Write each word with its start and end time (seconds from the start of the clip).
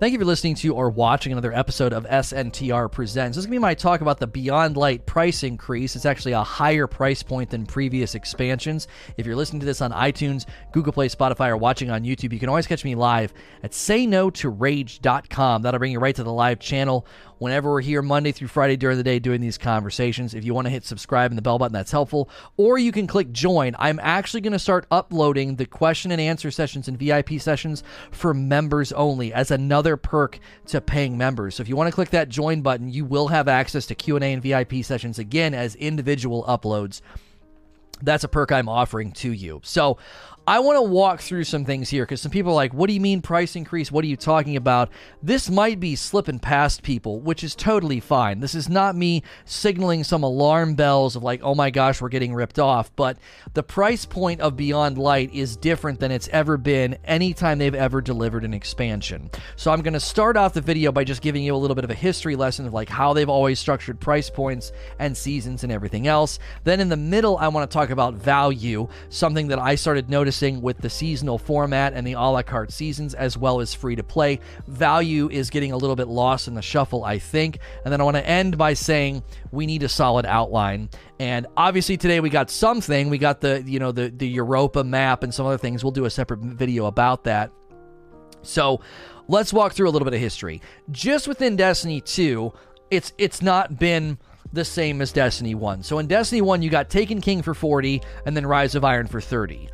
Thank 0.00 0.12
you 0.12 0.20
for 0.20 0.24
listening 0.24 0.54
to 0.56 0.76
or 0.76 0.90
watching 0.90 1.32
another 1.32 1.52
episode 1.52 1.92
of 1.92 2.04
SNTR 2.04 2.92
Presents. 2.92 3.34
This 3.34 3.42
is 3.42 3.46
going 3.46 3.56
to 3.56 3.58
be 3.58 3.62
my 3.62 3.74
talk 3.74 4.00
about 4.00 4.20
the 4.20 4.28
Beyond 4.28 4.76
Light 4.76 5.06
price 5.06 5.42
increase. 5.42 5.96
It's 5.96 6.06
actually 6.06 6.34
a 6.34 6.44
higher 6.44 6.86
price 6.86 7.24
point 7.24 7.50
than 7.50 7.66
previous 7.66 8.14
expansions. 8.14 8.86
If 9.16 9.26
you're 9.26 9.34
listening 9.34 9.58
to 9.58 9.66
this 9.66 9.80
on 9.80 9.90
iTunes, 9.90 10.46
Google 10.70 10.92
Play, 10.92 11.08
Spotify, 11.08 11.48
or 11.48 11.56
watching 11.56 11.90
on 11.90 12.04
YouTube, 12.04 12.32
you 12.32 12.38
can 12.38 12.48
always 12.48 12.68
catch 12.68 12.84
me 12.84 12.94
live 12.94 13.34
at 13.64 13.72
sayno2rage.com. 13.72 15.62
That'll 15.62 15.80
bring 15.80 15.90
you 15.90 15.98
right 15.98 16.14
to 16.14 16.22
the 16.22 16.32
live 16.32 16.60
channel 16.60 17.04
whenever 17.38 17.70
we're 17.70 17.80
here 17.80 18.02
Monday 18.02 18.32
through 18.32 18.48
Friday 18.48 18.76
during 18.76 18.96
the 18.96 19.02
day 19.02 19.18
doing 19.18 19.40
these 19.40 19.58
conversations. 19.58 20.34
If 20.34 20.44
you 20.44 20.54
want 20.54 20.66
to 20.66 20.70
hit 20.70 20.84
subscribe 20.84 21.30
and 21.30 21.38
the 21.38 21.42
bell 21.42 21.58
button, 21.58 21.72
that's 21.72 21.90
helpful. 21.90 22.28
Or 22.56 22.78
you 22.78 22.92
can 22.92 23.06
click 23.06 23.32
join. 23.32 23.74
I'm 23.78 24.00
actually 24.02 24.40
going 24.40 24.52
to 24.52 24.58
start 24.58 24.86
uploading 24.90 25.56
the 25.56 25.66
question 25.66 26.10
and 26.10 26.20
answer 26.20 26.50
sessions 26.50 26.88
and 26.88 26.98
VIP 26.98 27.40
sessions 27.40 27.82
for 28.10 28.34
members 28.34 28.92
only 28.92 29.32
as 29.32 29.50
another 29.50 29.96
perk 29.96 30.38
to 30.66 30.80
paying 30.80 31.16
members. 31.16 31.56
So 31.56 31.62
if 31.62 31.68
you 31.68 31.76
want 31.76 31.88
to 31.88 31.94
click 31.94 32.10
that 32.10 32.28
join 32.28 32.62
button, 32.62 32.88
you 32.88 33.04
will 33.04 33.28
have 33.28 33.48
access 33.48 33.86
to 33.86 33.94
Q&A 33.94 34.20
and 34.20 34.42
VIP 34.42 34.84
sessions 34.84 35.18
again 35.18 35.54
as 35.54 35.74
individual 35.76 36.44
uploads 36.44 37.00
that's 38.02 38.24
a 38.24 38.28
perk 38.28 38.52
I'm 38.52 38.68
offering 38.68 39.12
to 39.12 39.32
you. 39.32 39.60
So 39.64 39.98
I 40.48 40.60
want 40.60 40.76
to 40.76 40.82
walk 40.82 41.20
through 41.20 41.44
some 41.44 41.66
things 41.66 41.90
here 41.90 42.06
because 42.06 42.22
some 42.22 42.30
people 42.30 42.52
are 42.52 42.54
like, 42.54 42.72
what 42.72 42.86
do 42.86 42.94
you 42.94 43.02
mean 43.02 43.20
price 43.20 43.54
increase? 43.54 43.92
What 43.92 44.02
are 44.02 44.08
you 44.08 44.16
talking 44.16 44.56
about? 44.56 44.88
This 45.22 45.50
might 45.50 45.78
be 45.78 45.94
slipping 45.94 46.38
past 46.38 46.82
people, 46.82 47.20
which 47.20 47.44
is 47.44 47.54
totally 47.54 48.00
fine. 48.00 48.40
This 48.40 48.54
is 48.54 48.66
not 48.66 48.96
me 48.96 49.24
signaling 49.44 50.04
some 50.04 50.22
alarm 50.22 50.74
bells 50.74 51.16
of 51.16 51.22
like, 51.22 51.42
oh 51.42 51.54
my 51.54 51.68
gosh, 51.68 52.00
we're 52.00 52.08
getting 52.08 52.32
ripped 52.32 52.58
off. 52.58 52.90
But 52.96 53.18
the 53.52 53.62
price 53.62 54.06
point 54.06 54.40
of 54.40 54.56
Beyond 54.56 54.96
Light 54.96 55.34
is 55.34 55.54
different 55.54 56.00
than 56.00 56.10
it's 56.10 56.28
ever 56.28 56.56
been 56.56 56.96
anytime 57.04 57.58
they've 57.58 57.74
ever 57.74 58.00
delivered 58.00 58.44
an 58.44 58.54
expansion. 58.54 59.30
So 59.56 59.70
I'm 59.70 59.82
going 59.82 59.92
to 59.92 60.00
start 60.00 60.38
off 60.38 60.54
the 60.54 60.62
video 60.62 60.92
by 60.92 61.04
just 61.04 61.20
giving 61.20 61.44
you 61.44 61.54
a 61.54 61.58
little 61.58 61.74
bit 61.74 61.84
of 61.84 61.90
a 61.90 61.94
history 61.94 62.36
lesson 62.36 62.66
of 62.66 62.72
like 62.72 62.88
how 62.88 63.12
they've 63.12 63.28
always 63.28 63.58
structured 63.58 64.00
price 64.00 64.30
points 64.30 64.72
and 64.98 65.14
seasons 65.14 65.62
and 65.62 65.70
everything 65.70 66.06
else. 66.06 66.38
Then 66.64 66.80
in 66.80 66.88
the 66.88 66.96
middle, 66.96 67.36
I 67.36 67.48
want 67.48 67.70
to 67.70 67.74
talk 67.74 67.90
about 67.90 68.14
value, 68.14 68.88
something 69.10 69.48
that 69.48 69.58
I 69.58 69.74
started 69.74 70.08
noticing 70.08 70.37
with 70.60 70.78
the 70.78 70.90
seasonal 70.90 71.38
format 71.38 71.92
and 71.92 72.06
the 72.06 72.12
a 72.12 72.20
la 72.20 72.42
carte 72.42 72.72
seasons, 72.72 73.14
as 73.14 73.36
well 73.36 73.60
as 73.60 73.74
free 73.74 73.96
to 73.96 74.02
play. 74.02 74.40
Value 74.66 75.28
is 75.30 75.50
getting 75.50 75.72
a 75.72 75.76
little 75.76 75.96
bit 75.96 76.08
lost 76.08 76.48
in 76.48 76.54
the 76.54 76.62
shuffle, 76.62 77.04
I 77.04 77.18
think. 77.18 77.58
And 77.84 77.92
then 77.92 78.00
I 78.00 78.04
want 78.04 78.16
to 78.16 78.26
end 78.26 78.56
by 78.56 78.74
saying 78.74 79.22
we 79.50 79.66
need 79.66 79.82
a 79.82 79.88
solid 79.88 80.26
outline. 80.26 80.90
And 81.18 81.46
obviously 81.56 81.96
today 81.96 82.20
we 82.20 82.30
got 82.30 82.50
something. 82.50 83.10
We 83.10 83.18
got 83.18 83.40
the 83.40 83.62
you 83.66 83.78
know 83.78 83.92
the 83.92 84.08
the 84.08 84.28
Europa 84.28 84.84
map 84.84 85.22
and 85.22 85.34
some 85.34 85.46
other 85.46 85.58
things. 85.58 85.82
We'll 85.82 85.90
do 85.90 86.04
a 86.04 86.10
separate 86.10 86.40
video 86.40 86.86
about 86.86 87.24
that. 87.24 87.50
So 88.42 88.80
let's 89.26 89.52
walk 89.52 89.72
through 89.72 89.88
a 89.88 89.92
little 89.92 90.06
bit 90.06 90.14
of 90.14 90.20
history. 90.20 90.62
Just 90.90 91.28
within 91.28 91.56
Destiny 91.56 92.00
2, 92.00 92.52
it's 92.90 93.12
it's 93.18 93.42
not 93.42 93.78
been 93.78 94.18
the 94.52 94.64
same 94.64 95.00
as 95.02 95.12
Destiny 95.12 95.54
1. 95.54 95.82
So 95.82 95.98
in 95.98 96.06
Destiny 96.06 96.40
1, 96.40 96.62
you 96.62 96.70
got 96.70 96.88
Taken 96.88 97.20
King 97.20 97.42
for 97.42 97.54
40 97.54 98.00
and 98.26 98.36
then 98.36 98.46
Rise 98.46 98.74
of 98.74 98.84
Iron 98.84 99.06
for 99.06 99.20
30. 99.20 99.68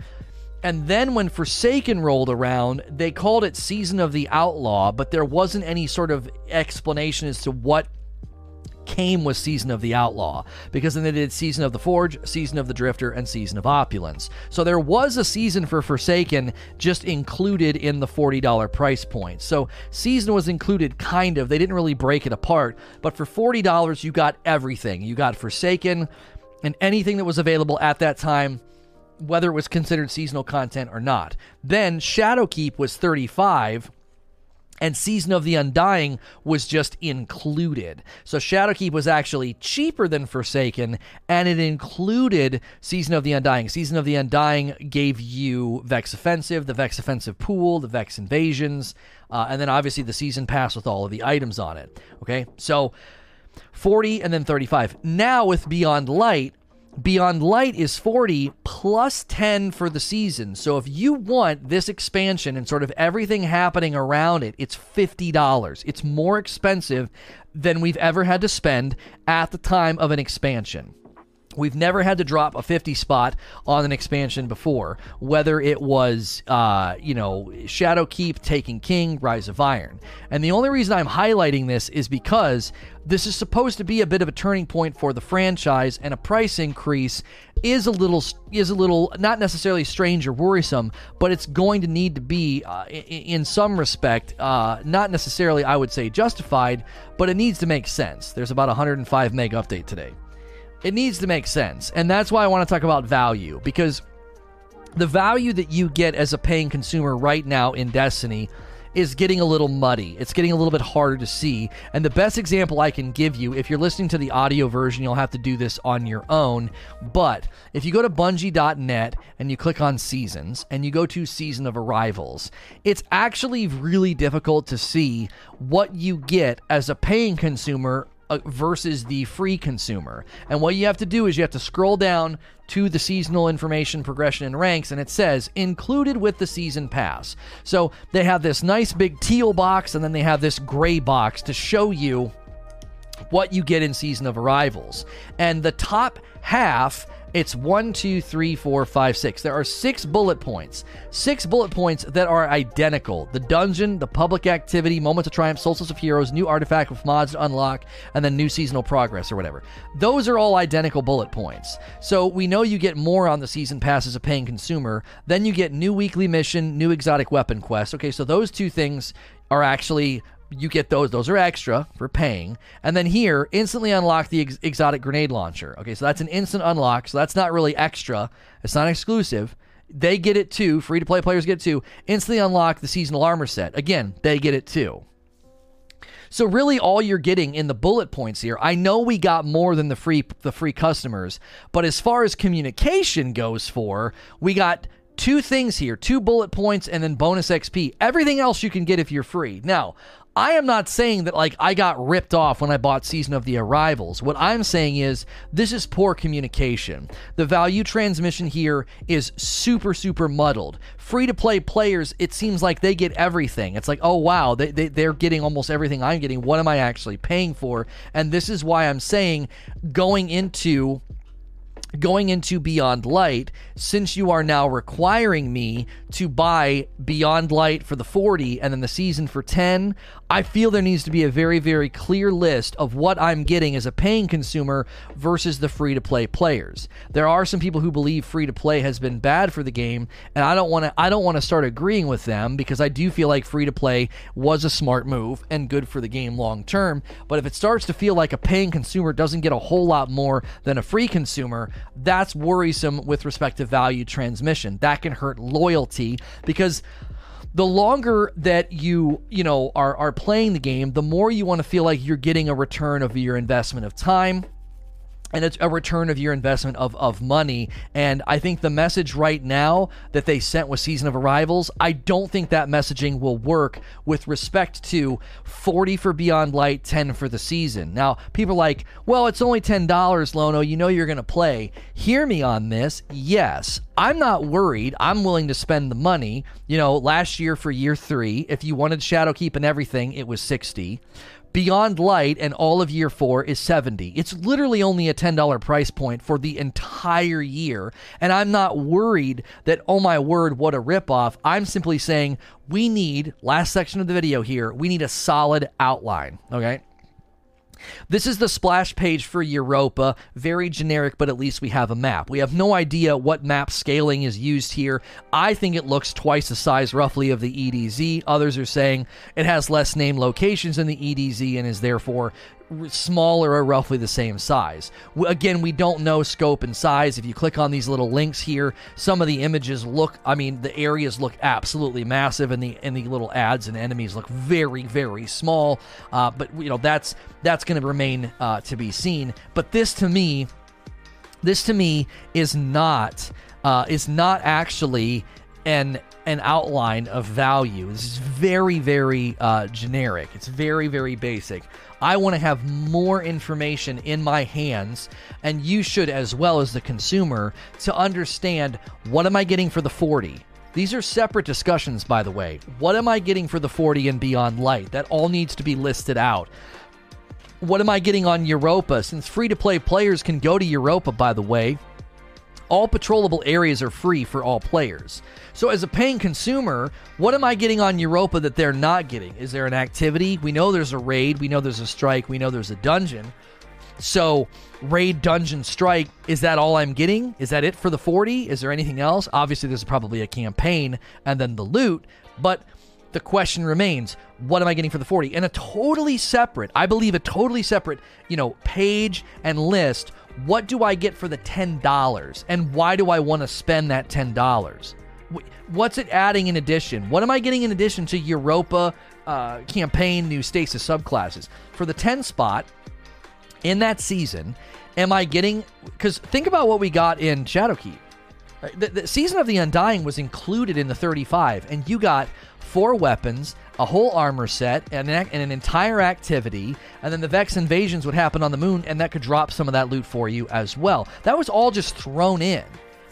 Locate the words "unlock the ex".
173.90-174.58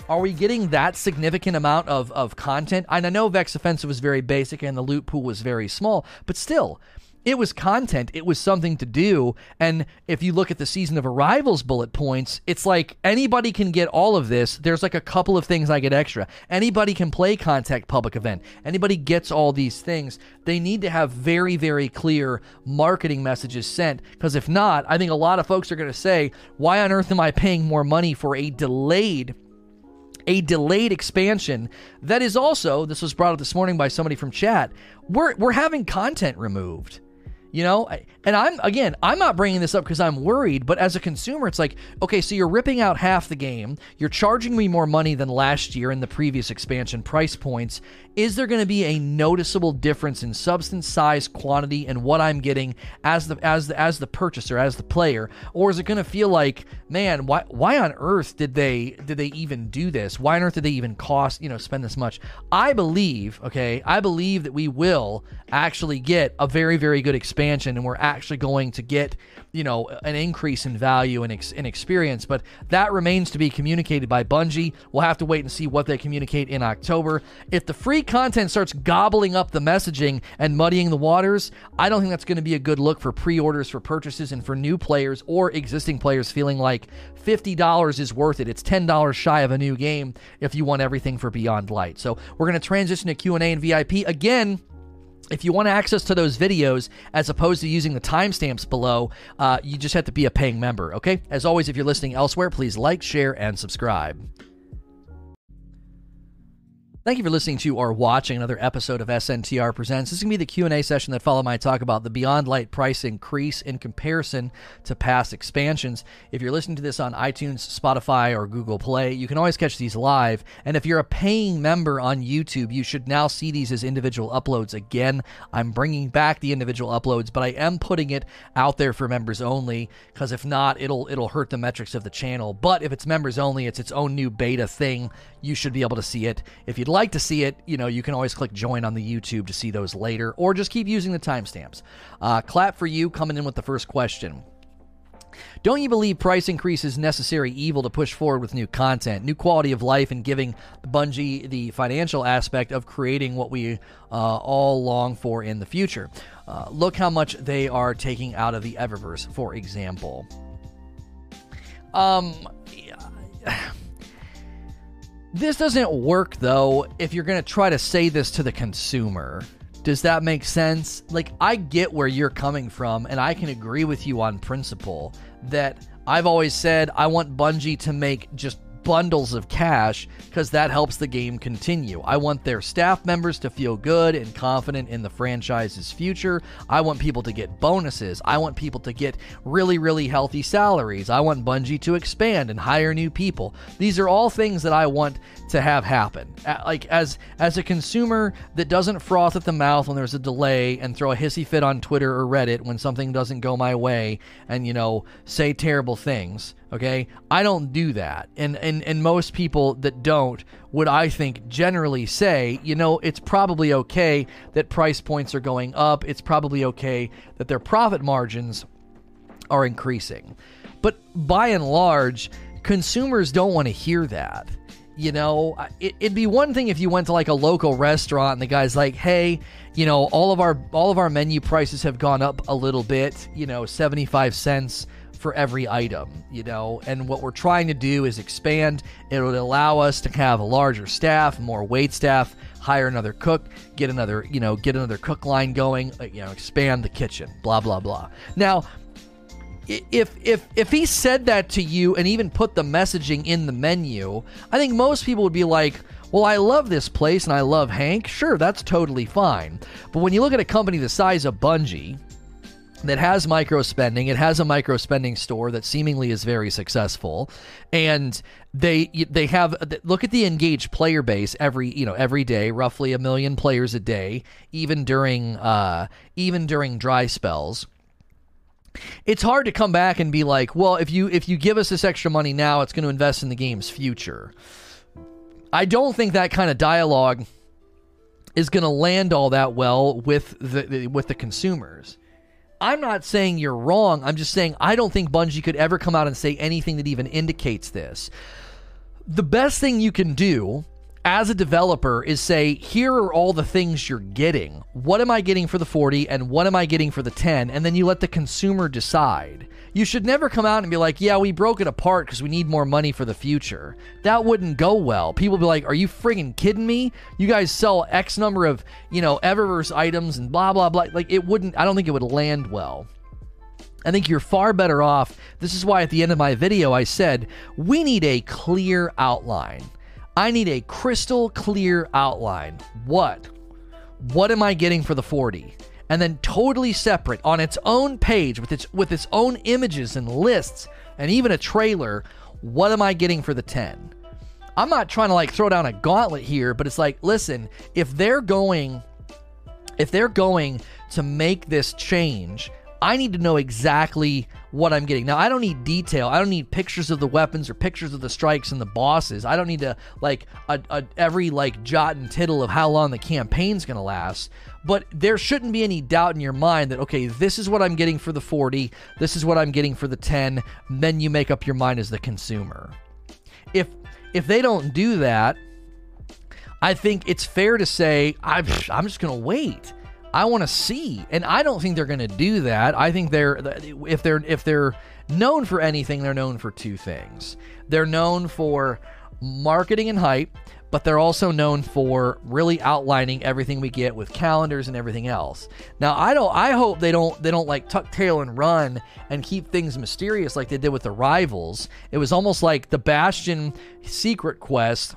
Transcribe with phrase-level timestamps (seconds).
[0.08, 2.86] Are we getting that significant amount of, of content?
[2.88, 6.04] And I know Vex Offensive was very basic and the loot pool was very small,
[6.26, 6.80] but still,
[7.24, 8.10] it was content.
[8.14, 9.36] It was something to do.
[9.60, 13.70] And if you look at the season of arrivals bullet points, it's like anybody can
[13.70, 14.56] get all of this.
[14.58, 16.26] There's like a couple of things I get extra.
[16.50, 18.42] Anybody can play contact public event.
[18.64, 20.18] Anybody gets all these things.
[20.44, 24.02] They need to have very, very clear marketing messages sent.
[24.10, 26.90] Because if not, I think a lot of folks are going to say, why on
[26.90, 29.34] earth am I paying more money for a delayed
[30.26, 31.68] a delayed expansion
[32.00, 34.70] that is also this was brought up this morning by somebody from chat
[35.08, 37.00] we're we're having content removed
[37.52, 37.86] You know,
[38.24, 41.46] and I'm again, I'm not bringing this up because I'm worried, but as a consumer,
[41.46, 45.14] it's like, okay, so you're ripping out half the game, you're charging me more money
[45.14, 47.82] than last year in the previous expansion price points.
[48.14, 52.40] Is there going to be a noticeable difference in substance, size, quantity, and what I'm
[52.40, 55.96] getting as the as the as the purchaser, as the player, or is it going
[55.96, 60.20] to feel like, man, why why on earth did they did they even do this?
[60.20, 62.20] Why on earth did they even cost you know spend this much?
[62.50, 67.76] I believe, okay, I believe that we will actually get a very very good expansion
[67.76, 69.16] and we're actually going to get
[69.52, 73.50] you know an increase in value and, ex- and experience but that remains to be
[73.50, 77.66] communicated by bungie we'll have to wait and see what they communicate in october if
[77.66, 82.10] the free content starts gobbling up the messaging and muddying the waters i don't think
[82.10, 85.22] that's going to be a good look for pre-orders for purchases and for new players
[85.26, 86.88] or existing players feeling like
[87.24, 91.18] $50 is worth it it's $10 shy of a new game if you want everything
[91.18, 94.60] for beyond light so we're going to transition to q&a and vip again
[95.30, 99.58] if you want access to those videos as opposed to using the timestamps below, uh,
[99.62, 101.22] you just have to be a paying member, okay?
[101.30, 104.20] As always, if you're listening elsewhere, please like, share, and subscribe.
[107.04, 110.12] Thank you for listening to or watching another episode of SNTR Presents.
[110.12, 112.46] This is going to be the Q&A session that follow my talk about the Beyond
[112.46, 114.52] Light price increase in comparison
[114.84, 116.04] to past expansions.
[116.30, 119.78] If you're listening to this on iTunes, Spotify, or Google Play, you can always catch
[119.78, 120.44] these live.
[120.64, 124.30] And if you're a paying member on YouTube, you should now see these as individual
[124.30, 125.24] uploads again.
[125.52, 129.42] I'm bringing back the individual uploads, but I am putting it out there for members
[129.42, 132.54] only because if not, it'll it'll hurt the metrics of the channel.
[132.54, 135.10] But if it's members only, it's its own new beta thing.
[135.40, 136.44] You should be able to see it.
[136.66, 139.02] If you'd like to see it, you know, you can always click join on the
[139.02, 141.82] YouTube to see those later, or just keep using the timestamps.
[142.20, 144.44] Uh, clap for you coming in with the first question.
[145.62, 149.34] Don't you believe price increase is necessary evil to push forward with new content, new
[149.34, 150.54] quality of life, and giving
[150.86, 153.78] Bungie the financial aspect of creating what we
[154.10, 156.10] uh, all long for in the future?
[156.46, 160.26] Uh, look how much they are taking out of the Eververse, for example.
[161.94, 162.34] Um.
[162.76, 163.70] Yeah.
[165.34, 169.42] This doesn't work though if you're going to try to say this to the consumer.
[169.82, 171.02] Does that make sense?
[171.10, 175.12] Like, I get where you're coming from, and I can agree with you on principle
[175.44, 180.70] that I've always said I want Bungie to make just bundles of cash because that
[180.70, 182.00] helps the game continue.
[182.00, 186.42] I want their staff members to feel good and confident in the franchise's future.
[186.68, 188.22] I want people to get bonuses.
[188.24, 191.10] I want people to get really, really healthy salaries.
[191.10, 193.54] I want Bungie to expand and hire new people.
[193.78, 195.18] These are all things that I want
[195.50, 196.34] to have happen.
[196.64, 200.78] Like as as a consumer that doesn't froth at the mouth when there's a delay
[200.78, 204.18] and throw a hissy fit on Twitter or Reddit when something doesn't go my way
[204.48, 206.54] and you know say terrible things.
[206.72, 211.46] Okay, I don't do that, and and and most people that don't would I think
[211.46, 216.06] generally say, you know, it's probably okay that price points are going up.
[216.06, 218.64] It's probably okay that their profit margins
[219.50, 220.34] are increasing,
[220.80, 222.30] but by and large,
[222.62, 224.48] consumers don't want to hear that.
[224.96, 228.34] You know, it, would be one thing if you went to like a local restaurant
[228.34, 229.40] and the guy's like, "Hey,
[229.74, 232.82] you know, all of our all of our menu prices have gone up a little
[232.82, 233.28] bit.
[233.34, 234.86] You know, seventy five cents."
[235.22, 236.82] For every item, you know.
[236.86, 238.82] And what we're trying to do is expand.
[239.10, 243.48] It would allow us to have a larger staff, more wait staff, hire another cook,
[243.76, 247.30] get another, you know, get another cook line going, uh, you know, expand the kitchen,
[247.42, 248.10] blah blah blah.
[248.36, 248.64] Now,
[249.68, 253.52] if if if he said that to you and even put the messaging in the
[253.52, 257.42] menu, I think most people would be like, "Well, I love this place and I
[257.42, 258.08] love Hank.
[258.08, 259.60] Sure, that's totally fine."
[259.92, 261.98] But when you look at a company the size of Bungie,
[262.84, 264.08] that has micro spending.
[264.08, 267.30] It has a micro spending store that seemingly is very successful,
[267.72, 268.20] and
[268.52, 272.92] they they have look at the engaged player base every you know every day, roughly
[272.92, 277.66] a million players a day, even during uh, even during dry spells.
[279.04, 281.68] It's hard to come back and be like, well, if you if you give us
[281.68, 284.32] this extra money now, it's going to invest in the game's future.
[285.52, 287.26] I don't think that kind of dialogue
[288.34, 291.98] is going to land all that well with the with the consumers.
[292.62, 294.04] I'm not saying you're wrong.
[294.04, 296.86] I'm just saying I don't think Bungie could ever come out and say anything that
[296.86, 298.08] even indicates this.
[299.04, 300.64] The best thing you can do
[301.04, 304.62] as a developer is say, here are all the things you're getting.
[304.74, 307.50] What am I getting for the 40 and what am I getting for the 10?
[307.50, 309.48] And then you let the consumer decide.
[309.74, 312.28] You should never come out and be like, yeah, we broke it apart because we
[312.28, 313.76] need more money for the future.
[314.02, 315.14] That wouldn't go well.
[315.14, 316.92] People be like, are you friggin' kidding me?
[317.16, 320.86] You guys sell X number of, you know, Eververse items and blah, blah, blah.
[320.92, 322.86] Like, it wouldn't, I don't think it would land well.
[323.84, 325.18] I think you're far better off.
[325.40, 328.92] This is why at the end of my video I said, we need a clear
[328.98, 329.64] outline.
[330.16, 332.58] I need a crystal clear outline.
[332.84, 333.28] What?
[334.12, 335.56] What am I getting for the 40?
[335.92, 340.08] And then totally separate on its own page with its with its own images and
[340.08, 342.02] lists and even a trailer,
[342.40, 343.92] what am I getting for the 10?
[344.56, 347.94] I'm not trying to like throw down a gauntlet here, but it's like, listen, if
[347.94, 348.82] they're going
[349.76, 352.50] if they're going to make this change,
[352.82, 355.06] I need to know exactly what I'm getting.
[355.06, 356.08] Now, I don't need detail.
[356.08, 359.24] I don't need pictures of the weapons or pictures of the strikes and the bosses.
[359.24, 362.90] I don't need to like a, a, every like jot and tittle of how long
[362.90, 364.30] the campaign's going to last.
[364.64, 367.76] But there shouldn't be any doubt in your mind that okay, this is what I'm
[367.76, 370.42] getting for the 40, this is what I'm getting for the 10.
[370.68, 372.72] Then you make up your mind as the consumer.
[373.54, 373.68] If
[374.12, 375.36] if they don't do that,
[376.60, 379.72] I think it's fair to say I'm, I'm just going to wait.
[380.14, 382.78] I want to see, and I don't think they're going to do that.
[382.78, 383.40] I think they're
[383.86, 384.74] if they're if they're
[385.08, 387.36] known for anything, they're known for two things.
[387.68, 388.80] They're known for
[389.20, 390.36] marketing and hype,
[390.70, 395.48] but they're also known for really outlining everything we get with calendars and everything else.
[395.80, 399.22] Now, I don't I hope they don't they don't like tuck tail and run and
[399.22, 401.68] keep things mysterious like they did with the rivals.
[401.90, 403.52] It was almost like the Bastion
[403.82, 404.96] secret quest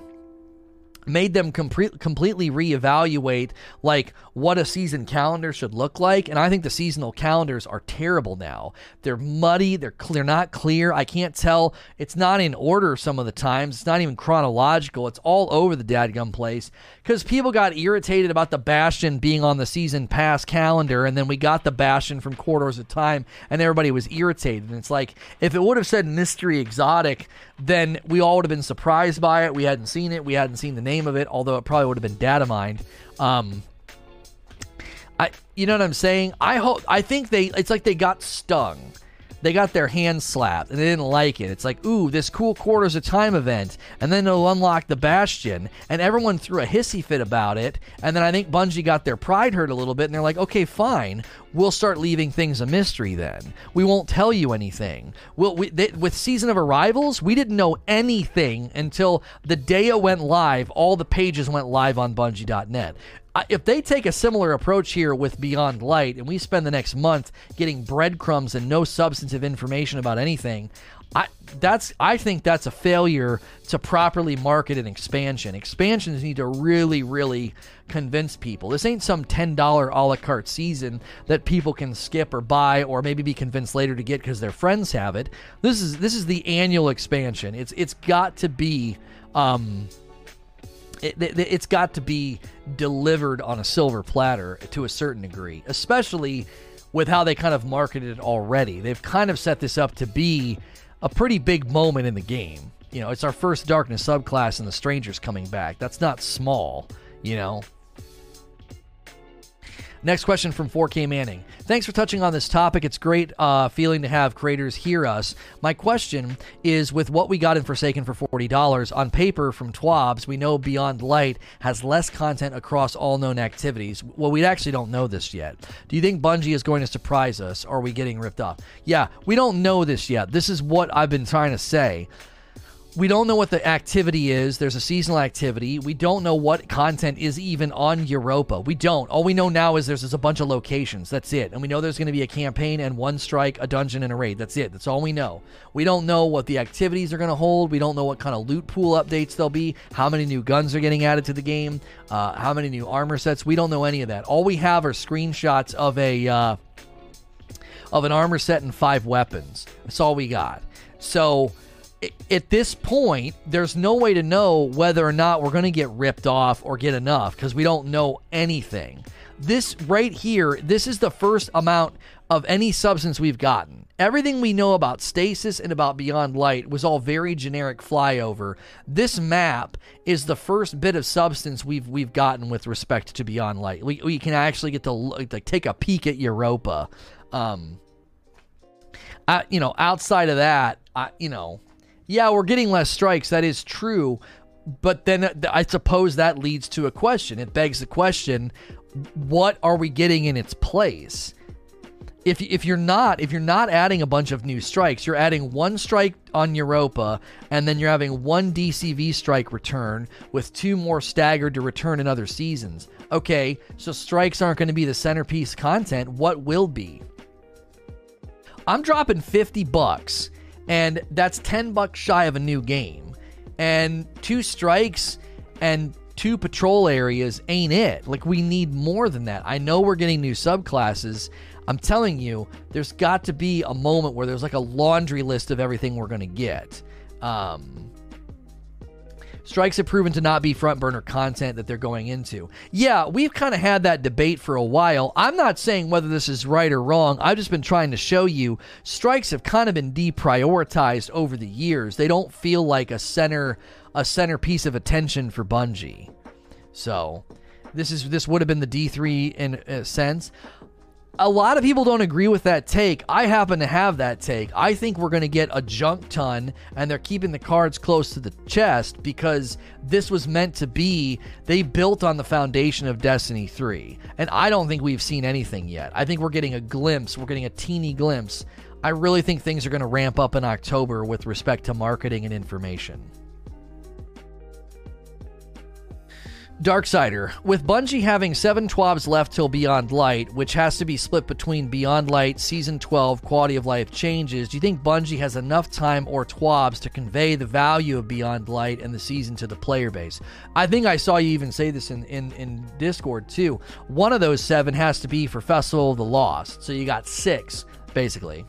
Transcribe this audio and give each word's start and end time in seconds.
made 1.08 1.34
them 1.34 1.52
complete, 1.52 2.00
completely 2.00 2.50
reevaluate 2.50 3.52
like 3.84 4.14
what 4.34 4.58
a 4.58 4.66
season 4.66 5.06
calendar 5.06 5.54
should 5.54 5.74
look 5.74 6.00
like 6.00 6.28
and 6.28 6.38
i 6.38 6.50
think 6.50 6.64
the 6.64 6.70
seasonal 6.70 7.12
calendars 7.12 7.66
are 7.66 7.82
terrible 7.82 8.36
now. 8.36 8.74
They're 9.02 9.18
muddy 9.18 9.76
they're 9.76 9.92
clear 9.92 10.24
not 10.24 10.52
clear 10.52 10.92
i 10.92 11.04
can't 11.04 11.36
tell 11.36 11.74
it's 11.98 12.16
not 12.16 12.42
in 12.42 12.54
order 12.54 12.96
some 12.96 13.20
of 13.20 13.26
the 13.26 13.32
times 13.32 13.76
it's 13.76 13.86
not 13.86 14.02
even 14.02 14.16
chronological 14.16 15.08
it's 15.08 15.20
all 15.20 15.48
over 15.52 15.76
the 15.76 15.84
dadgum 15.84 16.34
place 16.34 16.72
because 17.04 17.24
people 17.24 17.52
got 17.52 17.78
irritated 17.78 18.32
about 18.32 18.52
the 18.52 18.58
bastion 18.58 19.20
being 19.20 19.44
on 19.44 19.58
the 19.58 19.66
season 19.66 20.08
pass 20.08 20.44
calendar 20.46 21.06
and 21.06 21.18
then 21.18 21.28
we 21.28 21.38
got 21.38 21.64
the 21.64 21.72
bastion 21.72 22.20
from 22.20 22.36
Corridors 22.36 22.80
of 22.80 22.88
Time 22.88 23.26
and 23.50 23.62
everybody 23.62 23.92
was 23.92 24.12
irritated 24.12 24.70
and 24.70 24.78
it's 24.78 24.92
like 24.92 25.16
if 25.40 25.54
it 25.56 25.62
would 25.62 25.78
have 25.78 25.88
said 25.88 26.06
mystery 26.06 26.60
exotic 26.60 27.28
then 27.60 28.00
we 28.08 28.22
all 28.22 28.38
would 28.38 28.46
have 28.46 28.50
been 28.50 28.62
surprised 28.62 29.22
by 29.22 29.46
it 29.46 29.54
we 29.54 29.64
hadn't 29.64 29.88
seen 29.88 30.12
it 30.12 30.26
we 30.26 30.34
hadn't 30.34 30.58
seen 30.58 30.76
the 30.76 30.82
name 30.82 31.08
of 31.08 31.16
it, 31.16 31.28
although 31.28 31.58
it 31.58 31.64
probably 31.64 31.86
would 31.86 31.98
have 31.98 32.04
been 32.04 32.18
data 32.18 32.46
mined. 32.46 32.84
Um, 33.20 33.64
I, 35.20 35.32
you 35.56 35.66
know 35.66 35.74
what 35.74 35.82
I'm 35.82 35.94
saying? 35.94 36.34
I 36.42 36.58
hope. 36.58 36.84
I 36.90 37.02
think 37.02 37.30
they. 37.30 37.46
It's 37.46 37.70
like 37.70 37.84
they 37.84 37.96
got 37.96 38.22
stung 38.22 38.92
they 39.46 39.54
got 39.54 39.74
their 39.74 39.88
hands 39.88 40.24
slapped 40.24 40.72
and 40.72 40.80
they 40.80 40.86
didn't 40.86 41.06
like 41.06 41.40
it. 41.40 41.52
It's 41.52 41.64
like, 41.64 41.86
ooh, 41.86 42.10
this 42.10 42.32
cool 42.32 42.56
Corridors 42.56 42.96
of 42.96 43.04
Time 43.04 43.36
event, 43.36 43.78
and 44.02 44.12
then 44.12 44.26
they'll 44.26 44.50
unlock 44.50 44.88
the 44.88 44.96
Bastion, 44.96 45.70
and 45.88 46.02
everyone 46.02 46.40
threw 46.40 46.64
a 46.64 46.66
hissy 46.66 47.06
fit 47.06 47.22
about 47.22 47.60
it. 47.60 47.78
And 48.02 48.16
then 48.16 48.24
I 48.24 48.32
think 48.32 48.50
Bungie 48.50 48.84
got 48.84 49.06
their 49.06 49.18
pride 49.18 49.54
hurt 49.54 49.70
a 49.70 49.76
little 49.76 49.94
bit, 49.94 50.06
and 50.06 50.16
they're 50.16 50.22
like, 50.24 50.38
okay, 50.38 50.66
fine, 50.66 51.24
we'll 51.56 51.72
start 51.72 51.98
leaving 51.98 52.30
things 52.30 52.62
a 52.62 52.66
mystery 52.66 53.16
then. 53.16 53.54
We 53.74 53.84
won't 53.84 54.10
tell 54.10 54.32
you 54.32 54.54
anything. 54.54 55.14
We'll, 55.36 55.56
we, 55.56 55.70
they, 55.70 55.88
with 55.88 56.14
Season 56.14 56.50
of 56.50 56.58
Arrivals, 56.58 57.22
we 57.22 57.34
didn't 57.34 57.56
know 57.56 57.78
anything 57.88 58.70
until 58.76 59.24
the 59.44 59.56
day 59.56 59.88
it 59.88 60.02
went 60.02 60.22
live. 60.22 60.70
All 60.72 60.96
the 60.96 61.06
pages 61.06 61.50
went 61.50 61.68
live 61.68 61.98
on 61.98 62.14
Bungie.net 62.14 62.96
if 63.50 63.66
they 63.66 63.82
take 63.82 64.06
a 64.06 64.12
similar 64.12 64.54
approach 64.54 64.94
here 64.94 65.14
with 65.14 65.42
Beyond 65.42 65.82
Light 65.82 66.16
and 66.16 66.28
we 66.28 66.38
spend 66.38 66.66
the 66.66 66.72
next 66.72 66.96
month 66.96 67.32
getting 67.58 67.84
breadcrumbs 67.84 68.56
and 68.56 68.70
no 68.70 68.84
substantive 68.84 69.44
information 69.44 70.00
about 70.00 70.18
anything, 70.18 70.70
I 71.14 71.28
that's 71.60 71.94
I 72.00 72.18
think 72.18 72.44
that's 72.44 72.66
a 72.66 72.72
failure 72.72 73.40
to 73.70 73.80
properly 73.80 74.36
market 74.36 74.78
an 74.78 74.88
expansion. 74.88 75.56
Expansions 75.56 76.24
need 76.24 76.38
to 76.38 76.46
really, 76.46 77.04
really 77.04 77.54
convince 77.88 78.36
people. 78.36 78.70
This 78.70 78.86
ain't 78.86 79.04
some 79.04 79.26
ten 79.26 79.56
dollar 79.56 79.90
a 79.90 80.02
la 80.02 80.16
carte 80.16 80.48
season 80.48 81.02
that 81.28 81.46
people 81.46 81.74
can 81.74 81.94
skip 81.96 82.34
or 82.34 82.42
buy 82.42 82.84
or 82.84 83.02
maybe 83.02 83.24
be 83.24 83.34
convinced 83.34 83.76
later 83.76 83.96
to 83.96 84.04
get 84.04 84.22
because 84.22 84.40
their 84.40 84.52
friends 84.52 84.92
have 84.92 85.16
it. 85.16 85.30
This 85.62 85.82
is 85.82 85.98
this 85.98 86.16
is 86.16 86.26
the 86.26 86.46
annual 86.46 86.90
expansion. 86.90 87.56
It's 87.56 87.74
it's 87.78 87.94
got 87.94 88.38
to 88.38 88.50
be 88.50 88.98
um, 89.34 89.88
it, 91.02 91.52
has 91.52 91.66
got 91.66 91.94
to 91.96 92.02
be 92.02 92.40
delivered 92.76 93.42
on 93.42 93.60
a 93.60 93.64
silver 93.64 94.04
platter 94.04 94.58
to 94.72 94.86
a 94.86 94.90
certain 94.90 95.22
degree, 95.22 95.64
especially 95.68 96.48
with 96.94 97.08
how 97.08 97.24
they 97.26 97.36
kind 97.36 97.54
of 97.54 97.66
marketed 97.66 98.18
it 98.18 98.20
already. 98.20 98.80
They've 98.80 99.02
kind 99.02 99.30
of 99.30 99.38
set 99.38 99.60
this 99.60 99.78
up 99.78 99.96
to 99.96 100.08
be 100.08 100.58
a 101.02 101.10
pretty 101.10 101.38
big 101.40 101.70
moment 101.70 102.08
in 102.08 102.14
the 102.14 102.22
game. 102.22 102.72
You 102.92 103.02
know, 103.02 103.10
it's 103.10 103.24
our 103.24 103.32
first 103.32 103.68
darkness 103.68 104.08
subclass 104.08 104.60
and 104.60 104.68
the 104.68 104.72
strangers 104.72 105.20
coming 105.20 105.46
back. 105.48 105.78
That's 105.80 106.00
not 106.00 106.22
small, 106.22 106.88
you 107.24 107.36
know. 107.36 107.62
Next 110.06 110.24
question 110.24 110.52
from 110.52 110.70
4K 110.70 111.10
Manning. 111.10 111.44
Thanks 111.64 111.88
for 111.88 111.92
touching 111.92 112.22
on 112.22 112.32
this 112.32 112.48
topic. 112.48 112.86
It's 112.86 113.00
great 113.00 113.34
uh, 113.40 113.70
feeling 113.70 114.04
to 114.04 114.08
have 114.08 114.36
creators 114.36 114.76
hear 114.76 115.04
us. 115.04 115.34
My 115.64 115.74
question 115.74 116.38
is 116.64 116.94
with 116.94 117.10
what 117.10 117.28
we 117.28 117.40
got 117.40 117.58
in 117.58 117.64
Forsaken 117.64 118.04
for 118.04 118.14
$40, 118.14 118.96
on 118.96 119.10
paper 119.10 119.52
from 119.52 119.74
TWABs, 119.74 120.28
we 120.28 120.38
know 120.38 120.60
Beyond 120.60 121.02
Light 121.02 121.40
has 121.62 121.84
less 121.84 122.12
content 122.12 122.54
across 122.54 122.96
all 122.96 123.18
known 123.18 123.40
activities. 123.40 124.04
Well, 124.04 124.30
we 124.30 124.46
actually 124.46 124.74
don't 124.74 124.92
know 124.92 125.08
this 125.08 125.34
yet. 125.34 125.56
Do 125.88 125.96
you 125.96 126.04
think 126.04 126.22
Bungie 126.22 126.54
is 126.54 126.62
going 126.62 126.82
to 126.82 126.88
surprise 126.88 127.42
us? 127.42 127.66
Or 127.66 127.78
are 127.78 127.82
we 127.82 127.92
getting 127.92 128.20
ripped 128.20 128.40
off? 128.40 128.60
Yeah, 128.84 129.08
we 129.26 129.34
don't 129.34 129.64
know 129.64 129.86
this 129.86 130.08
yet. 130.08 130.32
This 130.32 130.50
is 130.50 130.62
what 130.62 130.96
I've 130.96 131.10
been 131.10 131.26
trying 131.26 131.50
to 131.50 131.58
say 131.58 132.10
we 132.96 133.08
don't 133.08 133.28
know 133.28 133.36
what 133.36 133.50
the 133.50 133.66
activity 133.68 134.32
is. 134.32 134.58
There's 134.58 134.76
a 134.76 134.82
seasonal 134.82 135.20
activity. 135.20 135.80
We 135.80 135.94
don't 135.94 136.24
know 136.24 136.36
what 136.36 136.70
content 136.70 137.18
is 137.18 137.38
even 137.40 137.72
on 137.74 138.08
Europa. 138.08 138.62
We 138.62 138.76
don't. 138.76 139.10
All 139.10 139.24
we 139.24 139.34
know 139.34 139.50
now 139.50 139.76
is 139.76 139.86
there's, 139.86 140.02
there's 140.02 140.14
a 140.14 140.18
bunch 140.18 140.40
of 140.40 140.48
locations. 140.48 141.10
That's 141.10 141.34
it. 141.34 141.52
And 141.52 141.62
we 141.62 141.68
know 141.68 141.82
there's 141.82 141.98
going 141.98 142.06
to 142.06 142.14
be 142.14 142.22
a 142.22 142.28
campaign 142.28 142.80
and 142.80 142.96
one 142.96 143.18
strike, 143.18 143.58
a 143.60 143.68
dungeon, 143.68 144.04
and 144.04 144.14
a 144.14 144.16
raid. 144.16 144.38
That's 144.38 144.56
it. 144.56 144.72
That's 144.72 144.88
all 144.88 145.02
we 145.02 145.12
know. 145.12 145.42
We 145.74 145.84
don't 145.84 146.06
know 146.06 146.26
what 146.26 146.46
the 146.46 146.58
activities 146.60 147.12
are 147.12 147.18
going 147.18 147.30
to 147.30 147.36
hold. 147.36 147.72
We 147.72 147.80
don't 147.80 147.96
know 147.96 148.06
what 148.06 148.20
kind 148.20 148.34
of 148.34 148.48
loot 148.48 148.66
pool 148.68 149.02
updates 149.02 149.36
there'll 149.36 149.50
be, 149.50 149.76
how 149.92 150.08
many 150.10 150.26
new 150.26 150.42
guns 150.42 150.74
are 150.74 150.80
getting 150.80 151.04
added 151.04 151.26
to 151.26 151.34
the 151.34 151.42
game, 151.42 151.82
uh, 152.10 152.34
how 152.34 152.54
many 152.54 152.70
new 152.70 152.88
armor 152.88 153.18
sets. 153.18 153.46
We 153.46 153.56
don't 153.56 153.70
know 153.70 153.84
any 153.84 154.04
of 154.04 154.08
that. 154.08 154.24
All 154.24 154.44
we 154.46 154.56
have 154.58 154.86
are 154.86 154.94
screenshots 154.94 155.74
of 155.74 155.98
a 155.98 156.28
uh, 156.28 156.56
of 157.92 158.04
an 158.04 158.12
armor 158.12 158.40
set 158.40 158.62
and 158.62 158.74
five 158.74 159.06
weapons. 159.06 159.66
That's 159.84 160.00
all 160.00 160.16
we 160.16 160.28
got. 160.28 160.64
So 161.00 161.52
at 162.30 162.50
this 162.50 162.76
point, 162.76 163.36
there's 163.46 163.76
no 163.76 163.96
way 163.96 164.14
to 164.14 164.24
know 164.24 164.64
whether 164.64 165.06
or 165.06 165.14
not 165.14 165.42
we're 165.42 165.52
going 165.52 165.64
to 165.64 165.72
get 165.72 165.90
ripped 165.90 166.28
off 166.28 166.66
or 166.66 166.78
get 166.78 166.94
enough 166.94 167.36
because 167.36 167.56
we 167.56 167.64
don't 167.64 167.88
know 167.88 168.22
anything. 168.32 169.04
This 169.38 169.76
right 169.82 170.14
here, 170.14 170.58
this 170.64 170.88
is 170.88 171.00
the 171.00 171.12
first 171.12 171.50
amount 171.54 171.96
of 172.30 172.46
any 172.46 172.72
substance 172.72 173.20
we've 173.20 173.38
gotten. 173.38 173.86
Everything 174.00 174.42
we 174.42 174.54
know 174.54 174.74
about 174.74 175.02
stasis 175.02 175.60
and 175.60 175.72
about 175.72 175.98
Beyond 175.98 176.36
Light 176.36 176.70
was 176.70 176.84
all 176.84 177.00
very 177.00 177.36
generic 177.36 177.80
flyover. 177.80 178.56
This 178.88 179.20
map 179.20 179.78
is 180.06 180.26
the 180.26 180.36
first 180.36 180.80
bit 180.82 180.96
of 180.96 181.06
substance 181.06 181.64
we've 181.64 181.88
we've 181.88 182.14
gotten 182.14 182.50
with 182.50 182.68
respect 182.68 183.16
to 183.16 183.24
Beyond 183.24 183.62
Light. 183.62 183.86
We, 183.86 184.02
we 184.04 184.20
can 184.20 184.34
actually 184.34 184.72
get 184.72 184.84
to 184.84 184.92
like 184.92 185.46
take 185.46 185.66
a 185.66 185.74
peek 185.74 186.08
at 186.08 186.18
Europa. 186.18 186.90
Um, 187.32 187.80
I, 189.28 189.44
you 189.50 189.60
know, 189.60 189.74
outside 189.78 190.30
of 190.30 190.38
that, 190.38 190.80
I, 190.96 191.10
you 191.20 191.30
know, 191.30 191.62
yeah, 192.08 192.30
we're 192.30 192.44
getting 192.44 192.70
less 192.70 192.90
strikes. 192.90 193.30
That 193.30 193.44
is 193.44 193.64
true. 193.64 194.20
But 194.82 195.06
then 195.06 195.26
uh, 195.26 195.34
I 195.52 195.64
suppose 195.64 196.16
that 196.16 196.40
leads 196.40 196.68
to 196.70 196.88
a 196.88 196.92
question. 196.92 197.40
It 197.40 197.54
begs 197.54 197.80
the 197.80 197.86
question 197.86 198.52
what 199.14 199.58
are 199.62 199.76
we 199.76 199.90
getting 199.90 200.26
in 200.26 200.38
its 200.38 200.54
place? 200.54 201.34
If, 202.24 202.42
if 202.42 202.66
you're 202.66 202.78
not 202.78 203.20
if 203.20 203.32
you're 203.32 203.42
not 203.42 203.70
adding 203.70 204.02
a 204.02 204.08
bunch 204.08 204.32
of 204.32 204.46
new 204.46 204.60
strikes, 204.60 205.06
you're 205.06 205.16
adding 205.16 205.52
one 205.52 205.78
strike 205.78 206.16
on 206.34 206.56
Europa, 206.56 207.20
and 207.52 207.68
then 207.68 207.78
you're 207.78 207.90
having 207.90 208.24
one 208.24 208.52
DCV 208.52 209.14
strike 209.14 209.52
return 209.52 210.08
with 210.32 210.52
two 210.54 210.76
more 210.76 211.02
staggered 211.02 211.54
to 211.54 211.62
return 211.62 212.00
in 212.00 212.08
other 212.08 212.26
seasons. 212.26 212.88
Okay, 213.12 213.60
so 213.78 213.92
strikes 213.92 214.42
aren't 214.42 214.58
going 214.58 214.70
to 214.70 214.74
be 214.74 214.86
the 214.86 214.94
centerpiece 214.94 215.54
content. 215.54 216.10
What 216.10 216.42
will 216.42 216.68
be? 216.68 217.04
I'm 218.66 218.82
dropping 218.82 219.22
50 219.22 219.64
bucks 219.66 220.32
and 220.68 221.02
that's 221.12 221.40
10 221.40 221.74
bucks 221.74 222.00
shy 222.00 222.26
of 222.26 222.36
a 222.36 222.40
new 222.40 222.62
game. 222.62 223.16
And 223.58 224.06
two 224.22 224.44
strikes 224.44 225.20
and 225.62 225.96
two 226.16 226.38
patrol 226.38 226.88
areas 226.88 227.42
ain't 227.48 227.74
it. 227.74 228.08
Like, 228.08 228.26
we 228.26 228.42
need 228.42 228.74
more 228.74 229.10
than 229.10 229.26
that. 229.26 229.44
I 229.46 229.58
know 229.58 229.82
we're 229.82 229.96
getting 229.96 230.22
new 230.22 230.34
subclasses. 230.34 231.30
I'm 231.68 231.78
telling 231.78 232.20
you, 232.20 232.48
there's 232.72 232.92
got 232.92 233.24
to 233.26 233.34
be 233.34 233.64
a 233.64 233.74
moment 233.74 234.14
where 234.16 234.28
there's 234.28 234.44
like 234.44 234.54
a 234.54 234.60
laundry 234.60 235.24
list 235.24 235.52
of 235.52 235.60
everything 235.60 235.96
we're 235.96 236.08
going 236.08 236.20
to 236.22 236.28
get. 236.28 236.82
Um, 237.22 237.92
strikes 239.46 239.78
have 239.78 239.86
proven 239.86 240.12
to 240.14 240.22
not 240.22 240.42
be 240.42 240.54
front 240.54 240.82
burner 240.82 241.02
content 241.02 241.56
that 241.56 241.66
they're 241.68 241.78
going 241.78 242.08
into. 242.08 242.50
Yeah, 242.72 243.08
we've 243.08 243.34
kind 243.34 243.56
of 243.56 243.62
had 243.62 243.84
that 243.84 244.02
debate 244.02 244.42
for 244.42 244.56
a 244.56 244.64
while. 244.64 245.14
I'm 245.16 245.38
not 245.38 245.58
saying 245.58 245.90
whether 245.90 246.10
this 246.10 246.28
is 246.28 246.46
right 246.46 246.72
or 246.72 246.84
wrong. 246.84 247.18
I've 247.22 247.38
just 247.38 247.52
been 247.52 247.62
trying 247.62 247.92
to 247.92 247.98
show 247.98 248.26
you 248.26 248.60
strikes 248.84 249.32
have 249.32 249.44
kind 249.44 249.70
of 249.70 249.76
been 249.76 249.94
deprioritized 249.94 251.10
over 251.12 251.38
the 251.38 251.48
years. 251.48 251.96
They 251.96 252.10
don't 252.10 252.34
feel 252.34 252.66
like 252.66 252.92
a 252.92 253.00
center 253.00 253.58
a 253.94 254.04
centerpiece 254.04 254.66
of 254.66 254.76
attention 254.76 255.30
for 255.30 255.46
Bungie. 255.46 256.14
So, 256.74 257.24
this 257.74 257.92
is 257.92 258.10
this 258.10 258.28
would 258.28 258.42
have 258.42 258.48
been 258.48 258.60
the 258.60 258.68
D3 258.68 259.34
in 259.36 259.54
a 259.68 259.86
sense 259.86 260.32
a 261.20 261.30
lot 261.30 261.58
of 261.58 261.64
people 261.64 261.84
don't 261.84 262.02
agree 262.02 262.28
with 262.28 262.44
that 262.44 262.68
take. 262.68 263.04
I 263.08 263.26
happen 263.26 263.60
to 263.60 263.68
have 263.68 263.98
that 263.98 264.20
take. 264.20 264.50
I 264.56 264.74
think 264.74 264.98
we're 264.98 265.10
going 265.10 265.22
to 265.22 265.28
get 265.28 265.50
a 265.52 265.62
junk 265.62 266.10
ton, 266.10 266.54
and 266.76 266.90
they're 266.90 266.98
keeping 266.98 267.32
the 267.32 267.40
cards 267.40 267.78
close 267.78 268.12
to 268.12 268.20
the 268.20 268.34
chest 268.48 269.02
because 269.02 269.58
this 269.84 270.12
was 270.12 270.28
meant 270.28 270.56
to 270.56 270.68
be. 270.68 271.20
They 271.46 271.62
built 271.62 272.04
on 272.04 272.18
the 272.18 272.24
foundation 272.24 272.88
of 272.88 273.02
Destiny 273.02 273.48
3. 273.48 273.98
And 274.18 274.30
I 274.30 274.50
don't 274.50 274.68
think 274.68 274.82
we've 274.82 275.02
seen 275.02 275.26
anything 275.26 275.68
yet. 275.68 275.92
I 275.96 276.06
think 276.06 276.20
we're 276.20 276.30
getting 276.30 276.56
a 276.56 276.62
glimpse, 276.62 277.18
we're 277.18 277.26
getting 277.26 277.46
a 277.46 277.50
teeny 277.50 277.94
glimpse. 277.94 278.46
I 278.84 278.90
really 278.90 279.22
think 279.22 279.42
things 279.42 279.66
are 279.66 279.72
going 279.72 279.82
to 279.82 279.88
ramp 279.88 280.20
up 280.20 280.36
in 280.36 280.44
October 280.44 281.04
with 281.04 281.26
respect 281.26 281.64
to 281.66 281.74
marketing 281.74 282.26
and 282.26 282.34
information. 282.34 283.02
Darksider, 286.62 287.34
with 287.44 287.68
Bungie 287.68 288.02
having 288.02 288.34
seven 288.34 288.70
TWABs 288.70 289.10
left 289.10 289.34
till 289.34 289.50
Beyond 289.50 289.92
Light, 289.92 290.34
which 290.34 290.54
has 290.54 290.78
to 290.78 290.86
be 290.86 290.96
split 290.96 291.28
between 291.28 291.68
Beyond 291.68 292.10
Light, 292.10 292.40
Season 292.40 292.80
12, 292.80 293.22
quality 293.22 293.58
of 293.58 293.66
life 293.66 293.92
changes, 293.92 294.48
do 294.48 294.56
you 294.56 294.62
think 294.62 294.82
Bungie 294.82 295.18
has 295.18 295.36
enough 295.36 295.70
time 295.70 296.08
or 296.08 296.26
TWABs 296.26 296.80
to 296.80 296.90
convey 296.90 297.36
the 297.36 297.46
value 297.46 297.98
of 297.98 298.08
Beyond 298.08 298.48
Light 298.48 298.82
and 298.82 298.94
the 298.94 299.00
season 299.00 299.36
to 299.36 299.48
the 299.48 299.56
player 299.56 299.92
base? 299.92 300.22
I 300.56 300.66
think 300.66 300.86
I 300.86 300.96
saw 300.96 301.18
you 301.18 301.30
even 301.32 301.52
say 301.52 301.72
this 301.72 301.92
in, 301.92 302.06
in, 302.06 302.32
in 302.34 302.66
Discord 302.78 303.28
too. 303.28 303.60
One 303.88 304.14
of 304.14 304.22
those 304.22 304.40
seven 304.40 304.74
has 304.76 305.02
to 305.02 305.10
be 305.10 305.28
for 305.28 305.42
Festival 305.42 305.92
of 305.92 305.98
the 305.98 306.06
Lost. 306.06 306.64
So 306.64 306.72
you 306.72 306.86
got 306.86 307.06
six, 307.06 307.66
basically. 307.94 308.46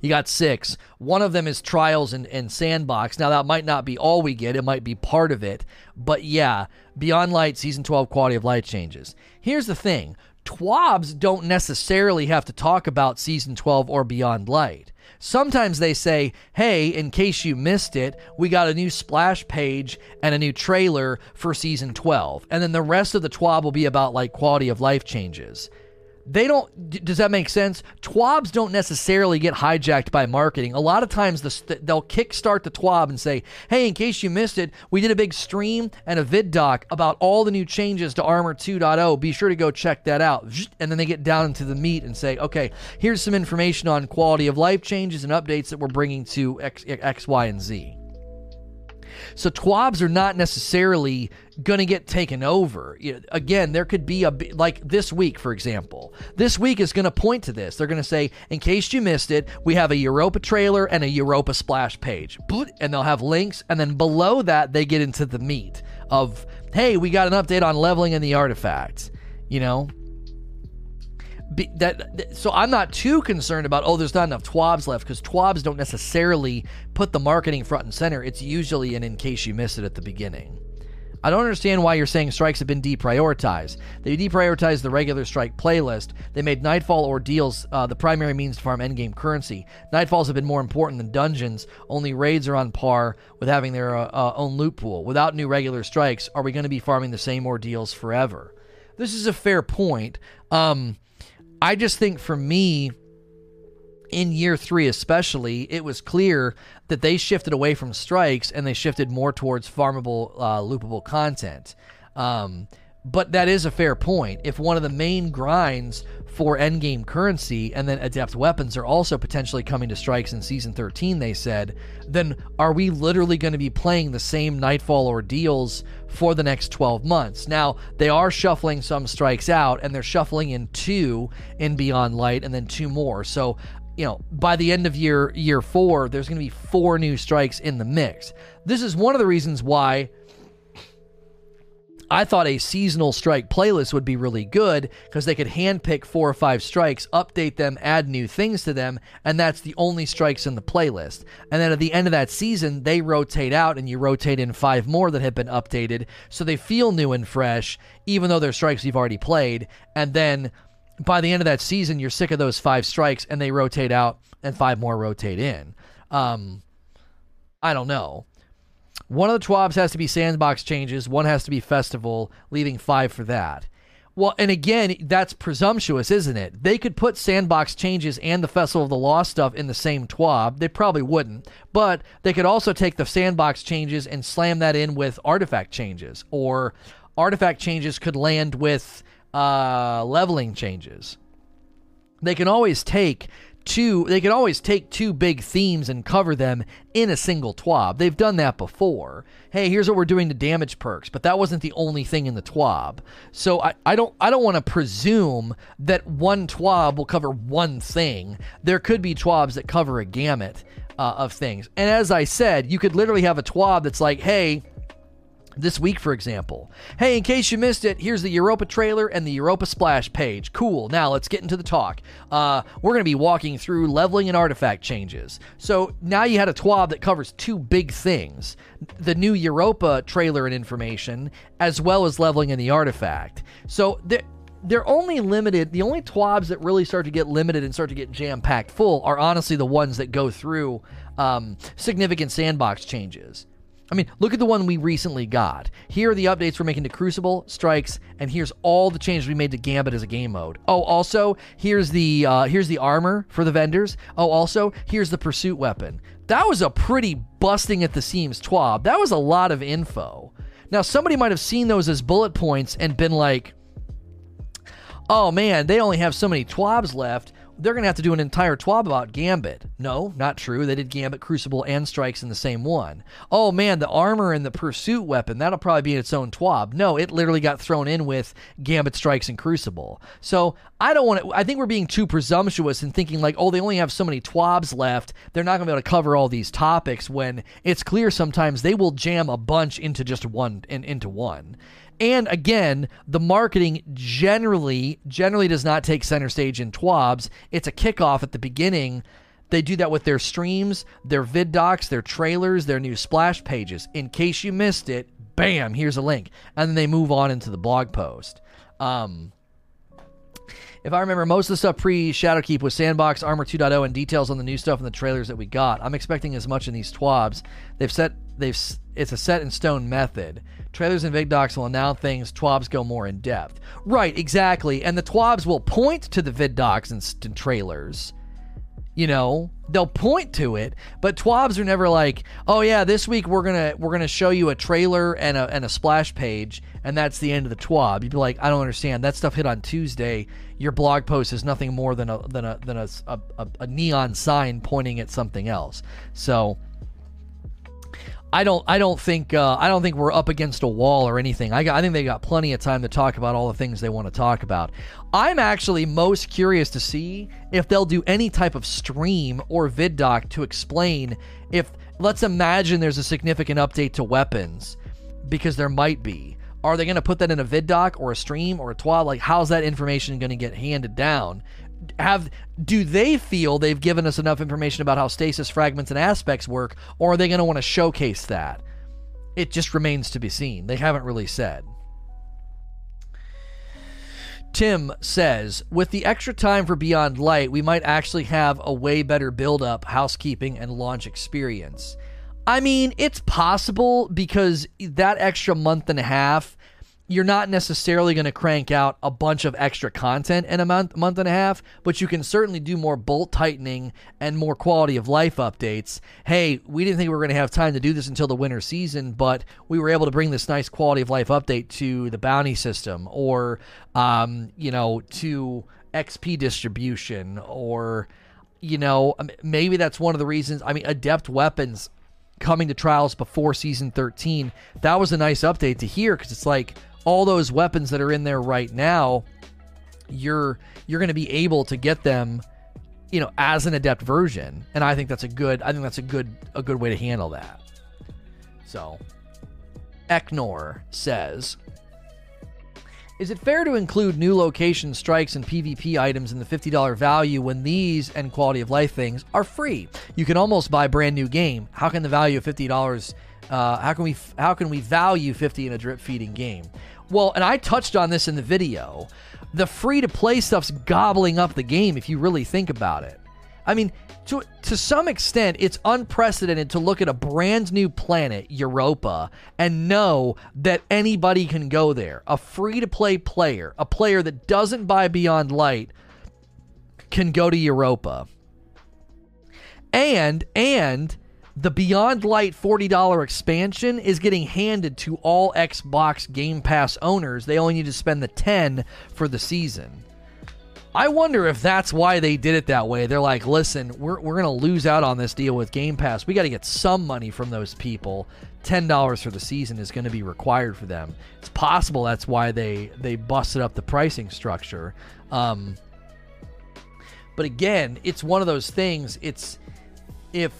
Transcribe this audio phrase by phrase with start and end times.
[0.00, 0.76] You got six.
[0.98, 3.18] One of them is Trials and, and Sandbox.
[3.18, 5.64] Now, that might not be all we get, it might be part of it.
[5.96, 9.14] But yeah, Beyond Light, Season 12 quality of life changes.
[9.40, 14.92] Here's the thing TWABs don't necessarily have to talk about Season 12 or Beyond Light.
[15.18, 19.98] Sometimes they say, hey, in case you missed it, we got a new splash page
[20.22, 22.46] and a new trailer for season 12.
[22.50, 25.70] And then the rest of the TWAB will be about like quality of life changes
[26.26, 27.82] they don't does that make sense?
[28.02, 30.74] Twabs don't necessarily get hijacked by marketing.
[30.74, 34.30] A lot of times the, they'll kickstart the twab and say hey in case you
[34.30, 37.64] missed it we did a big stream and a vid doc about all the new
[37.64, 40.44] changes to armor 2.0 be sure to go check that out.
[40.80, 44.06] And then they get down into the meat and say okay here's some information on
[44.06, 47.96] quality of life changes and updates that we're bringing to x, x y and z
[49.34, 51.30] so TWABs are not necessarily
[51.62, 52.98] going to get taken over.
[53.32, 56.12] Again, there could be a like this week, for example.
[56.36, 57.76] This week is going to point to this.
[57.76, 61.02] They're going to say, in case you missed it, we have a Europa trailer and
[61.02, 62.38] a Europa splash page,
[62.80, 66.96] and they'll have links, and then below that they get into the meat of, hey,
[66.96, 69.10] we got an update on leveling in the artifacts.
[69.48, 69.88] You know,
[71.54, 75.22] be, that so I'm not too concerned about oh there's not enough TWABs left because
[75.22, 78.22] TWABs don't necessarily put the marketing front and center.
[78.22, 80.58] It's usually an in case you missed it at the beginning.
[81.22, 83.78] I don't understand why you're saying strikes have been deprioritized.
[84.02, 86.10] They deprioritized the regular strike playlist.
[86.34, 89.66] They made Nightfall ordeals uh, the primary means to farm endgame currency.
[89.92, 91.66] Nightfalls have been more important than dungeons.
[91.88, 95.04] Only raids are on par with having their uh, uh, own loot pool.
[95.04, 98.54] Without new regular strikes, are we going to be farming the same ordeals forever?
[98.96, 100.18] This is a fair point.
[100.50, 100.96] Um,
[101.60, 102.90] I just think for me,
[104.10, 106.54] in year three especially, it was clear
[106.88, 111.74] that they shifted away from strikes and they shifted more towards farmable, uh, loopable content.
[112.14, 112.68] Um,
[113.06, 114.40] but that is a fair point.
[114.42, 119.16] If one of the main grinds for endgame currency and then adept weapons are also
[119.16, 121.76] potentially coming to strikes in season 13, they said,
[122.08, 126.72] then are we literally going to be playing the same Nightfall ordeals for the next
[126.72, 127.46] 12 months?
[127.46, 132.44] Now, they are shuffling some strikes out and they're shuffling in two in Beyond Light
[132.44, 133.22] and then two more.
[133.22, 133.56] So,
[133.96, 137.16] you know, by the end of year year 4, there's going to be four new
[137.16, 138.32] strikes in the mix.
[138.66, 140.10] This is one of the reasons why
[142.10, 146.28] I thought a seasonal strike playlist would be really good because they could handpick four
[146.28, 150.46] or five strikes, update them, add new things to them, and that's the only strikes
[150.46, 151.24] in the playlist.
[151.50, 154.52] And then at the end of that season, they rotate out and you rotate in
[154.52, 158.52] five more that have been updated so they feel new and fresh, even though they're
[158.52, 159.66] strikes you've already played.
[159.96, 160.52] And then
[161.00, 163.92] by the end of that season, you're sick of those five strikes and they rotate
[163.92, 165.74] out and five more rotate in.
[166.12, 166.62] Um,
[167.62, 168.26] I don't know.
[169.08, 172.76] One of the TWABs has to be sandbox changes, one has to be festival, leaving
[172.78, 173.68] five for that.
[174.16, 176.62] Well, and again, that's presumptuous, isn't it?
[176.62, 180.06] They could put sandbox changes and the Festival of the Lost stuff in the same
[180.06, 180.58] TWAB.
[180.58, 181.46] They probably wouldn't.
[181.74, 186.24] But they could also take the sandbox changes and slam that in with artifact changes.
[186.30, 186.72] Or
[187.18, 189.02] artifact changes could land with
[189.34, 191.18] uh, leveling changes.
[192.22, 193.28] They can always take
[193.66, 197.98] two they can always take two big themes and cover them in a single twab.
[197.98, 199.26] They've done that before.
[199.50, 202.34] Hey here's what we're doing to damage perks but that wasn't the only thing in
[202.34, 202.98] the twab.
[203.32, 207.80] So i, I don't i don't want to presume that one twab will cover one
[207.80, 208.38] thing.
[208.62, 210.64] There could be twabs that cover a gamut
[210.98, 211.68] uh, of things.
[211.76, 214.62] And as i said you could literally have a twab that's like hey
[215.58, 216.70] This week, for example.
[216.98, 220.52] Hey, in case you missed it, here's the Europa trailer and the Europa splash page.
[220.52, 220.90] Cool.
[220.90, 222.02] Now let's get into the talk.
[222.30, 225.40] Uh, we're going to be walking through leveling and artifact changes.
[225.56, 228.56] So now you had a TWAB that covers two big things
[229.00, 233.42] the new Europa trailer and information, as well as leveling and the artifact.
[233.66, 234.22] So they're,
[234.64, 235.72] they're only limited.
[235.72, 238.70] The only TWABs that really start to get limited and start to get jam packed
[238.70, 240.82] full are honestly the ones that go through
[241.16, 243.46] um, significant sandbox changes.
[243.90, 245.70] I mean, look at the one we recently got.
[245.88, 249.34] Here are the updates we're making to Crucible, Strikes, and here's all the changes we
[249.34, 250.58] made to Gambit as a game mode.
[250.66, 253.96] Oh, also here's the uh, here's the armor for the vendors.
[254.18, 256.00] Oh, also here's the pursuit weapon.
[256.26, 258.82] That was a pretty busting at the seams twab.
[258.82, 260.32] That was a lot of info.
[260.72, 263.54] Now somebody might have seen those as bullet points and been like,
[265.08, 268.12] "Oh man, they only have so many twabs left they're going to have to do
[268.12, 269.64] an entire twab about Gambit.
[269.78, 270.66] No, not true.
[270.66, 273.02] They did Gambit, Crucible, and Strikes in the same one.
[273.30, 276.74] Oh man, the armor and the pursuit weapon, that'll probably be in its own twab.
[276.74, 280.00] No, it literally got thrown in with Gambit, Strikes, and Crucible.
[280.20, 283.50] So I don't want to, I think we're being too presumptuous in thinking like, oh,
[283.50, 285.14] they only have so many twabs left.
[285.32, 288.62] They're not going to be able to cover all these topics when it's clear sometimes
[288.62, 291.56] they will jam a bunch into just one, in, into one.
[291.98, 297.28] And again, the marketing generally generally does not take center stage in TWABs.
[297.50, 299.02] It's a kickoff at the beginning.
[299.50, 303.88] They do that with their streams, their vid docs, their trailers, their new splash pages.
[303.94, 306.30] In case you missed it, bam, here's a link.
[306.56, 308.40] And then they move on into the blog post.
[308.80, 309.32] Um,
[310.86, 314.30] if I remember, most of the stuff pre Shadowkeep was Sandbox, Armor 2.0, and details
[314.30, 315.82] on the new stuff in the trailers that we got.
[315.82, 317.42] I'm expecting as much in these TWABs.
[317.78, 318.56] They've set they've
[318.94, 320.42] it's a set in stone method.
[320.76, 322.30] Trailers and vid docs will announce things.
[322.30, 323.60] TWABs go more in depth.
[323.86, 324.84] Right, exactly.
[324.84, 328.12] And the TWABs will point to the vid docs and, and trailers.
[328.94, 333.26] You know, they'll point to it, but TWABs are never like, "Oh yeah, this week
[333.26, 336.94] we're gonna we're gonna show you a trailer and a and a splash page, and
[336.94, 339.02] that's the end of the TWAB." You'd be like, "I don't understand.
[339.02, 340.26] That stuff hit on Tuesday.
[340.58, 344.14] Your blog post is nothing more than a than a than a, a, a neon
[344.14, 346.58] sign pointing at something else." So
[348.36, 351.18] I don't I don't think uh, I don't think we're up against a wall or
[351.18, 351.54] anything.
[351.54, 353.80] I, got, I think they got plenty of time to talk about all the things
[353.80, 354.72] they want to talk about.
[355.14, 359.96] I'm actually most curious to see if they'll do any type of stream or vid
[359.96, 361.16] doc to explain
[361.50, 364.76] if let's imagine there's a significant update to weapons
[365.30, 366.36] because there might be.
[366.62, 368.74] Are they going to put that in a vid doc or a stream or a
[368.74, 369.06] twab?
[369.06, 371.42] Like, how's that information going to get handed down?
[371.98, 372.30] Have
[372.62, 376.76] do they feel they've given us enough information about how stasis fragments and aspects work
[376.98, 378.62] or are they going to want to showcase that?
[379.36, 380.66] It just remains to be seen.
[380.66, 381.64] They haven't really said.
[384.56, 389.02] Tim says, with the extra time for Beyond Light, we might actually have a way
[389.02, 391.94] better build up, housekeeping, and launch experience.
[392.46, 396.56] I mean, it's possible because that extra month and a half
[397.08, 400.96] you're not necessarily going to crank out a bunch of extra content in a month,
[400.96, 404.96] month and a half, but you can certainly do more bolt tightening and more quality
[404.96, 406.00] of life updates.
[406.24, 408.34] Hey, we didn't think we were going to have time to do this until the
[408.34, 412.10] winter season, but we were able to bring this nice quality of life update to
[412.10, 413.60] the bounty system or,
[413.94, 415.64] um, you know, to
[415.94, 418.08] XP distribution or,
[418.60, 420.60] you know, um, maybe that's one of the reasons.
[420.66, 421.88] I mean, adept weapons
[422.40, 426.44] coming to trials before season 13 that was a nice update to hear because it's
[426.44, 426.74] like
[427.06, 429.24] all those weapons that are in there right now,
[430.10, 432.42] you're you're going to be able to get them,
[433.10, 435.98] you know, as an adept version, and I think that's a good I think that's
[435.98, 437.62] a good a good way to handle that.
[438.66, 438.98] So,
[440.10, 441.56] Eknor says.
[443.18, 447.40] Is it fair to include new location strikes and PvP items in the $50 value
[447.40, 449.88] when these and quality of life things are free?
[450.16, 451.66] You can almost buy a brand new game.
[451.70, 453.14] How can the value of $50
[453.50, 456.64] uh, how can we how can we value 50 in a drip feeding game?
[457.10, 459.08] Well, and I touched on this in the video.
[459.54, 463.20] The free to play stuff's gobbling up the game if you really think about it.
[463.66, 463.92] I mean,
[464.26, 469.88] to to some extent, it's unprecedented to look at a brand new planet, Europa, and
[469.88, 472.22] know that anybody can go there.
[472.26, 475.90] A free to play player, a player that doesn't buy Beyond Light,
[477.10, 478.26] can go to Europa.
[479.92, 481.16] And and
[481.56, 487.46] the Beyond Light $40 expansion is getting handed to all Xbox Game Pass owners.
[487.46, 490.04] They only need to spend the 10 for the season.
[490.94, 493.06] I wonder if that's why they did it that way.
[493.06, 496.26] They're like, listen, we're, we're going to lose out on this deal with Game Pass.
[496.26, 498.26] We got to get some money from those people.
[498.64, 501.14] $10 for the season is going to be required for them.
[501.38, 504.94] It's possible that's why they, they busted up the pricing structure.
[505.30, 505.76] Um,
[507.36, 509.18] but again, it's one of those things.
[509.22, 509.58] It's
[510.32, 510.52] if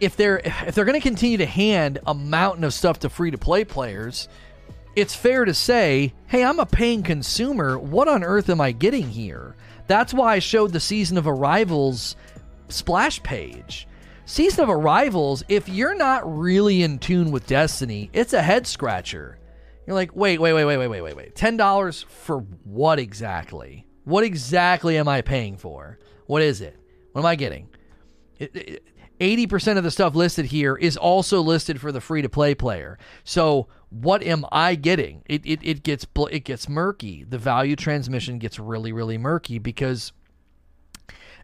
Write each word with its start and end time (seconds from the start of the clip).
if 0.00 0.16
they're 0.16 0.40
if 0.44 0.74
they're 0.74 0.84
going 0.84 1.00
to 1.00 1.08
continue 1.08 1.38
to 1.38 1.46
hand 1.46 1.98
a 2.06 2.14
mountain 2.14 2.64
of 2.64 2.74
stuff 2.74 3.00
to 3.00 3.08
free 3.08 3.30
to 3.30 3.38
play 3.38 3.64
players, 3.64 4.28
it's 4.94 5.14
fair 5.14 5.44
to 5.44 5.54
say, 5.54 6.12
hey, 6.26 6.44
I'm 6.44 6.58
a 6.58 6.66
paying 6.66 7.02
consumer. 7.02 7.78
What 7.78 8.08
on 8.08 8.24
earth 8.24 8.48
am 8.48 8.60
I 8.60 8.72
getting 8.72 9.08
here? 9.08 9.56
That's 9.86 10.14
why 10.14 10.34
I 10.34 10.38
showed 10.40 10.72
the 10.72 10.80
season 10.80 11.18
of 11.18 11.26
arrivals 11.26 12.16
splash 12.68 13.22
page. 13.22 13.86
Season 14.24 14.64
of 14.64 14.70
Arrivals, 14.70 15.44
if 15.48 15.68
you're 15.68 15.94
not 15.94 16.38
really 16.38 16.82
in 16.82 16.98
tune 16.98 17.30
with 17.30 17.46
Destiny, 17.46 18.10
it's 18.12 18.32
a 18.32 18.42
head 18.42 18.66
scratcher. 18.66 19.38
You're 19.86 19.94
like, 19.94 20.16
wait, 20.16 20.40
wait, 20.40 20.52
wait, 20.52 20.64
wait, 20.64 20.76
wait, 20.78 20.88
wait, 20.88 21.00
wait, 21.00 21.16
wait. 21.16 21.34
$10 21.36 22.04
for 22.06 22.38
what 22.64 22.98
exactly? 22.98 23.86
What 24.02 24.24
exactly 24.24 24.98
am 24.98 25.06
I 25.06 25.22
paying 25.22 25.56
for? 25.56 26.00
What 26.26 26.42
is 26.42 26.60
it? 26.60 26.76
What 27.12 27.20
am 27.20 27.26
I 27.26 27.36
getting? 27.36 27.68
It, 28.40 28.56
it, 28.56 28.82
80% 29.20 29.78
of 29.78 29.84
the 29.84 29.90
stuff 29.90 30.14
listed 30.14 30.46
here 30.46 30.76
is 30.76 30.96
also 30.96 31.40
listed 31.40 31.80
for 31.80 31.92
the 31.92 32.00
free 32.00 32.22
to 32.22 32.28
play 32.28 32.54
player. 32.54 32.98
So, 33.24 33.68
what 33.90 34.22
am 34.22 34.44
I 34.50 34.74
getting? 34.74 35.22
It, 35.26 35.42
it, 35.46 35.60
it 35.62 35.82
gets 35.82 36.06
it 36.30 36.40
gets 36.40 36.68
murky. 36.68 37.24
The 37.24 37.38
value 37.38 37.76
transmission 37.76 38.38
gets 38.38 38.58
really 38.58 38.92
really 38.92 39.16
murky 39.16 39.58
because 39.58 40.12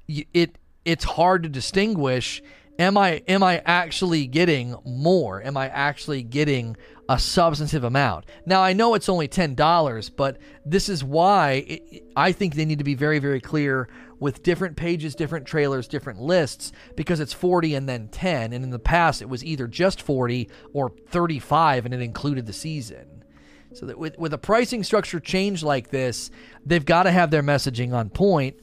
it 0.08 0.58
it's 0.84 1.04
hard 1.04 1.44
to 1.44 1.48
distinguish 1.48 2.42
am 2.78 2.96
I 2.96 3.22
am 3.28 3.42
I 3.42 3.62
actually 3.64 4.26
getting 4.26 4.76
more? 4.84 5.42
Am 5.42 5.56
I 5.56 5.68
actually 5.68 6.22
getting 6.22 6.76
a 7.08 7.18
substantive 7.18 7.84
amount? 7.84 8.26
Now 8.46 8.62
I 8.62 8.72
know 8.72 8.94
it's 8.94 9.08
only 9.08 9.28
ten 9.28 9.54
dollars, 9.54 10.10
but 10.10 10.38
this 10.64 10.88
is 10.88 11.04
why 11.04 11.64
it, 11.66 12.04
I 12.16 12.32
think 12.32 12.54
they 12.54 12.64
need 12.64 12.78
to 12.78 12.84
be 12.84 12.94
very 12.94 13.18
very 13.18 13.40
clear 13.40 13.88
with 14.22 14.44
different 14.44 14.76
pages, 14.76 15.16
different 15.16 15.44
trailers, 15.44 15.88
different 15.88 16.20
lists 16.20 16.70
because 16.94 17.18
it's 17.18 17.32
40 17.32 17.74
and 17.74 17.88
then 17.88 18.06
10 18.06 18.52
and 18.52 18.64
in 18.64 18.70
the 18.70 18.78
past 18.78 19.20
it 19.20 19.28
was 19.28 19.44
either 19.44 19.66
just 19.66 20.00
40 20.00 20.48
or 20.72 20.92
35 21.08 21.84
and 21.84 21.92
it 21.92 22.00
included 22.00 22.46
the 22.46 22.52
season. 22.52 23.24
So 23.74 23.86
that 23.86 23.98
with 23.98 24.16
with 24.18 24.32
a 24.32 24.38
pricing 24.38 24.84
structure 24.84 25.18
change 25.18 25.64
like 25.64 25.88
this, 25.88 26.30
they've 26.64 26.84
got 26.84 27.02
to 27.02 27.10
have 27.10 27.32
their 27.32 27.42
messaging 27.42 27.92
on 27.92 28.10
point 28.10 28.60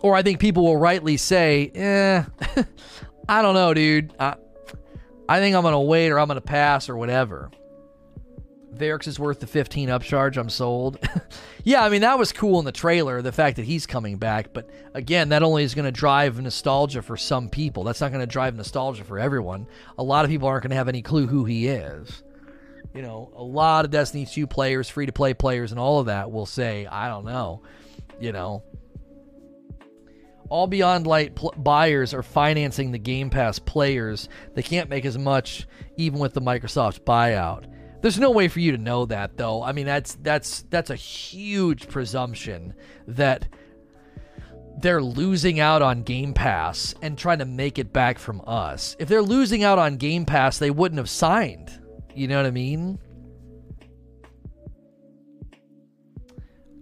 or 0.00 0.14
I 0.14 0.22
think 0.22 0.40
people 0.40 0.64
will 0.64 0.78
rightly 0.78 1.18
say, 1.18 1.70
"Eh, 1.74 2.24
I 3.28 3.42
don't 3.42 3.54
know, 3.54 3.74
dude. 3.74 4.14
I, 4.18 4.36
I 5.28 5.40
think 5.40 5.54
I'm 5.56 5.62
going 5.62 5.72
to 5.72 5.80
wait 5.80 6.10
or 6.10 6.18
I'm 6.18 6.28
going 6.28 6.36
to 6.36 6.40
pass 6.40 6.88
or 6.88 6.96
whatever. 6.96 7.50
Variks 8.78 9.06
is 9.06 9.18
worth 9.18 9.40
the 9.40 9.46
15 9.46 9.88
upcharge. 9.88 10.36
I'm 10.36 10.50
sold. 10.50 10.98
yeah, 11.64 11.84
I 11.84 11.88
mean, 11.88 12.02
that 12.02 12.18
was 12.18 12.32
cool 12.32 12.58
in 12.58 12.64
the 12.64 12.72
trailer, 12.72 13.22
the 13.22 13.32
fact 13.32 13.56
that 13.56 13.64
he's 13.64 13.86
coming 13.86 14.16
back. 14.16 14.52
But 14.52 14.70
again, 14.94 15.30
that 15.30 15.42
only 15.42 15.64
is 15.64 15.74
going 15.74 15.84
to 15.84 15.92
drive 15.92 16.40
nostalgia 16.40 17.02
for 17.02 17.16
some 17.16 17.48
people. 17.48 17.84
That's 17.84 18.00
not 18.00 18.12
going 18.12 18.20
to 18.20 18.26
drive 18.26 18.54
nostalgia 18.54 19.04
for 19.04 19.18
everyone. 19.18 19.66
A 19.98 20.02
lot 20.02 20.24
of 20.24 20.30
people 20.30 20.48
aren't 20.48 20.62
going 20.62 20.70
to 20.70 20.76
have 20.76 20.88
any 20.88 21.02
clue 21.02 21.26
who 21.26 21.44
he 21.44 21.68
is. 21.68 22.22
You 22.94 23.02
know, 23.02 23.32
a 23.34 23.42
lot 23.42 23.84
of 23.84 23.90
Destiny 23.90 24.26
2 24.26 24.46
players, 24.46 24.88
free 24.88 25.06
to 25.06 25.12
play 25.12 25.34
players, 25.34 25.70
and 25.70 25.78
all 25.78 26.00
of 26.00 26.06
that 26.06 26.30
will 26.30 26.46
say, 26.46 26.86
I 26.86 27.08
don't 27.08 27.26
know. 27.26 27.62
You 28.18 28.32
know, 28.32 28.62
all 30.48 30.66
Beyond 30.66 31.06
Light 31.06 31.34
pl- 31.34 31.54
buyers 31.56 32.14
are 32.14 32.22
financing 32.22 32.92
the 32.92 32.98
Game 32.98 33.30
Pass 33.30 33.58
players. 33.58 34.28
They 34.54 34.62
can't 34.62 34.88
make 34.88 35.04
as 35.04 35.18
much 35.18 35.66
even 35.96 36.18
with 36.18 36.34
the 36.34 36.40
Microsoft 36.40 37.00
buyout. 37.00 37.64
There's 38.06 38.20
no 38.20 38.30
way 38.30 38.46
for 38.46 38.60
you 38.60 38.70
to 38.70 38.78
know 38.78 39.04
that 39.06 39.36
though. 39.36 39.64
I 39.64 39.72
mean 39.72 39.84
that's 39.84 40.14
that's 40.22 40.62
that's 40.70 40.90
a 40.90 40.94
huge 40.94 41.88
presumption 41.88 42.72
that 43.08 43.48
they're 44.78 45.02
losing 45.02 45.58
out 45.58 45.82
on 45.82 46.04
Game 46.04 46.32
Pass 46.32 46.94
and 47.02 47.18
trying 47.18 47.40
to 47.40 47.44
make 47.44 47.80
it 47.80 47.92
back 47.92 48.20
from 48.20 48.42
us. 48.46 48.94
If 49.00 49.08
they're 49.08 49.22
losing 49.22 49.64
out 49.64 49.80
on 49.80 49.96
Game 49.96 50.24
Pass, 50.24 50.58
they 50.58 50.70
wouldn't 50.70 51.00
have 51.00 51.10
signed. 51.10 51.68
You 52.14 52.28
know 52.28 52.36
what 52.36 52.46
I 52.46 52.52
mean? 52.52 53.00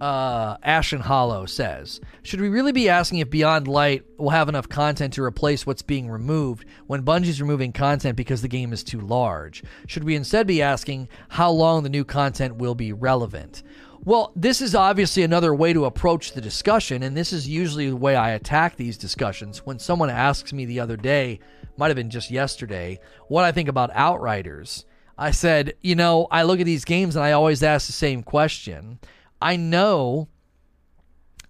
Uh, 0.04 0.58
Ashen 0.62 1.00
Hollow 1.00 1.46
says, 1.46 1.98
should 2.22 2.42
we 2.42 2.50
really 2.50 2.72
be 2.72 2.90
asking 2.90 3.20
if 3.20 3.30
Beyond 3.30 3.66
Light 3.66 4.04
will 4.18 4.28
have 4.28 4.50
enough 4.50 4.68
content 4.68 5.14
to 5.14 5.22
replace 5.22 5.64
what's 5.64 5.80
being 5.80 6.10
removed 6.10 6.66
when 6.86 7.06
Bungie's 7.06 7.40
removing 7.40 7.72
content 7.72 8.14
because 8.14 8.42
the 8.42 8.48
game 8.48 8.74
is 8.74 8.84
too 8.84 9.00
large? 9.00 9.64
Should 9.86 10.04
we 10.04 10.14
instead 10.14 10.46
be 10.46 10.60
asking 10.60 11.08
how 11.30 11.50
long 11.50 11.82
the 11.82 11.88
new 11.88 12.04
content 12.04 12.56
will 12.56 12.74
be 12.74 12.92
relevant? 12.92 13.62
Well, 14.04 14.30
this 14.36 14.60
is 14.60 14.74
obviously 14.74 15.22
another 15.22 15.54
way 15.54 15.72
to 15.72 15.86
approach 15.86 16.32
the 16.32 16.42
discussion, 16.42 17.02
and 17.02 17.16
this 17.16 17.32
is 17.32 17.48
usually 17.48 17.88
the 17.88 17.96
way 17.96 18.14
I 18.14 18.32
attack 18.32 18.76
these 18.76 18.98
discussions. 18.98 19.64
When 19.64 19.78
someone 19.78 20.10
asks 20.10 20.52
me 20.52 20.66
the 20.66 20.80
other 20.80 20.98
day, 20.98 21.40
might 21.78 21.88
have 21.88 21.96
been 21.96 22.10
just 22.10 22.30
yesterday, 22.30 23.00
what 23.28 23.46
I 23.46 23.52
think 23.52 23.70
about 23.70 23.90
Outriders, 23.94 24.84
I 25.16 25.30
said, 25.30 25.76
you 25.80 25.94
know, 25.94 26.28
I 26.30 26.42
look 26.42 26.60
at 26.60 26.66
these 26.66 26.84
games 26.84 27.16
and 27.16 27.24
I 27.24 27.32
always 27.32 27.62
ask 27.62 27.86
the 27.86 27.94
same 27.94 28.22
question. 28.22 28.98
I 29.40 29.56
know 29.56 30.28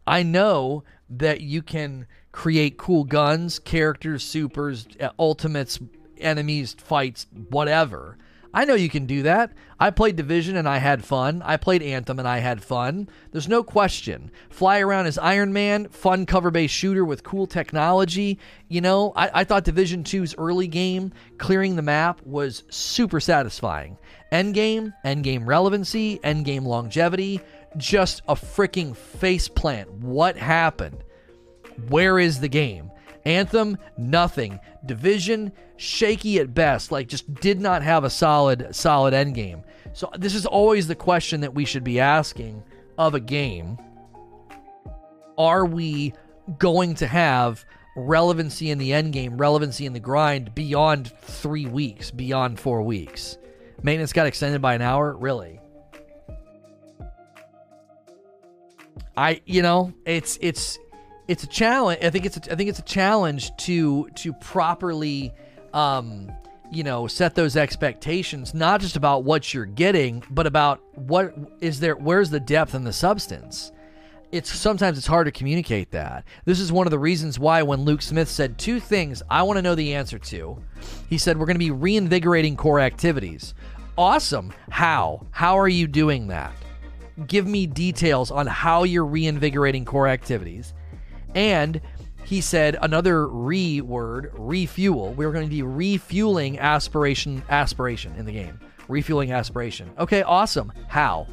I 0.07 0.23
know 0.23 0.85
that 1.11 1.41
you 1.41 1.63
can 1.63 2.07
create 2.33 2.77
cool 2.77 3.05
guns, 3.05 3.59
characters, 3.59 4.23
supers, 4.23 4.87
uh, 5.01 5.11
ultimates, 5.19 5.79
enemies, 6.19 6.75
fights, 6.79 7.27
whatever. 7.51 8.19
I 8.53 8.65
know 8.65 8.75
you 8.75 8.89
can 8.89 9.07
do 9.07 9.23
that. 9.25 9.53
I 9.81 9.91
played 9.91 10.15
Division 10.15 10.57
and 10.57 10.69
I 10.69 10.79
had 10.79 11.05
fun. 11.05 11.43
I 11.45 11.57
played 11.57 11.83
Anthem 11.83 12.21
and 12.21 12.29
I 12.29 12.39
had 12.39 12.63
fun. 12.63 13.09
There's 13.33 13.49
no 13.49 13.65
question. 13.65 14.31
Fly 14.49 14.79
around 14.79 15.07
as 15.07 15.19
Iron 15.19 15.53
Man, 15.53 15.89
fun 15.89 16.25
cover 16.25 16.53
based 16.53 16.75
shooter 16.75 17.05
with 17.05 17.25
cool 17.25 17.49
technology. 17.49 18.39
You 18.69 18.81
know, 18.81 19.13
I, 19.17 19.41
I 19.41 19.45
thought 19.45 19.65
Division 19.65 20.05
2's 20.05 20.37
early 20.39 20.69
game, 20.69 21.13
clearing 21.37 21.75
the 21.75 21.83
map, 21.83 22.23
was 22.25 22.63
super 22.71 23.19
satisfying. 23.19 23.99
Endgame, 24.31 24.93
endgame 25.05 25.47
relevancy, 25.47 26.21
endgame 26.21 26.63
longevity, 26.63 27.41
just 27.77 28.23
a 28.29 28.35
freaking 28.35 28.97
face 28.97 29.49
plant. 29.49 29.91
What 29.93 30.37
happened? 30.37 31.05
Where 31.89 32.19
is 32.19 32.41
the 32.41 32.49
game? 32.49 32.91
Anthem, 33.25 33.79
nothing. 33.97 34.61
Division, 34.85 35.53
shaky 35.77 36.39
at 36.39 36.55
best. 36.55 36.93
Like 36.93 37.09
just 37.09 37.33
did 37.35 37.61
not 37.61 37.83
have 37.83 38.05
a 38.05 38.11
solid 38.11 38.75
solid 38.75 39.15
end 39.15 39.35
game. 39.35 39.63
So 39.93 40.11
this 40.19 40.35
is 40.35 40.47
always 40.47 40.87
the 40.87 40.95
question 40.95 41.41
that 41.41 41.55
we 41.55 41.65
should 41.65 41.85
be 41.85 42.01
asking 42.01 42.63
of 42.99 43.15
a 43.15 43.21
game. 43.21 43.79
Are 45.39 45.65
we 45.65 46.15
going 46.59 46.95
to 46.97 47.07
have 47.07 47.65
relevancy 47.97 48.71
in 48.71 48.79
the 48.79 48.93
end 48.93 49.13
game, 49.13 49.37
relevancy 49.37 49.87
in 49.87 49.93
the 49.93 50.01
grind 50.01 50.55
beyond 50.55 51.13
three 51.23 51.67
weeks, 51.67 52.11
beyond 52.11 52.61
four 52.61 52.83
weeks? 52.83 53.39
Maintenance 53.83 54.13
got 54.13 54.27
extended 54.27 54.61
by 54.61 54.75
an 54.75 54.83
hour? 54.83 55.17
Really? 55.17 55.61
I 59.17 59.41
you 59.47 59.63
know 59.63 59.93
it's 60.05 60.39
it's 60.41 60.79
it's 61.29 61.45
a 61.45 61.47
challenge. 61.47 62.03
I 62.03 62.11
think 62.11 62.27
it's 62.27 62.37
a, 62.37 62.53
I 62.53 62.55
think 62.55 62.69
it's 62.69 62.79
a 62.79 62.83
challenge 62.83 63.57
to 63.59 64.09
to 64.11 64.33
properly 64.35 65.33
um, 65.73 66.33
you 66.71 66.83
know 66.83 67.07
set 67.07 67.35
those 67.35 67.57
expectations, 67.57 68.55
not 68.55 68.81
just 68.81 68.97
about 68.97 69.25
what 69.25 69.55
you're 69.55 69.65
getting, 69.65 70.23
but 70.31 70.47
about 70.47 70.81
what 70.97 71.35
is 71.61 71.81
there. 71.81 71.97
Where's 71.97 72.31
the 72.31 72.41
depth 72.41 72.75
and 72.75 72.87
the 72.87 72.93
substance? 72.93 73.73
It's 74.33 74.53
sometimes 74.53 74.99
it's 74.99 75.07
hard 75.07 75.27
to 75.27 75.33
communicate 75.33 75.93
that. 75.93 76.25
This 76.45 76.59
is 76.59 76.73
one 76.73 76.89
of 76.89 76.91
the 76.91 76.99
reasons 76.99 77.39
why 77.39 77.63
when 77.63 77.83
Luke 77.83 78.03
Smith 78.03 78.29
said 78.29 78.59
two 78.59 78.81
things 78.81 79.23
I 79.31 79.45
want 79.45 79.59
to 79.59 79.63
know 79.63 79.77
the 79.77 79.95
answer 79.95 80.19
to. 80.19 80.61
He 81.09 81.19
said 81.19 81.39
we're 81.39 81.47
going 81.47 81.55
to 81.55 81.59
be 81.61 81.71
reinvigorating 81.71 82.57
core 82.57 82.81
activities. 82.81 83.55
Awesome. 83.97 84.53
How? 84.71 85.25
How 85.31 85.57
are 85.57 85.69
you 85.69 85.87
doing 85.87 86.27
that? 86.29 86.53
Give 87.27 87.47
me 87.47 87.67
details 87.67 88.31
on 88.31 88.47
how 88.47 88.85
you're 88.85 89.05
reinvigorating 89.05 89.85
core 89.85 90.09
activities. 90.09 90.75
And 91.35 91.81
he 92.25 92.41
said 92.41 92.77
another 92.81 93.29
re 93.29 93.81
word, 93.81 94.33
refuel. 94.35 95.13
We're 95.15 95.33
going 95.33 95.45
to 95.45 95.51
be 95.51 95.63
refueling 95.63 96.59
aspiration 96.59 97.43
aspiration 97.49 98.15
in 98.17 98.25
the 98.25 98.33
game. 98.33 98.59
Refueling 98.89 99.33
aspiration. 99.33 99.91
Okay, 99.99 100.23
awesome. 100.23 100.73
How? 100.89 101.27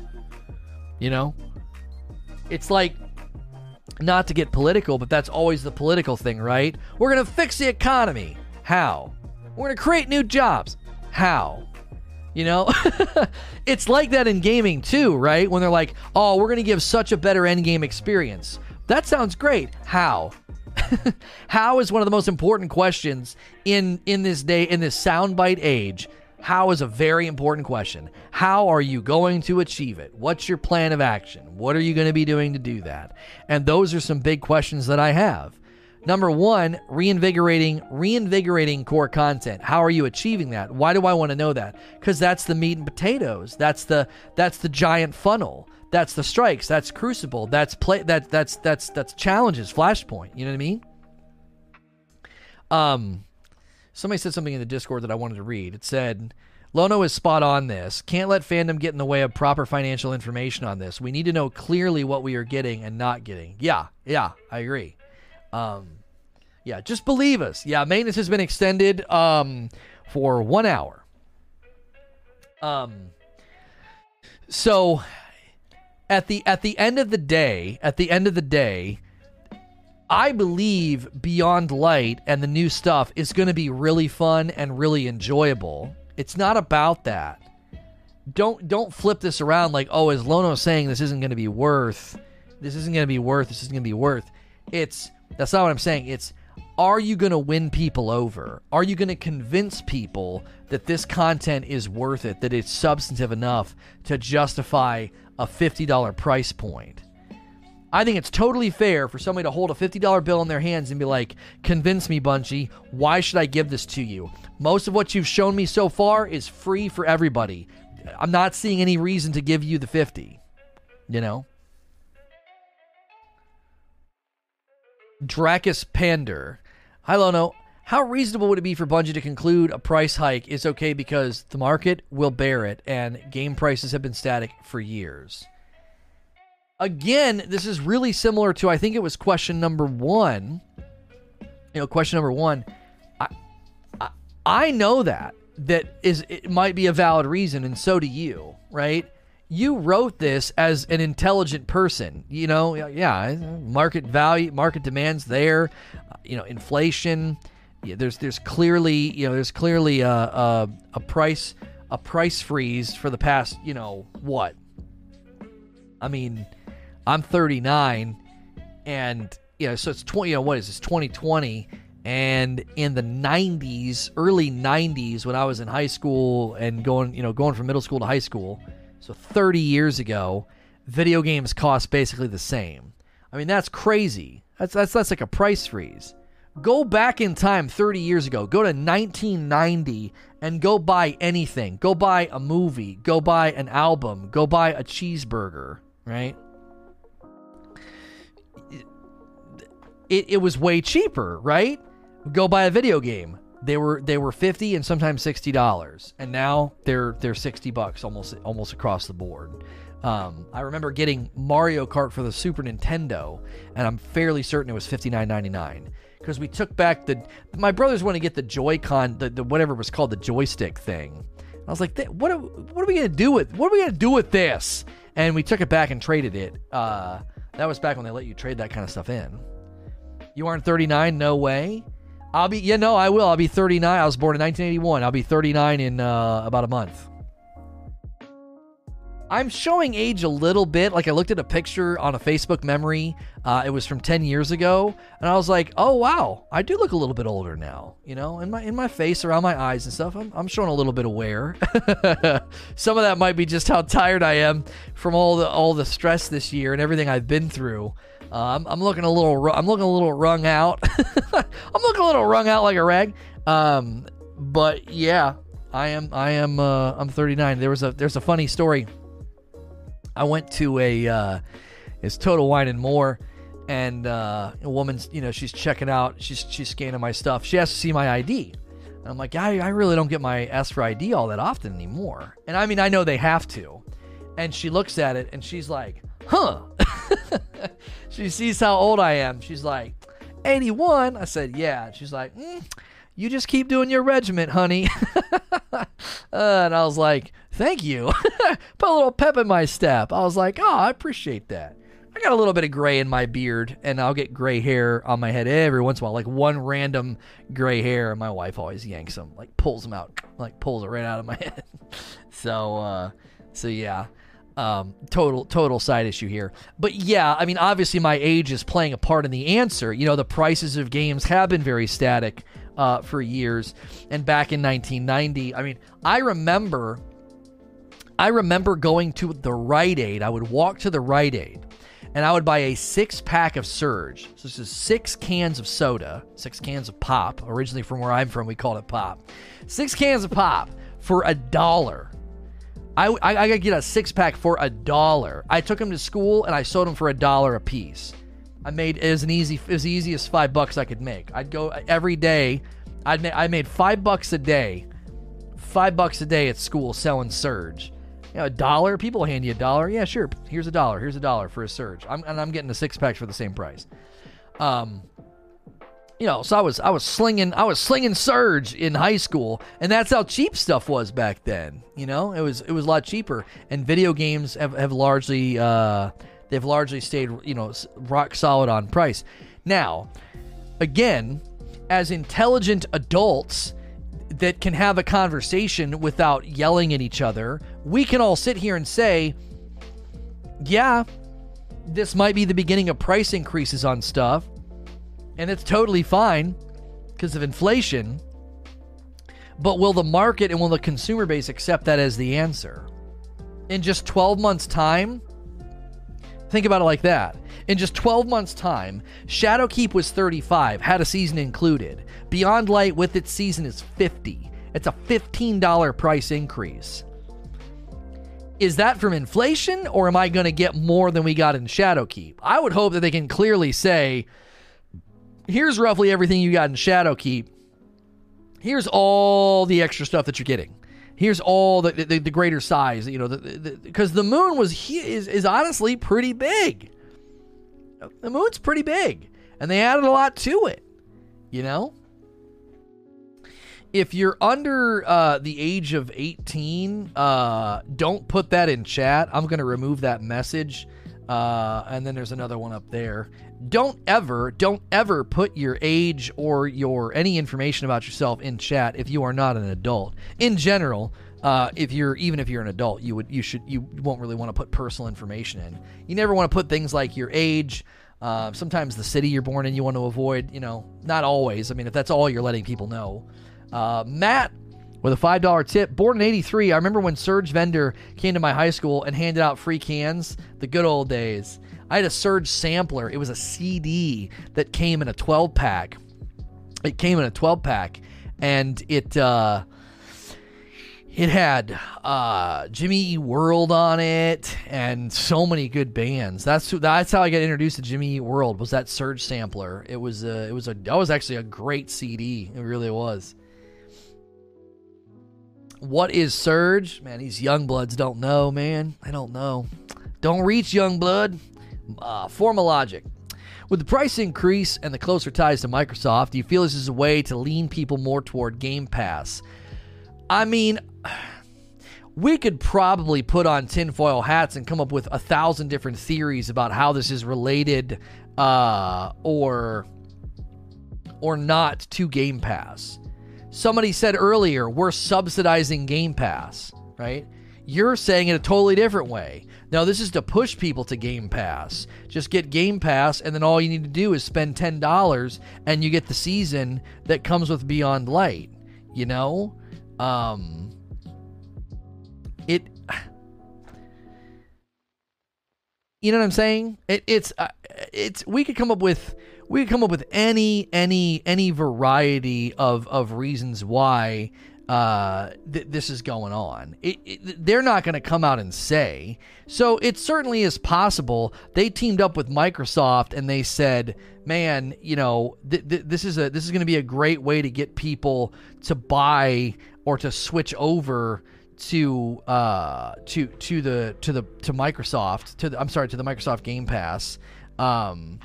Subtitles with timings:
[0.99, 1.35] You know?
[2.49, 2.95] It's like
[3.99, 6.75] not to get political, but that's always the political thing, right?
[6.97, 8.37] We're going to fix the economy.
[8.63, 9.13] How?
[9.55, 10.77] We're going to create new jobs.
[11.11, 11.67] How?
[12.33, 12.71] You know,
[13.65, 15.49] it's like that in gaming too, right?
[15.49, 19.05] When they're like, "Oh, we're going to give such a better end game experience." That
[19.05, 19.69] sounds great.
[19.85, 20.31] How?
[21.47, 25.59] How is one of the most important questions in in this day in this soundbite
[25.61, 26.07] age.
[26.41, 28.09] How is a very important question.
[28.31, 30.11] How are you going to achieve it?
[30.15, 31.55] What's your plan of action?
[31.55, 33.15] What are you going to be doing to do that?
[33.47, 35.59] And those are some big questions that I have.
[36.05, 39.61] Number one, reinvigorating, reinvigorating core content.
[39.61, 40.71] How are you achieving that?
[40.71, 41.75] Why do I want to know that?
[41.99, 43.55] Because that's the meat and potatoes.
[43.55, 45.69] That's the that's the giant funnel.
[45.91, 46.67] That's the strikes.
[46.67, 47.47] That's Crucible.
[47.47, 48.01] That's play.
[48.01, 49.71] That that's that's that's challenges.
[49.71, 50.31] Flashpoint.
[50.35, 50.85] You know what I mean?
[52.71, 53.25] Um,
[53.93, 55.75] somebody said something in the Discord that I wanted to read.
[55.75, 56.33] It said.
[56.73, 58.01] Lono is spot on this.
[58.01, 61.01] Can't let fandom get in the way of proper financial information on this.
[61.01, 63.57] We need to know clearly what we are getting and not getting.
[63.59, 64.95] Yeah, yeah, I agree.
[65.53, 65.87] Um,
[66.63, 67.65] yeah, just believe us.
[67.65, 69.69] Yeah, maintenance has been extended um,
[70.09, 71.03] for one hour.
[72.61, 73.09] Um,
[74.47, 75.01] so
[76.09, 78.99] at the at the end of the day, at the end of the day,
[80.09, 84.77] I believe Beyond Light and the new stuff is going to be really fun and
[84.77, 85.95] really enjoyable.
[86.17, 87.41] It's not about that.
[88.31, 91.47] Don't don't flip this around like, oh, is Lono saying this isn't going to be
[91.47, 92.19] worth?
[92.59, 93.47] This isn't going to be worth.
[93.47, 94.29] This isn't going to be worth.
[94.71, 96.07] It's that's not what I'm saying.
[96.07, 96.33] It's
[96.77, 98.61] are you going to win people over?
[98.71, 103.31] Are you going to convince people that this content is worth it, that it's substantive
[103.31, 103.75] enough
[104.05, 105.07] to justify
[105.37, 107.03] a $50 price point?
[107.93, 110.91] I think it's totally fair for somebody to hold a $50 bill in their hands
[110.91, 114.31] and be like, convince me, Bungie, why should I give this to you?
[114.59, 117.67] Most of what you've shown me so far is free for everybody.
[118.17, 120.39] I'm not seeing any reason to give you the 50.
[121.09, 121.45] You know?
[125.25, 126.59] Dracus Pander.
[127.03, 127.53] Hi, Lono.
[127.83, 131.43] How reasonable would it be for Bungie to conclude a price hike is okay because
[131.49, 135.45] the market will bear it and game prices have been static for years?
[136.79, 140.61] Again, this is really similar to I think it was question number one.
[141.73, 142.63] You know, question number one.
[143.19, 143.27] I
[143.99, 144.09] I,
[144.45, 148.55] I know that that is it might be a valid reason, and so do you,
[148.71, 149.10] right?
[149.51, 152.23] You wrote this as an intelligent person.
[152.29, 155.69] You know, yeah, market value, market demands there.
[155.93, 157.37] Uh, you know, inflation.
[157.83, 161.53] Yeah, there's there's clearly you know there's clearly a, a, a price
[161.89, 164.55] a price freeze for the past you know what.
[165.99, 166.45] I mean,
[167.05, 168.15] I'm 39,
[168.85, 170.29] and you know, so it's 20.
[170.29, 170.79] You know, what is this?
[170.79, 171.67] 2020.
[172.03, 177.21] And in the 90s, early 90s, when I was in high school and going, you
[177.21, 178.59] know, going from middle school to high school,
[179.01, 180.45] so 30 years ago,
[180.85, 182.93] video games cost basically the same.
[183.33, 184.43] I mean, that's crazy.
[184.59, 186.13] That's that's that's like a price freeze.
[186.61, 188.45] Go back in time 30 years ago.
[188.45, 191.77] Go to 1990 and go buy anything.
[191.77, 196.35] Go buy a movie, go buy an album, go buy a cheeseburger, right?
[200.09, 201.79] It, it was way cheaper, right?
[202.31, 206.31] Go buy a video game they were they were 50 and sometimes 60 dollars and
[206.31, 209.63] now they're they're 60 bucks almost almost across the board
[210.03, 213.39] um, I remember getting Mario Kart for the Super Nintendo,
[213.75, 217.23] and I'm fairly certain it was $59.99 because we took back the.
[217.57, 221.23] My brothers want to get the Joy-Con, the, the whatever was called the joystick thing.
[221.67, 223.91] I was like, what are, what are we gonna do with what are we gonna
[223.91, 224.85] do with this?
[225.15, 226.55] And we took it back and traded it.
[226.71, 227.19] Uh,
[227.53, 229.39] that was back when they let you trade that kind of stuff in.
[230.35, 231.17] You aren't 39?
[231.17, 231.83] No way.
[232.33, 233.27] I'll be, yeah, no, I will.
[233.27, 233.99] I'll be 39.
[233.99, 235.03] I was born in 1981.
[235.03, 237.09] I'll be 39 in uh, about a month.
[239.31, 240.91] I'm showing age a little bit.
[240.91, 243.15] Like I looked at a picture on a Facebook memory.
[243.45, 246.75] Uh, it was from 10 years ago, and I was like, "Oh wow, I do
[246.75, 249.57] look a little bit older now." You know, in my in my face, around my
[249.57, 250.17] eyes and stuff.
[250.17, 251.55] I'm, I'm showing a little bit of wear.
[252.75, 254.65] Some of that might be just how tired I am
[254.95, 257.93] from all the all the stress this year and everything I've been through.
[258.31, 259.51] Uh, I'm, I'm, looking a little.
[259.51, 260.79] I'm looking a little wrung out.
[261.33, 263.13] I'm looking a little wrung out like a rag.
[263.45, 264.05] Um,
[264.37, 265.35] but yeah,
[265.73, 266.09] I am.
[266.13, 266.59] I am.
[266.59, 267.59] Uh, I'm 39.
[267.59, 267.91] There was a.
[267.91, 268.87] There's a funny story.
[270.15, 271.07] I went to a.
[271.07, 271.39] Uh,
[272.01, 273.19] it's Total Wine and More,
[273.67, 275.09] and uh, a woman's.
[275.11, 276.21] You know, she's checking out.
[276.21, 277.43] She's she's scanning my stuff.
[277.43, 278.53] She has to see my ID.
[279.01, 281.73] And I'm like, I, I really don't get my S for ID all that often
[281.73, 282.37] anymore.
[282.47, 283.83] And I mean, I know they have to.
[284.37, 286.61] And she looks at it and she's like, huh.
[288.09, 289.41] she sees how old I am.
[289.41, 289.93] She's like,
[290.45, 291.17] 81.
[291.17, 291.91] I said, yeah.
[291.91, 292.63] She's like, mm,
[293.15, 294.87] you just keep doing your regiment, honey.
[295.73, 295.85] uh,
[296.31, 298.11] and I was like, thank you.
[298.77, 300.11] Put a little pep in my step.
[300.13, 301.77] I was like, oh, I appreciate that.
[302.15, 305.01] I got a little bit of gray in my beard, and I'll get gray hair
[305.07, 307.17] on my head every once in a while, like one random
[307.53, 308.11] gray hair.
[308.11, 311.19] And my wife always yanks them, like pulls them out, like pulls it right out
[311.19, 311.63] of my head.
[312.29, 313.11] so, uh,
[313.53, 314.07] so yeah.
[314.57, 316.51] Um, total total side issue here.
[316.77, 319.93] But yeah, I mean, obviously my age is playing a part in the answer.
[319.93, 322.43] You know, the prices of games have been very static
[322.77, 323.73] uh, for years.
[324.09, 326.99] And back in 1990, I mean, I remember,
[328.17, 330.21] I remember going to the Rite Aid.
[330.21, 331.65] I would walk to the Rite Aid,
[332.13, 334.23] and I would buy a six pack of Surge.
[334.35, 337.41] So this is six cans of soda, six cans of pop.
[337.47, 339.29] Originally from where I'm from, we called it pop.
[339.67, 342.10] Six cans of pop for a dollar.
[342.97, 345.45] I, I, I get a six pack for a dollar.
[345.49, 348.13] I took them to school and I sold them for a dollar a piece.
[348.63, 351.31] I made was an easy the easiest five bucks I could make.
[351.33, 352.61] I'd go every day.
[353.05, 354.85] I'd ma- I made five bucks a day,
[355.57, 357.91] five bucks a day at school selling Surge.
[358.33, 358.97] You know, a dollar.
[358.97, 359.89] People hand you a dollar.
[359.89, 360.29] Yeah, sure.
[360.47, 360.99] Here's a dollar.
[360.99, 362.05] Here's a dollar for a Surge.
[362.07, 363.87] I'm, and I'm getting a six pack for the same price.
[364.59, 365.01] Um,
[366.21, 369.59] you know, so I was I was slinging I was slinging Surge in high school,
[369.79, 371.81] and that's how cheap stuff was back then.
[371.95, 375.57] You know, it was it was a lot cheaper, and video games have, have largely
[375.57, 376.11] uh,
[376.49, 379.23] they've largely stayed you know rock solid on price.
[379.65, 380.11] Now,
[380.79, 381.41] again,
[381.89, 383.73] as intelligent adults
[384.29, 388.75] that can have a conversation without yelling at each other, we can all sit here
[388.75, 389.33] and say,
[390.65, 391.03] yeah,
[391.87, 394.47] this might be the beginning of price increases on stuff
[395.41, 396.53] and it's totally fine
[397.07, 398.21] because of inflation.
[399.57, 402.87] But will the market and will the consumer base accept that as the answer?
[403.67, 405.19] In just 12 months' time,
[406.49, 407.35] think about it like that.
[407.67, 412.05] In just 12 months' time, Shadowkeep was 35, had a season included.
[412.29, 414.51] Beyond Light with its season is 50.
[414.75, 417.03] It's a $15 price increase.
[418.59, 421.65] Is that from inflation or am I going to get more than we got in
[421.65, 422.35] Shadowkeep?
[422.43, 424.27] I would hope that they can clearly say,
[425.47, 427.47] here's roughly everything you got in Shadowkeep.
[428.59, 430.75] Here's all the extra stuff that you're getting.
[431.15, 434.89] Here's all the the, the greater size, you know, because the, the, the, moon was
[434.89, 436.91] is is honestly pretty big.
[438.21, 439.29] The moon's pretty big,
[439.59, 440.83] and they added a lot to it.
[441.51, 441.93] You know,
[443.93, 449.29] if you're under uh, the age of 18, uh, don't put that in chat.
[449.33, 450.87] I'm to remove that message.
[451.31, 453.29] Uh, and then there's another one up there
[453.69, 458.97] don't ever, don't ever put your age or your any information about yourself in chat
[458.97, 460.13] if you are not an adult.
[460.39, 463.79] In general, uh, if you're even if you're an adult, you would you should you
[463.79, 465.79] won't really want to put personal information in.
[466.05, 467.85] You never want to put things like your age.
[468.21, 470.51] Uh, sometimes the city you're born in you want to avoid.
[470.51, 471.71] You know, not always.
[471.71, 473.29] I mean, if that's all you're letting people know.
[473.71, 474.51] Uh, Matt
[475.01, 475.95] with a $5 tip.
[475.95, 479.41] Born in 83, I remember when Surge Vendor came to my high school and handed
[479.41, 481.59] out free cans, the good old days.
[481.89, 483.09] I had a Surge sampler.
[483.09, 485.97] It was a CD that came in a 12 pack.
[486.83, 488.01] It came in a 12 pack,
[488.39, 489.65] and it uh,
[491.13, 496.45] it had uh, Jimmy World on it, and so many good bands.
[496.45, 498.59] That's that's how I got introduced to Jimmy World.
[498.59, 499.85] Was that Surge sampler?
[499.89, 502.49] It was a, it was a that was actually a great CD.
[502.55, 503.35] It really was.
[505.81, 507.01] What is Surge?
[507.01, 508.95] Man, these young bloods don't know, man.
[509.01, 509.65] I don't know.
[510.21, 511.39] Don't reach young blood
[511.99, 513.03] uh, Formal Logic.
[513.67, 516.87] With the price increase and the closer ties to Microsoft, do you feel this is
[516.87, 519.41] a way to lean people more toward Game Pass?
[520.29, 520.79] I mean,
[522.15, 526.51] we could probably put on tinfoil hats and come up with a thousand different theories
[526.51, 527.97] about how this is related
[528.37, 529.87] uh, or
[531.21, 532.99] or not to Game Pass.
[533.51, 537.27] Somebody said earlier, we're subsidizing Game Pass, right?
[537.65, 539.45] You're saying it a totally different way.
[539.71, 541.85] Now, this is to push people to Game Pass.
[542.07, 545.83] Just get Game Pass, and then all you need to do is spend $10 and
[545.83, 548.51] you get the season that comes with Beyond Light.
[548.95, 549.59] You know?
[549.99, 550.71] Um,
[552.47, 552.63] it.
[556.03, 556.79] You know what I'm saying?
[556.87, 557.49] It, it's uh,
[557.93, 559.13] it's we could come up with
[559.51, 564.31] we could come up with any any any variety of of reasons why
[564.69, 566.77] uh, th- this is going on.
[566.81, 569.19] It, it, they're not going to come out and say.
[569.47, 574.95] So it certainly is possible they teamed up with Microsoft and they said, "Man, you
[574.95, 577.49] know, th- th- this is a this is going to be a great way to
[577.49, 578.33] get people
[578.63, 581.23] to buy or to switch over."
[581.57, 586.03] to uh to to the to the to Microsoft to the, I'm sorry to the
[586.03, 587.19] Microsoft Game Pass
[587.59, 588.19] um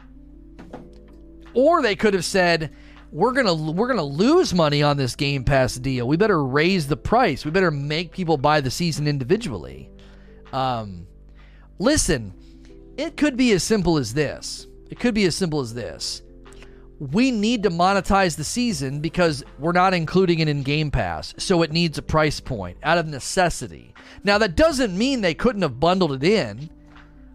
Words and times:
or 1.57 1.83
they 1.83 1.97
could 1.97 2.15
have 2.15 2.25
said 2.25 2.71
we're 3.11 3.33
gonna 3.33 3.55
we're 3.55 3.89
gonna 3.89 4.03
lose 4.03 4.53
money 4.53 4.83
on 4.83 4.97
this 4.97 5.17
Game 5.17 5.43
Pass 5.43 5.77
deal. 5.77 6.07
We 6.07 6.17
better 6.17 6.45
raise 6.45 6.87
the 6.87 6.97
price. 6.97 7.45
We 7.45 7.51
better 7.51 7.71
make 7.71 8.13
people 8.13 8.37
buy 8.37 8.61
the 8.61 8.71
season 8.71 9.09
individually. 9.09 9.89
Um, 10.53 11.07
listen, 11.79 12.35
it 12.99 13.17
could 13.17 13.37
be 13.37 13.53
as 13.53 13.63
simple 13.63 13.97
as 13.97 14.13
this. 14.13 14.67
It 14.91 15.01
could 15.01 15.15
be 15.15 15.25
as 15.25 15.35
simple 15.35 15.61
as 15.61 15.73
this. 15.73 16.23
We 16.99 17.31
need 17.31 17.63
to 17.63 17.71
monetize 17.71 18.37
the 18.37 18.45
season 18.45 19.01
because 19.01 19.43
we're 19.59 19.73
not 19.73 19.95
including 19.95 20.41
it 20.41 20.49
in 20.49 20.63
Game 20.63 20.91
Pass, 20.91 21.35
so 21.39 21.63
it 21.63 21.73
needs 21.73 21.99
a 21.99 22.03
price 22.03 22.41
point 22.41 22.77
out 22.83 22.99
of 22.99 23.07
necessity. 23.07 23.95
Now 24.25 24.39
that 24.39 24.57
doesn't 24.57 24.97
mean 24.97 25.21
they 25.23 25.35
couldn't 25.35 25.63
have 25.63 25.81
bundled 25.81 26.13
it 26.13 26.25
in. 26.25 26.71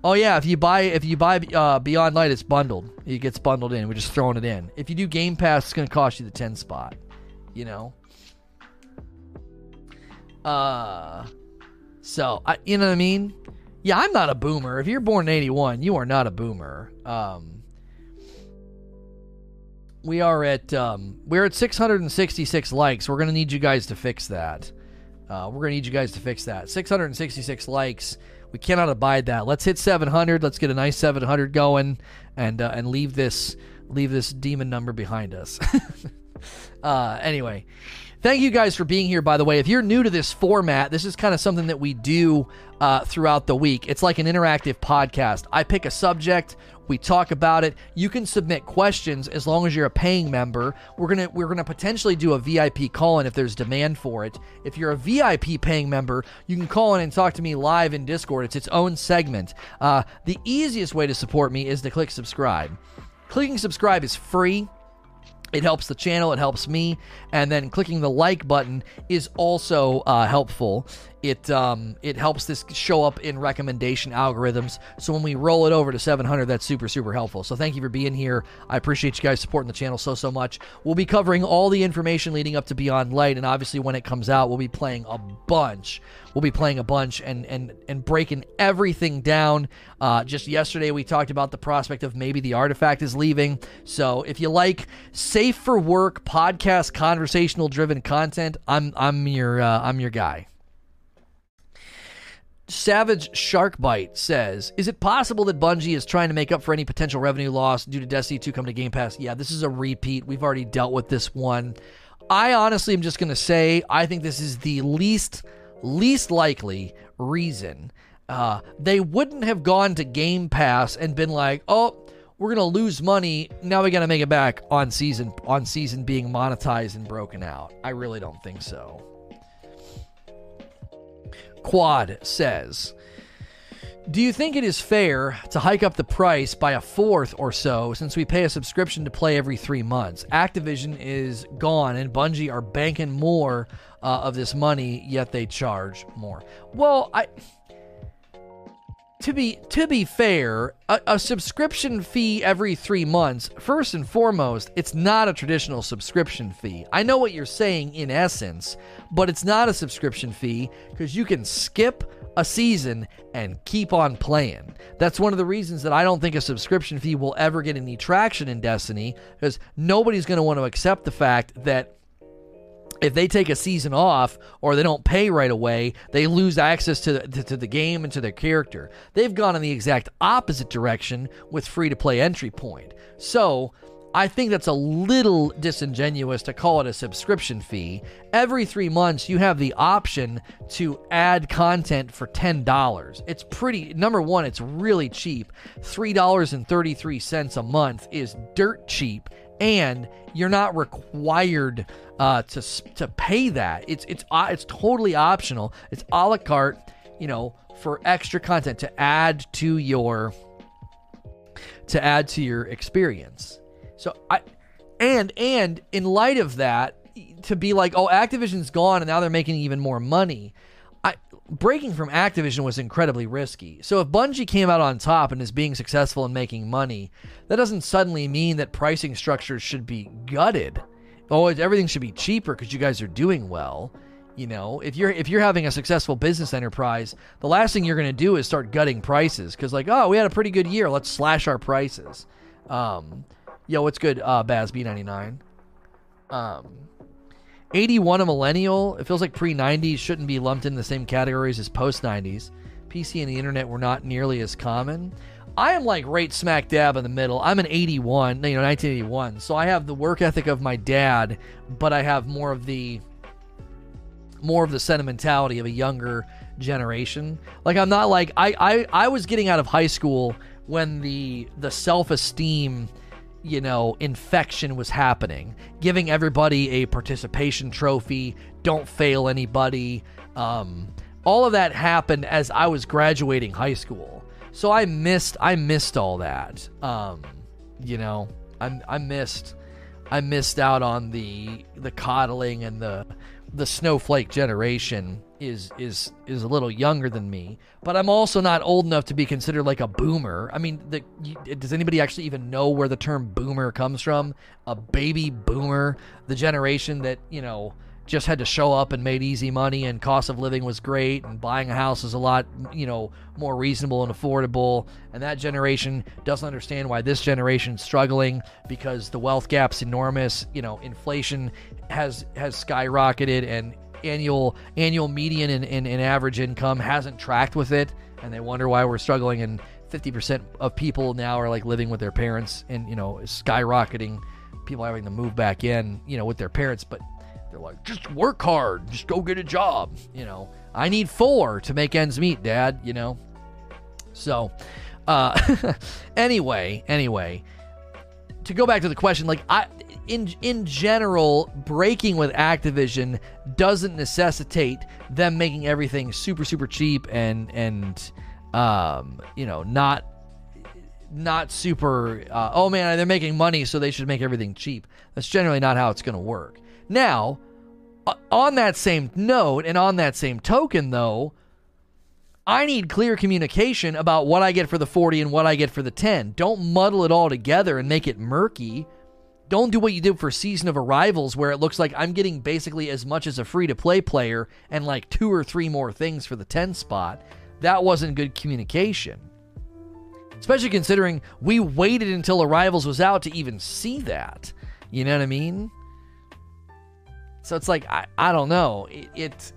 Oh 0.04 0.14
yeah, 0.14 0.38
if 0.38 0.46
you 0.46 0.58
buy 0.58 0.82
if 0.82 1.06
you 1.06 1.16
buy 1.16 1.38
uh, 1.38 1.80
Beyond 1.80 2.16
Light, 2.16 2.32
it's 2.32 2.44
bundled. 2.44 2.90
It 3.06 3.20
gets 3.20 3.38
bundled 3.38 3.74
in. 3.74 3.88
We're 3.88 3.94
just 3.94 4.12
throwing 4.12 4.38
it 4.38 4.46
in. 4.46 4.72
If 4.76 4.90
you 4.90 4.96
do 4.96 5.08
Game 5.08 5.36
Pass, 5.36 5.66
it's 5.66 5.74
going 5.74 5.88
to 5.88 5.94
cost 5.94 6.20
you 6.20 6.26
the 6.26 6.32
ten 6.32 6.56
spot. 6.56 6.96
You 7.54 7.66
know. 7.66 7.94
Uh, 10.44 11.28
so 12.02 12.42
I, 12.46 12.58
you 12.66 12.80
know 12.80 12.88
what 12.88 12.94
I 12.94 12.96
mean. 12.96 13.34
Yeah, 13.84 14.00
I'm 14.00 14.12
not 14.12 14.30
a 14.30 14.36
boomer. 14.36 14.80
If 14.80 14.88
you're 14.88 15.00
born 15.00 15.28
in 15.28 15.34
81, 15.34 15.82
you 15.82 15.96
are 15.96 16.06
not 16.06 16.28
a 16.28 16.32
boomer. 16.32 16.92
Um, 17.06 17.64
we 20.04 20.22
are 20.22 20.44
at 20.44 20.74
um, 20.74 21.20
we're 21.26 21.46
at 21.46 21.54
666 21.54 22.72
likes. 22.72 23.08
We're 23.08 23.18
gonna 23.18 23.32
need 23.32 23.52
you 23.52 23.60
guys 23.60 23.86
to 23.88 23.96
fix 23.96 24.28
that. 24.28 24.72
Uh, 25.30 25.50
we're 25.52 25.62
gonna 25.62 25.76
need 25.76 25.86
you 25.86 25.92
guys 25.92 26.12
to 26.14 26.20
fix 26.20 26.46
that. 26.46 26.70
666 26.70 27.68
likes. 27.68 28.18
We 28.52 28.60
cannot 28.60 28.90
abide 28.90 29.28
that. 29.28 29.46
Let's 29.48 29.64
hit 29.64 29.78
700. 29.78 30.44
Let's 30.44 30.58
get 30.58 30.70
a 30.70 30.74
nice 30.74 30.98
700 30.98 31.54
going, 31.54 31.98
and 32.36 32.62
uh, 32.62 32.72
and 32.74 32.88
leave 32.88 33.14
this 33.16 33.56
leave 33.88 34.12
this 34.12 34.32
demon 34.32 34.70
number 34.70 34.94
behind 34.94 35.34
us. 35.34 35.60
uh, 36.84 37.20
anyway, 37.22 37.66
thank 38.22 38.42
you 38.42 38.52
guys 38.52 38.76
for 38.76 38.86
being 38.86 39.08
here. 39.08 39.22
By 39.22 39.38
the 39.38 39.46
way, 39.46 39.60
if 39.60 39.68
you're 39.68 39.82
new 39.82 40.04
to 40.04 40.10
this 40.10 40.32
format, 40.34 40.92
this 40.92 41.06
is 41.06 41.16
kind 41.16 41.34
of 41.34 41.40
something 41.40 41.68
that 41.68 41.80
we 41.80 41.94
do 41.94 42.48
uh, 42.80 43.06
throughout 43.06 43.48
the 43.48 43.56
week. 43.56 43.88
It's 43.88 44.04
like 44.04 44.20
an 44.20 44.28
interactive 44.28 44.76
podcast. 44.80 45.46
I 45.52 45.64
pick 45.64 45.86
a 45.86 45.92
subject. 45.92 46.56
We 46.92 46.98
talk 46.98 47.32
about 47.32 47.64
it. 47.64 47.76
You 47.96 48.10
can 48.10 48.26
submit 48.26 48.66
questions 48.66 49.30
as 49.30 49.48
long 49.48 49.66
as 49.66 49.74
you're 49.74 49.86
a 49.86 49.90
paying 49.90 50.30
member. 50.30 50.76
We're 50.98 51.08
gonna 51.08 51.30
we're 51.30 51.48
gonna 51.48 51.64
potentially 51.64 52.18
do 52.18 52.34
a 52.34 52.38
VIP 52.38 52.92
call 52.92 53.22
in 53.22 53.26
if 53.26 53.34
there's 53.34 53.56
demand 53.56 53.98
for 53.98 54.26
it. 54.26 54.38
If 54.66 54.78
you're 54.78 54.92
a 54.92 54.98
VIP 54.98 55.62
paying 55.62 55.90
member, 55.90 56.26
you 56.48 56.58
can 56.58 56.68
call 56.68 56.96
in 56.96 57.02
and 57.02 57.10
talk 57.10 57.34
to 57.36 57.42
me 57.42 57.56
live 57.56 57.94
in 57.94 58.04
Discord. 58.04 58.44
It's 58.44 58.58
its 58.58 58.68
own 58.68 58.98
segment. 58.98 59.54
Uh, 59.80 60.04
the 60.26 60.38
easiest 60.44 60.94
way 60.94 61.08
to 61.08 61.16
support 61.16 61.54
me 61.54 61.66
is 61.66 61.82
to 61.84 61.90
click 61.90 62.12
subscribe. 62.12 62.78
Clicking 63.30 63.58
subscribe 63.58 64.04
is 64.04 64.14
free. 64.14 64.68
It 65.54 65.64
helps 65.64 65.88
the 65.88 65.96
channel, 65.96 66.34
it 66.34 66.40
helps 66.40 66.68
me, 66.68 66.98
and 67.32 67.50
then 67.50 67.70
clicking 67.70 68.02
the 68.02 68.10
like 68.10 68.46
button 68.46 68.84
is 69.08 69.30
also 69.38 70.00
uh, 70.02 70.28
helpful. 70.28 70.88
It 71.24 71.50
um, 71.52 71.96
it 72.02 72.18
helps 72.18 72.46
this 72.46 72.66
show 72.74 73.04
up 73.04 73.20
in 73.20 73.38
recommendation 73.38 74.12
algorithms. 74.12 74.80
So 75.00 75.14
when 75.14 75.22
we 75.22 75.36
roll 75.36 75.68
it 75.68 75.74
over 75.74 75.92
to 75.92 76.00
700, 76.00 76.46
that's 76.46 76.66
super 76.66 76.88
super 76.88 77.14
helpful. 77.14 77.44
So 77.44 77.56
thank 77.56 77.76
you 77.76 77.82
for 77.82 77.90
being 77.90 78.14
here. 78.14 78.44
I 78.70 78.78
appreciate 78.78 79.18
you 79.18 79.22
guys 79.22 79.40
supporting 79.40 79.68
the 79.68 79.74
channel 79.74 79.98
so 79.98 80.16
so 80.16 80.32
much. 80.32 80.60
We'll 80.84 80.96
be 80.96 81.06
covering 81.06 81.44
all 81.44 81.70
the 81.70 81.84
information 81.84 82.34
leading 82.34 82.56
up 82.56 82.66
to 82.68 82.76
Beyond 82.76 83.14
Light, 83.14 83.38
and 83.38 83.46
obviously 83.46 83.80
when 83.80 83.96
it 83.96 84.04
comes 84.04 84.30
out, 84.30 84.50
we'll 84.50 84.58
be 84.58 84.68
playing 84.68 85.06
a 85.08 85.18
bunch. 85.18 86.02
We'll 86.34 86.42
be 86.42 86.52
playing 86.52 86.80
a 86.80 86.84
bunch 86.84 87.22
and 87.22 87.46
and 87.46 87.74
and 87.88 88.04
breaking 88.04 88.46
everything 88.58 89.22
down. 89.22 89.68
Uh, 90.00 90.24
just 90.24 90.48
yesterday 90.48 90.92
we 90.92 91.04
talked 91.04 91.30
about 91.30 91.52
the 91.52 91.58
prospect 91.58 92.04
of 92.04 92.16
maybe 92.16 92.40
the 92.40 92.54
artifact 92.54 93.02
is 93.02 93.16
leaving. 93.16 93.60
So 93.84 94.24
if 94.24 94.40
you 94.40 94.50
like 94.50 94.88
safe 95.12 95.56
for 95.56 95.78
work 95.78 96.26
podcast 96.26 96.94
conversational 96.94 97.68
driven 97.68 98.02
content, 98.02 98.58
I'm 98.68 98.94
I'm 98.96 99.28
your 99.28 99.62
uh, 99.62 99.82
I'm 99.82 100.00
your 100.00 100.10
guy. 100.10 100.48
Savage 102.72 103.32
Sharkbite 103.32 104.18
says, 104.18 104.72
"Is 104.78 104.88
it 104.88 105.00
possible 105.00 105.46
that 105.46 105.60
Bungie 105.60 105.96
is 105.96 106.06
trying 106.06 106.30
to 106.30 106.34
make 106.34 106.52
up 106.52 106.64
for 106.64 106.74
any 106.74 106.86
potential 106.86 107.20
revenue 107.20 107.52
loss 107.52 107.86
due 107.86 108.00
to 108.00 108.06
Destiny 108.06 108.40
2 108.40 108.52
coming 108.52 108.68
to 108.68 108.74
Game 108.74 108.92
Pass?" 108.92 109.20
Yeah, 109.20 109.34
this 109.34 109.52
is 109.52 109.64
a 109.64 109.70
repeat. 109.70 110.26
We've 110.26 110.44
already 110.44 110.66
dealt 110.66 110.94
with 110.94 111.10
this 111.10 111.36
one. 111.36 111.76
I 112.30 112.54
honestly 112.54 112.94
am 112.94 113.02
just 113.02 113.20
going 113.20 113.30
to 113.30 113.36
say 113.36 113.84
I 113.90 114.06
think 114.06 114.24
this 114.24 114.40
is 114.40 114.58
the 114.60 114.82
least 114.82 115.44
least 115.84 116.32
likely 116.32 116.94
reason. 117.18 117.92
Uh, 118.30 118.62
they 118.80 119.02
wouldn't 119.02 119.44
have 119.44 119.64
gone 119.64 119.96
to 119.96 120.06
Game 120.06 120.48
Pass 120.48 120.96
and 120.96 121.14
been 121.14 121.30
like, 121.30 121.64
"Oh, 121.68 122.06
we're 122.38 122.56
gonna 122.56 122.64
lose 122.64 123.02
money. 123.02 123.50
Now 123.62 123.84
we 123.84 123.92
gotta 123.92 124.08
make 124.08 124.22
it 124.22 124.30
back 124.30 124.62
on 124.72 124.92
season 124.92 125.34
on 125.46 125.66
season 125.66 126.06
being 126.06 126.30
monetized 126.30 126.96
and 126.96 127.06
broken 127.06 127.44
out." 127.44 127.74
I 127.84 127.90
really 127.90 128.22
don't 128.22 128.42
think 128.42 128.62
so. 128.62 129.11
Quad 131.64 132.18
says, 132.22 132.94
Do 134.10 134.22
you 134.22 134.34
think 134.34 134.56
it 134.56 134.64
is 134.64 134.82
fair 134.82 135.40
to 135.52 135.60
hike 135.60 135.84
up 135.84 135.96
the 135.96 136.04
price 136.04 136.56
by 136.56 136.74
a 136.74 136.82
fourth 136.82 137.34
or 137.38 137.52
so 137.52 137.94
since 137.94 138.16
we 138.16 138.26
pay 138.26 138.44
a 138.44 138.50
subscription 138.50 139.06
to 139.06 139.12
play 139.12 139.38
every 139.38 139.58
three 139.58 139.84
months? 139.84 140.26
Activision 140.32 141.00
is 141.00 141.46
gone 141.58 141.96
and 141.96 142.12
Bungie 142.12 142.52
are 142.52 142.62
banking 142.62 143.12
more 143.12 143.68
uh, 144.04 144.22
of 144.24 144.36
this 144.36 144.56
money, 144.56 145.06
yet 145.08 145.32
they 145.32 145.46
charge 145.46 146.06
more. 146.16 146.44
Well, 146.74 147.10
I. 147.14 147.28
To 149.22 149.34
be 149.34 149.60
to 149.70 149.86
be 149.86 150.04
fair, 150.04 150.74
a, 150.90 151.00
a 151.06 151.20
subscription 151.20 152.02
fee 152.02 152.44
every 152.44 152.74
three 152.74 153.06
months. 153.06 153.52
First 153.60 153.94
and 153.94 154.08
foremost, 154.08 154.72
it's 154.76 154.96
not 154.96 155.28
a 155.28 155.34
traditional 155.34 155.84
subscription 155.84 156.52
fee. 156.52 156.88
I 156.92 157.04
know 157.04 157.20
what 157.20 157.32
you're 157.32 157.46
saying 157.46 157.94
in 157.94 158.10
essence, 158.10 158.78
but 159.12 159.30
it's 159.30 159.44
not 159.44 159.70
a 159.70 159.76
subscription 159.76 160.32
fee 160.32 160.72
because 160.90 161.16
you 161.16 161.24
can 161.24 161.46
skip 161.46 162.04
a 162.36 162.44
season 162.44 163.08
and 163.36 163.64
keep 163.66 163.94
on 163.94 164.18
playing. 164.18 164.76
That's 164.98 165.20
one 165.20 165.34
of 165.34 165.38
the 165.38 165.46
reasons 165.46 165.84
that 165.84 165.94
I 165.94 166.04
don't 166.04 166.20
think 166.20 166.34
a 166.34 166.42
subscription 166.42 166.98
fee 166.98 167.16
will 167.16 167.36
ever 167.38 167.62
get 167.62 167.78
any 167.78 167.98
traction 167.98 168.48
in 168.48 168.60
Destiny 168.60 169.16
because 169.40 169.60
nobody's 169.78 170.26
going 170.26 170.38
to 170.38 170.44
want 170.44 170.58
to 170.58 170.64
accept 170.64 171.06
the 171.06 171.12
fact 171.12 171.54
that 171.64 171.96
if 173.02 173.14
they 173.14 173.28
take 173.28 173.50
a 173.50 173.56
season 173.56 173.94
off 173.94 174.38
or 174.62 174.76
they 174.76 174.84
don't 174.84 175.04
pay 175.04 175.30
right 175.30 175.52
away, 175.52 175.94
they 176.12 176.28
lose 176.28 176.58
access 176.58 177.02
to 177.02 177.14
the, 177.14 177.28
to, 177.28 177.44
to 177.44 177.58
the 177.58 177.68
game 177.68 178.04
and 178.04 178.14
to 178.14 178.22
their 178.22 178.32
character. 178.32 178.92
They've 179.14 179.34
gone 179.34 179.56
in 179.56 179.62
the 179.62 179.72
exact 179.72 180.10
opposite 180.20 180.70
direction 180.70 181.30
with 181.50 181.68
free 181.68 181.90
to 181.90 181.96
play 181.96 182.22
entry 182.22 182.52
point. 182.52 182.94
So, 183.18 183.74
I 184.14 184.28
think 184.28 184.50
that's 184.50 184.68
a 184.68 184.74
little 184.74 185.54
disingenuous 185.60 186.44
to 186.44 186.54
call 186.54 186.82
it 186.82 186.88
a 186.88 186.92
subscription 186.92 187.62
fee. 187.62 188.04
Every 188.34 188.66
three 188.66 188.90
months, 188.90 189.30
you 189.30 189.38
have 189.38 189.58
the 189.58 189.74
option 189.76 190.42
to 190.72 191.00
add 191.12 191.48
content 191.48 192.12
for 192.12 192.28
$10. 192.28 193.22
It's 193.26 193.46
pretty, 193.50 193.94
number 193.94 194.22
one, 194.22 194.44
it's 194.44 194.60
really 194.60 195.08
cheap. 195.08 195.54
$3.33 195.80 197.58
a 197.58 197.64
month 197.64 198.08
is 198.12 198.36
dirt 198.54 198.86
cheap, 198.86 199.30
and 199.62 200.10
you're 200.34 200.50
not 200.50 200.76
required 200.76 201.86
uh, 202.20 202.42
to, 202.42 202.62
to 202.96 203.08
pay 203.08 203.50
that. 203.50 203.86
It's, 203.88 204.06
it's, 204.10 204.26
uh, 204.32 204.48
it's 204.50 204.66
totally 204.66 205.16
optional. 205.16 205.74
It's 205.92 206.04
a 206.12 206.28
la 206.28 206.38
carte, 206.38 206.80
you 207.20 207.28
know, 207.28 207.56
for 207.82 208.02
extra 208.04 208.40
content 208.40 208.80
to 208.80 209.00
add 209.00 209.46
to 209.54 209.78
your 209.78 210.34
to 211.88 212.04
add 212.04 212.28
to 212.30 212.42
your 212.42 212.64
experience. 212.64 213.60
So 213.98 214.14
I 214.30 214.42
and 215.00 215.32
and 215.38 215.82
in 215.92 216.06
light 216.06 216.38
of 216.38 216.58
that, 216.58 216.98
to 217.44 217.56
be 217.56 217.74
like, 217.74 217.94
oh, 217.96 218.08
Activision's 218.08 218.72
gone 218.72 219.02
and 219.02 219.08
now 219.08 219.20
they're 219.20 219.30
making 219.30 219.56
even 219.56 219.80
more 219.80 220.00
money. 220.00 220.54
Breaking 221.52 221.94
from 221.94 222.10
Activision 222.10 222.64
was 222.64 222.78
incredibly 222.78 223.26
risky. 223.26 223.80
So 223.82 224.00
if 224.00 224.08
Bungie 224.08 224.48
came 224.48 224.70
out 224.70 224.80
on 224.80 224.98
top 224.98 225.34
and 225.34 225.42
is 225.42 225.52
being 225.52 225.76
successful 225.76 226.24
in 226.26 226.32
making 226.32 226.70
money, 226.70 227.12
that 227.50 227.58
doesn't 227.58 227.82
suddenly 227.82 228.28
mean 228.28 228.56
that 228.58 228.72
pricing 228.72 229.16
structures 229.16 229.62
should 229.62 229.86
be 229.86 230.10
gutted. 230.26 230.82
Oh, 231.30 231.48
everything 231.48 231.88
should 231.88 232.02
be 232.02 232.12
cheaper 232.12 232.56
because 232.56 232.72
you 232.72 232.80
guys 232.80 233.02
are 233.02 233.08
doing 233.08 233.50
well. 233.50 233.92
You 234.38 234.48
know, 234.48 234.80
if 234.80 234.96
you're 234.96 235.12
if 235.12 235.28
you're 235.28 235.42
having 235.42 235.68
a 235.68 235.72
successful 235.72 236.16
business 236.16 236.54
enterprise, 236.54 237.16
the 237.42 237.50
last 237.50 237.74
thing 237.74 237.84
you're 237.84 237.98
going 237.98 238.08
to 238.08 238.14
do 238.14 238.38
is 238.38 238.48
start 238.48 238.72
gutting 238.72 239.02
prices 239.02 239.54
because 239.54 239.74
like, 239.74 239.90
oh, 239.90 240.08
we 240.08 240.16
had 240.16 240.26
a 240.26 240.30
pretty 240.30 240.52
good 240.52 240.68
year, 240.68 240.90
let's 240.90 241.10
slash 241.10 241.50
our 241.50 241.58
prices. 241.58 242.28
Um, 242.70 243.26
Yo, 243.68 243.82
what's 243.82 244.00
good, 244.00 244.22
uh, 244.22 244.44
Baz 244.44 244.72
B99? 244.72 245.38
Um, 246.30 246.68
81 247.74 248.22
a 248.22 248.26
millennial. 248.26 248.98
It 248.98 249.08
feels 249.08 249.22
like 249.22 249.34
pre 249.34 249.54
90s 249.54 249.98
shouldn't 249.98 250.28
be 250.28 250.40
lumped 250.40 250.66
in 250.66 250.76
the 250.76 250.84
same 250.84 251.06
categories 251.06 251.60
as 251.60 251.70
post 251.70 252.04
90s. 252.04 252.52
PC 252.90 253.22
and 253.22 253.30
the 253.30 253.38
internet 253.38 253.68
were 253.68 253.78
not 253.78 254.04
nearly 254.04 254.42
as 254.42 254.56
common. 254.56 255.14
I 255.58 255.74
am 255.74 255.84
like 255.84 256.06
right 256.08 256.32
smack 256.32 256.68
dab 256.68 256.98
in 256.98 257.04
the 257.04 257.10
middle. 257.10 257.42
I'm 257.42 257.60
an 257.60 257.68
81, 257.70 258.38
you 258.44 258.56
know, 258.56 258.64
1981. 258.64 259.40
So 259.40 259.56
I 259.56 259.66
have 259.66 259.86
the 259.86 259.94
work 259.94 260.22
ethic 260.22 260.48
of 260.48 260.62
my 260.62 260.76
dad, 260.76 261.38
but 261.78 261.94
I 261.94 262.02
have 262.02 262.28
more 262.28 262.52
of 262.52 262.66
the 262.66 263.02
more 264.42 264.64
of 264.64 264.72
the 264.72 264.80
sentimentality 264.80 265.60
of 265.60 265.66
a 265.66 265.70
younger 265.70 266.26
generation. 266.58 267.38
Like 267.64 267.78
I'm 267.78 267.90
not 267.90 268.10
like 268.10 268.32
I 268.36 268.56
I, 268.60 268.86
I 268.92 269.08
was 269.08 269.26
getting 269.26 269.50
out 269.50 269.60
of 269.60 269.68
high 269.68 269.88
school 269.88 270.36
when 270.68 271.02
the 271.02 271.48
the 271.60 271.72
self-esteem 271.72 272.88
you 273.44 273.62
know, 273.62 273.96
infection 274.00 274.76
was 274.76 274.90
happening, 274.90 275.56
giving 275.80 276.10
everybody 276.10 276.70
a 276.70 276.86
participation 276.86 277.72
trophy, 277.72 278.36
don't 278.64 278.88
fail 278.88 279.28
anybody. 279.28 280.04
Um, 280.36 280.94
all 281.24 281.46
of 281.46 281.54
that 281.54 281.74
happened 281.74 282.26
as 282.26 282.52
I 282.52 282.68
was 282.68 282.86
graduating 282.86 283.52
high 283.52 283.74
school. 283.74 284.24
So 284.52 284.72
I 284.72 284.86
missed 284.86 285.38
I 285.40 285.56
missed 285.56 285.98
all 285.98 286.18
that. 286.20 286.68
Um, 286.82 287.24
you 287.84 287.98
know, 287.98 288.28
I 288.60 288.80
I 288.88 288.98
missed 288.98 289.56
I 290.10 290.22
missed 290.22 290.60
out 290.60 290.82
on 290.82 291.12
the 291.12 291.66
the 291.78 291.92
coddling 291.92 292.64
and 292.64 292.82
the 292.82 293.06
the 293.54 293.66
snowflake 293.66 294.30
generation 294.30 295.22
is 295.42 295.72
is 295.80 296.14
is 296.28 296.44
a 296.44 296.48
little 296.48 296.70
younger 296.70 297.10
than 297.10 297.30
me, 297.30 297.58
but 297.84 297.98
I'm 297.98 298.10
also 298.10 298.40
not 298.40 298.62
old 298.62 298.86
enough 298.86 299.06
to 299.06 299.16
be 299.16 299.26
considered 299.26 299.64
like 299.64 299.80
a 299.80 299.88
boomer. 299.88 300.52
I 300.54 300.60
mean, 300.60 300.80
the, 300.90 301.02
does 301.56 301.74
anybody 301.74 302.00
actually 302.00 302.26
even 302.26 302.52
know 302.52 302.70
where 302.70 302.88
the 302.88 302.96
term 302.96 303.32
boomer 303.34 303.72
comes 303.72 304.02
from? 304.02 304.36
A 304.68 304.76
baby 304.76 305.32
boomer, 305.32 305.98
the 306.28 306.36
generation 306.36 307.02
that 307.02 307.18
you 307.32 307.42
know 307.42 307.74
just 308.06 308.28
had 308.28 308.40
to 308.40 308.46
show 308.46 308.74
up 308.74 308.94
and 308.94 309.04
made 309.04 309.24
easy 309.24 309.50
money 309.50 309.86
and 309.86 310.02
cost 310.02 310.30
of 310.30 310.38
living 310.38 310.64
was 310.64 310.80
great 310.80 311.24
and 311.24 311.40
buying 311.40 311.70
a 311.70 311.76
house 311.76 312.04
is 312.04 312.14
a 312.14 312.18
lot 312.18 312.46
you 312.74 312.86
know 312.86 313.12
more 313.38 313.56
reasonable 313.56 314.04
and 314.04 314.12
affordable 314.12 314.88
and 315.14 315.22
that 315.24 315.36
generation 315.36 316.04
doesn't 316.26 316.46
understand 316.46 316.90
why 316.90 317.02
this 317.02 317.22
generation's 317.22 317.82
struggling 317.82 318.42
because 318.68 319.10
the 319.12 319.20
wealth 319.20 319.48
gap's 319.48 319.82
enormous 319.82 320.46
you 320.54 320.62
know 320.64 320.78
inflation 320.80 321.52
has 321.90 322.26
has 322.36 322.56
skyrocketed 322.56 323.48
and 323.48 323.76
annual 324.04 324.56
annual 324.78 325.08
median 325.08 325.50
and, 325.50 325.66
and, 325.66 325.88
and 325.88 326.02
average 326.02 326.40
income 326.40 326.80
hasn't 326.80 327.20
tracked 327.20 327.56
with 327.56 327.72
it 327.72 327.94
and 328.24 328.34
they 328.34 328.40
wonder 328.40 328.68
why 328.70 328.86
we're 328.86 328.98
struggling 328.98 329.42
and 329.42 329.62
50% 329.90 330.42
of 330.60 330.76
people 330.76 331.14
now 331.14 331.40
are 331.40 331.50
like 331.50 331.66
living 331.66 331.90
with 331.90 332.00
their 332.00 332.12
parents 332.12 332.64
and 332.70 332.90
you 332.90 332.96
know 332.96 333.20
skyrocketing 333.24 334.22
people 334.66 334.86
having 334.86 335.04
to 335.04 335.10
move 335.10 335.36
back 335.36 335.64
in 335.64 336.00
you 336.08 336.18
know 336.18 336.26
with 336.26 336.38
their 336.38 336.50
parents 336.50 336.84
but 336.84 337.02
they're 337.50 337.60
like 337.60 337.84
just 337.84 338.10
work 338.14 338.42
hard 338.42 338.90
just 338.90 339.08
go 339.08 339.22
get 339.22 339.38
a 339.38 339.44
job 339.44 339.98
you 340.14 340.26
know. 340.26 340.50
I 340.74 340.88
need 340.88 341.10
four 341.10 341.60
to 341.62 341.74
make 341.74 341.96
ends 341.96 342.18
meet 342.18 342.42
dad 342.42 342.80
you 342.84 342.94
know. 342.94 343.18
So 344.14 344.52
uh 345.08 345.74
anyway 346.16 346.84
anyway 346.88 347.44
to 348.46 348.54
go 348.54 348.66
back 348.66 348.82
to 348.84 348.90
the 348.90 348.96
question 348.96 349.28
like 349.28 349.42
i 349.50 349.68
in 350.08 350.34
in 350.42 350.66
general 350.66 351.52
breaking 351.66 352.18
with 352.18 352.32
activision 352.34 353.20
doesn't 353.56 353.96
necessitate 353.96 354.80
them 355.10 355.38
making 355.38 355.68
everything 355.68 356.12
super 356.12 356.46
super 356.46 356.68
cheap 356.68 357.08
and 357.12 357.54
and 357.54 358.12
um 358.54 359.22
you 359.36 359.46
know 359.46 359.64
not 359.64 360.06
not 361.12 361.52
super 361.52 362.24
uh, 362.32 362.52
oh 362.54 362.70
man 362.70 362.98
they're 362.98 363.06
making 363.06 363.38
money 363.38 363.66
so 363.66 363.80
they 363.80 363.92
should 363.92 364.08
make 364.08 364.22
everything 364.22 364.54
cheap 364.54 364.88
that's 365.14 365.28
generally 365.28 365.60
not 365.60 365.78
how 365.78 365.90
it's 365.90 366.02
going 366.02 366.16
to 366.16 366.20
work 366.20 366.58
now 366.90 367.38
on 368.32 368.56
that 368.56 368.76
same 368.76 369.12
note 369.16 369.66
and 369.66 369.78
on 369.78 369.98
that 369.98 370.16
same 370.16 370.40
token 370.40 370.90
though 370.90 371.34
I 372.48 372.66
need 372.66 372.90
clear 372.90 373.16
communication 373.16 373.96
about 373.96 374.26
what 374.26 374.42
I 374.42 374.52
get 374.52 374.68
for 374.68 374.78
the 374.80 374.88
40 374.88 375.22
and 375.22 375.32
what 375.32 375.46
I 375.46 375.56
get 375.56 375.70
for 375.70 375.84
the 375.84 375.92
10. 375.92 376.34
Don't 376.36 376.74
muddle 376.74 377.06
it 377.06 377.12
all 377.12 377.30
together 377.30 377.78
and 377.78 377.88
make 377.88 378.08
it 378.08 378.18
murky. 378.18 378.88
Don't 379.52 379.70
do 379.70 379.82
what 379.82 379.92
you 379.92 380.00
did 380.00 380.18
for 380.18 380.32
Season 380.32 380.70
of 380.70 380.78
Arrivals, 380.78 381.36
where 381.36 381.52
it 381.52 381.58
looks 381.58 381.78
like 381.78 381.94
I'm 381.98 382.14
getting 382.14 382.40
basically 382.40 382.90
as 382.90 383.06
much 383.06 383.28
as 383.28 383.38
a 383.38 383.44
free 383.44 383.68
to 383.68 383.76
play 383.76 384.00
player 384.00 384.48
and 384.70 384.86
like 384.86 385.10
two 385.10 385.30
or 385.30 385.44
three 385.44 385.68
more 385.68 385.92
things 385.92 386.26
for 386.26 386.38
the 386.38 386.46
10 386.46 386.74
spot. 386.74 387.22
That 387.60 387.84
wasn't 387.84 388.16
good 388.16 388.34
communication. 388.34 389.20
Especially 390.40 390.70
considering 390.70 391.22
we 391.42 391.60
waited 391.60 392.08
until 392.08 392.42
Arrivals 392.42 392.86
was 392.86 393.02
out 393.02 393.24
to 393.24 393.36
even 393.36 393.60
see 393.60 394.00
that. 394.04 394.54
You 394.90 395.04
know 395.04 395.18
what 395.18 395.24
I 395.24 395.26
mean? 395.26 395.70
So 397.42 397.58
it's 397.58 397.68
like, 397.68 397.86
I, 397.90 398.06
I 398.18 398.32
don't 398.32 398.48
know. 398.48 398.88
It, 398.90 399.10
it 399.16 399.54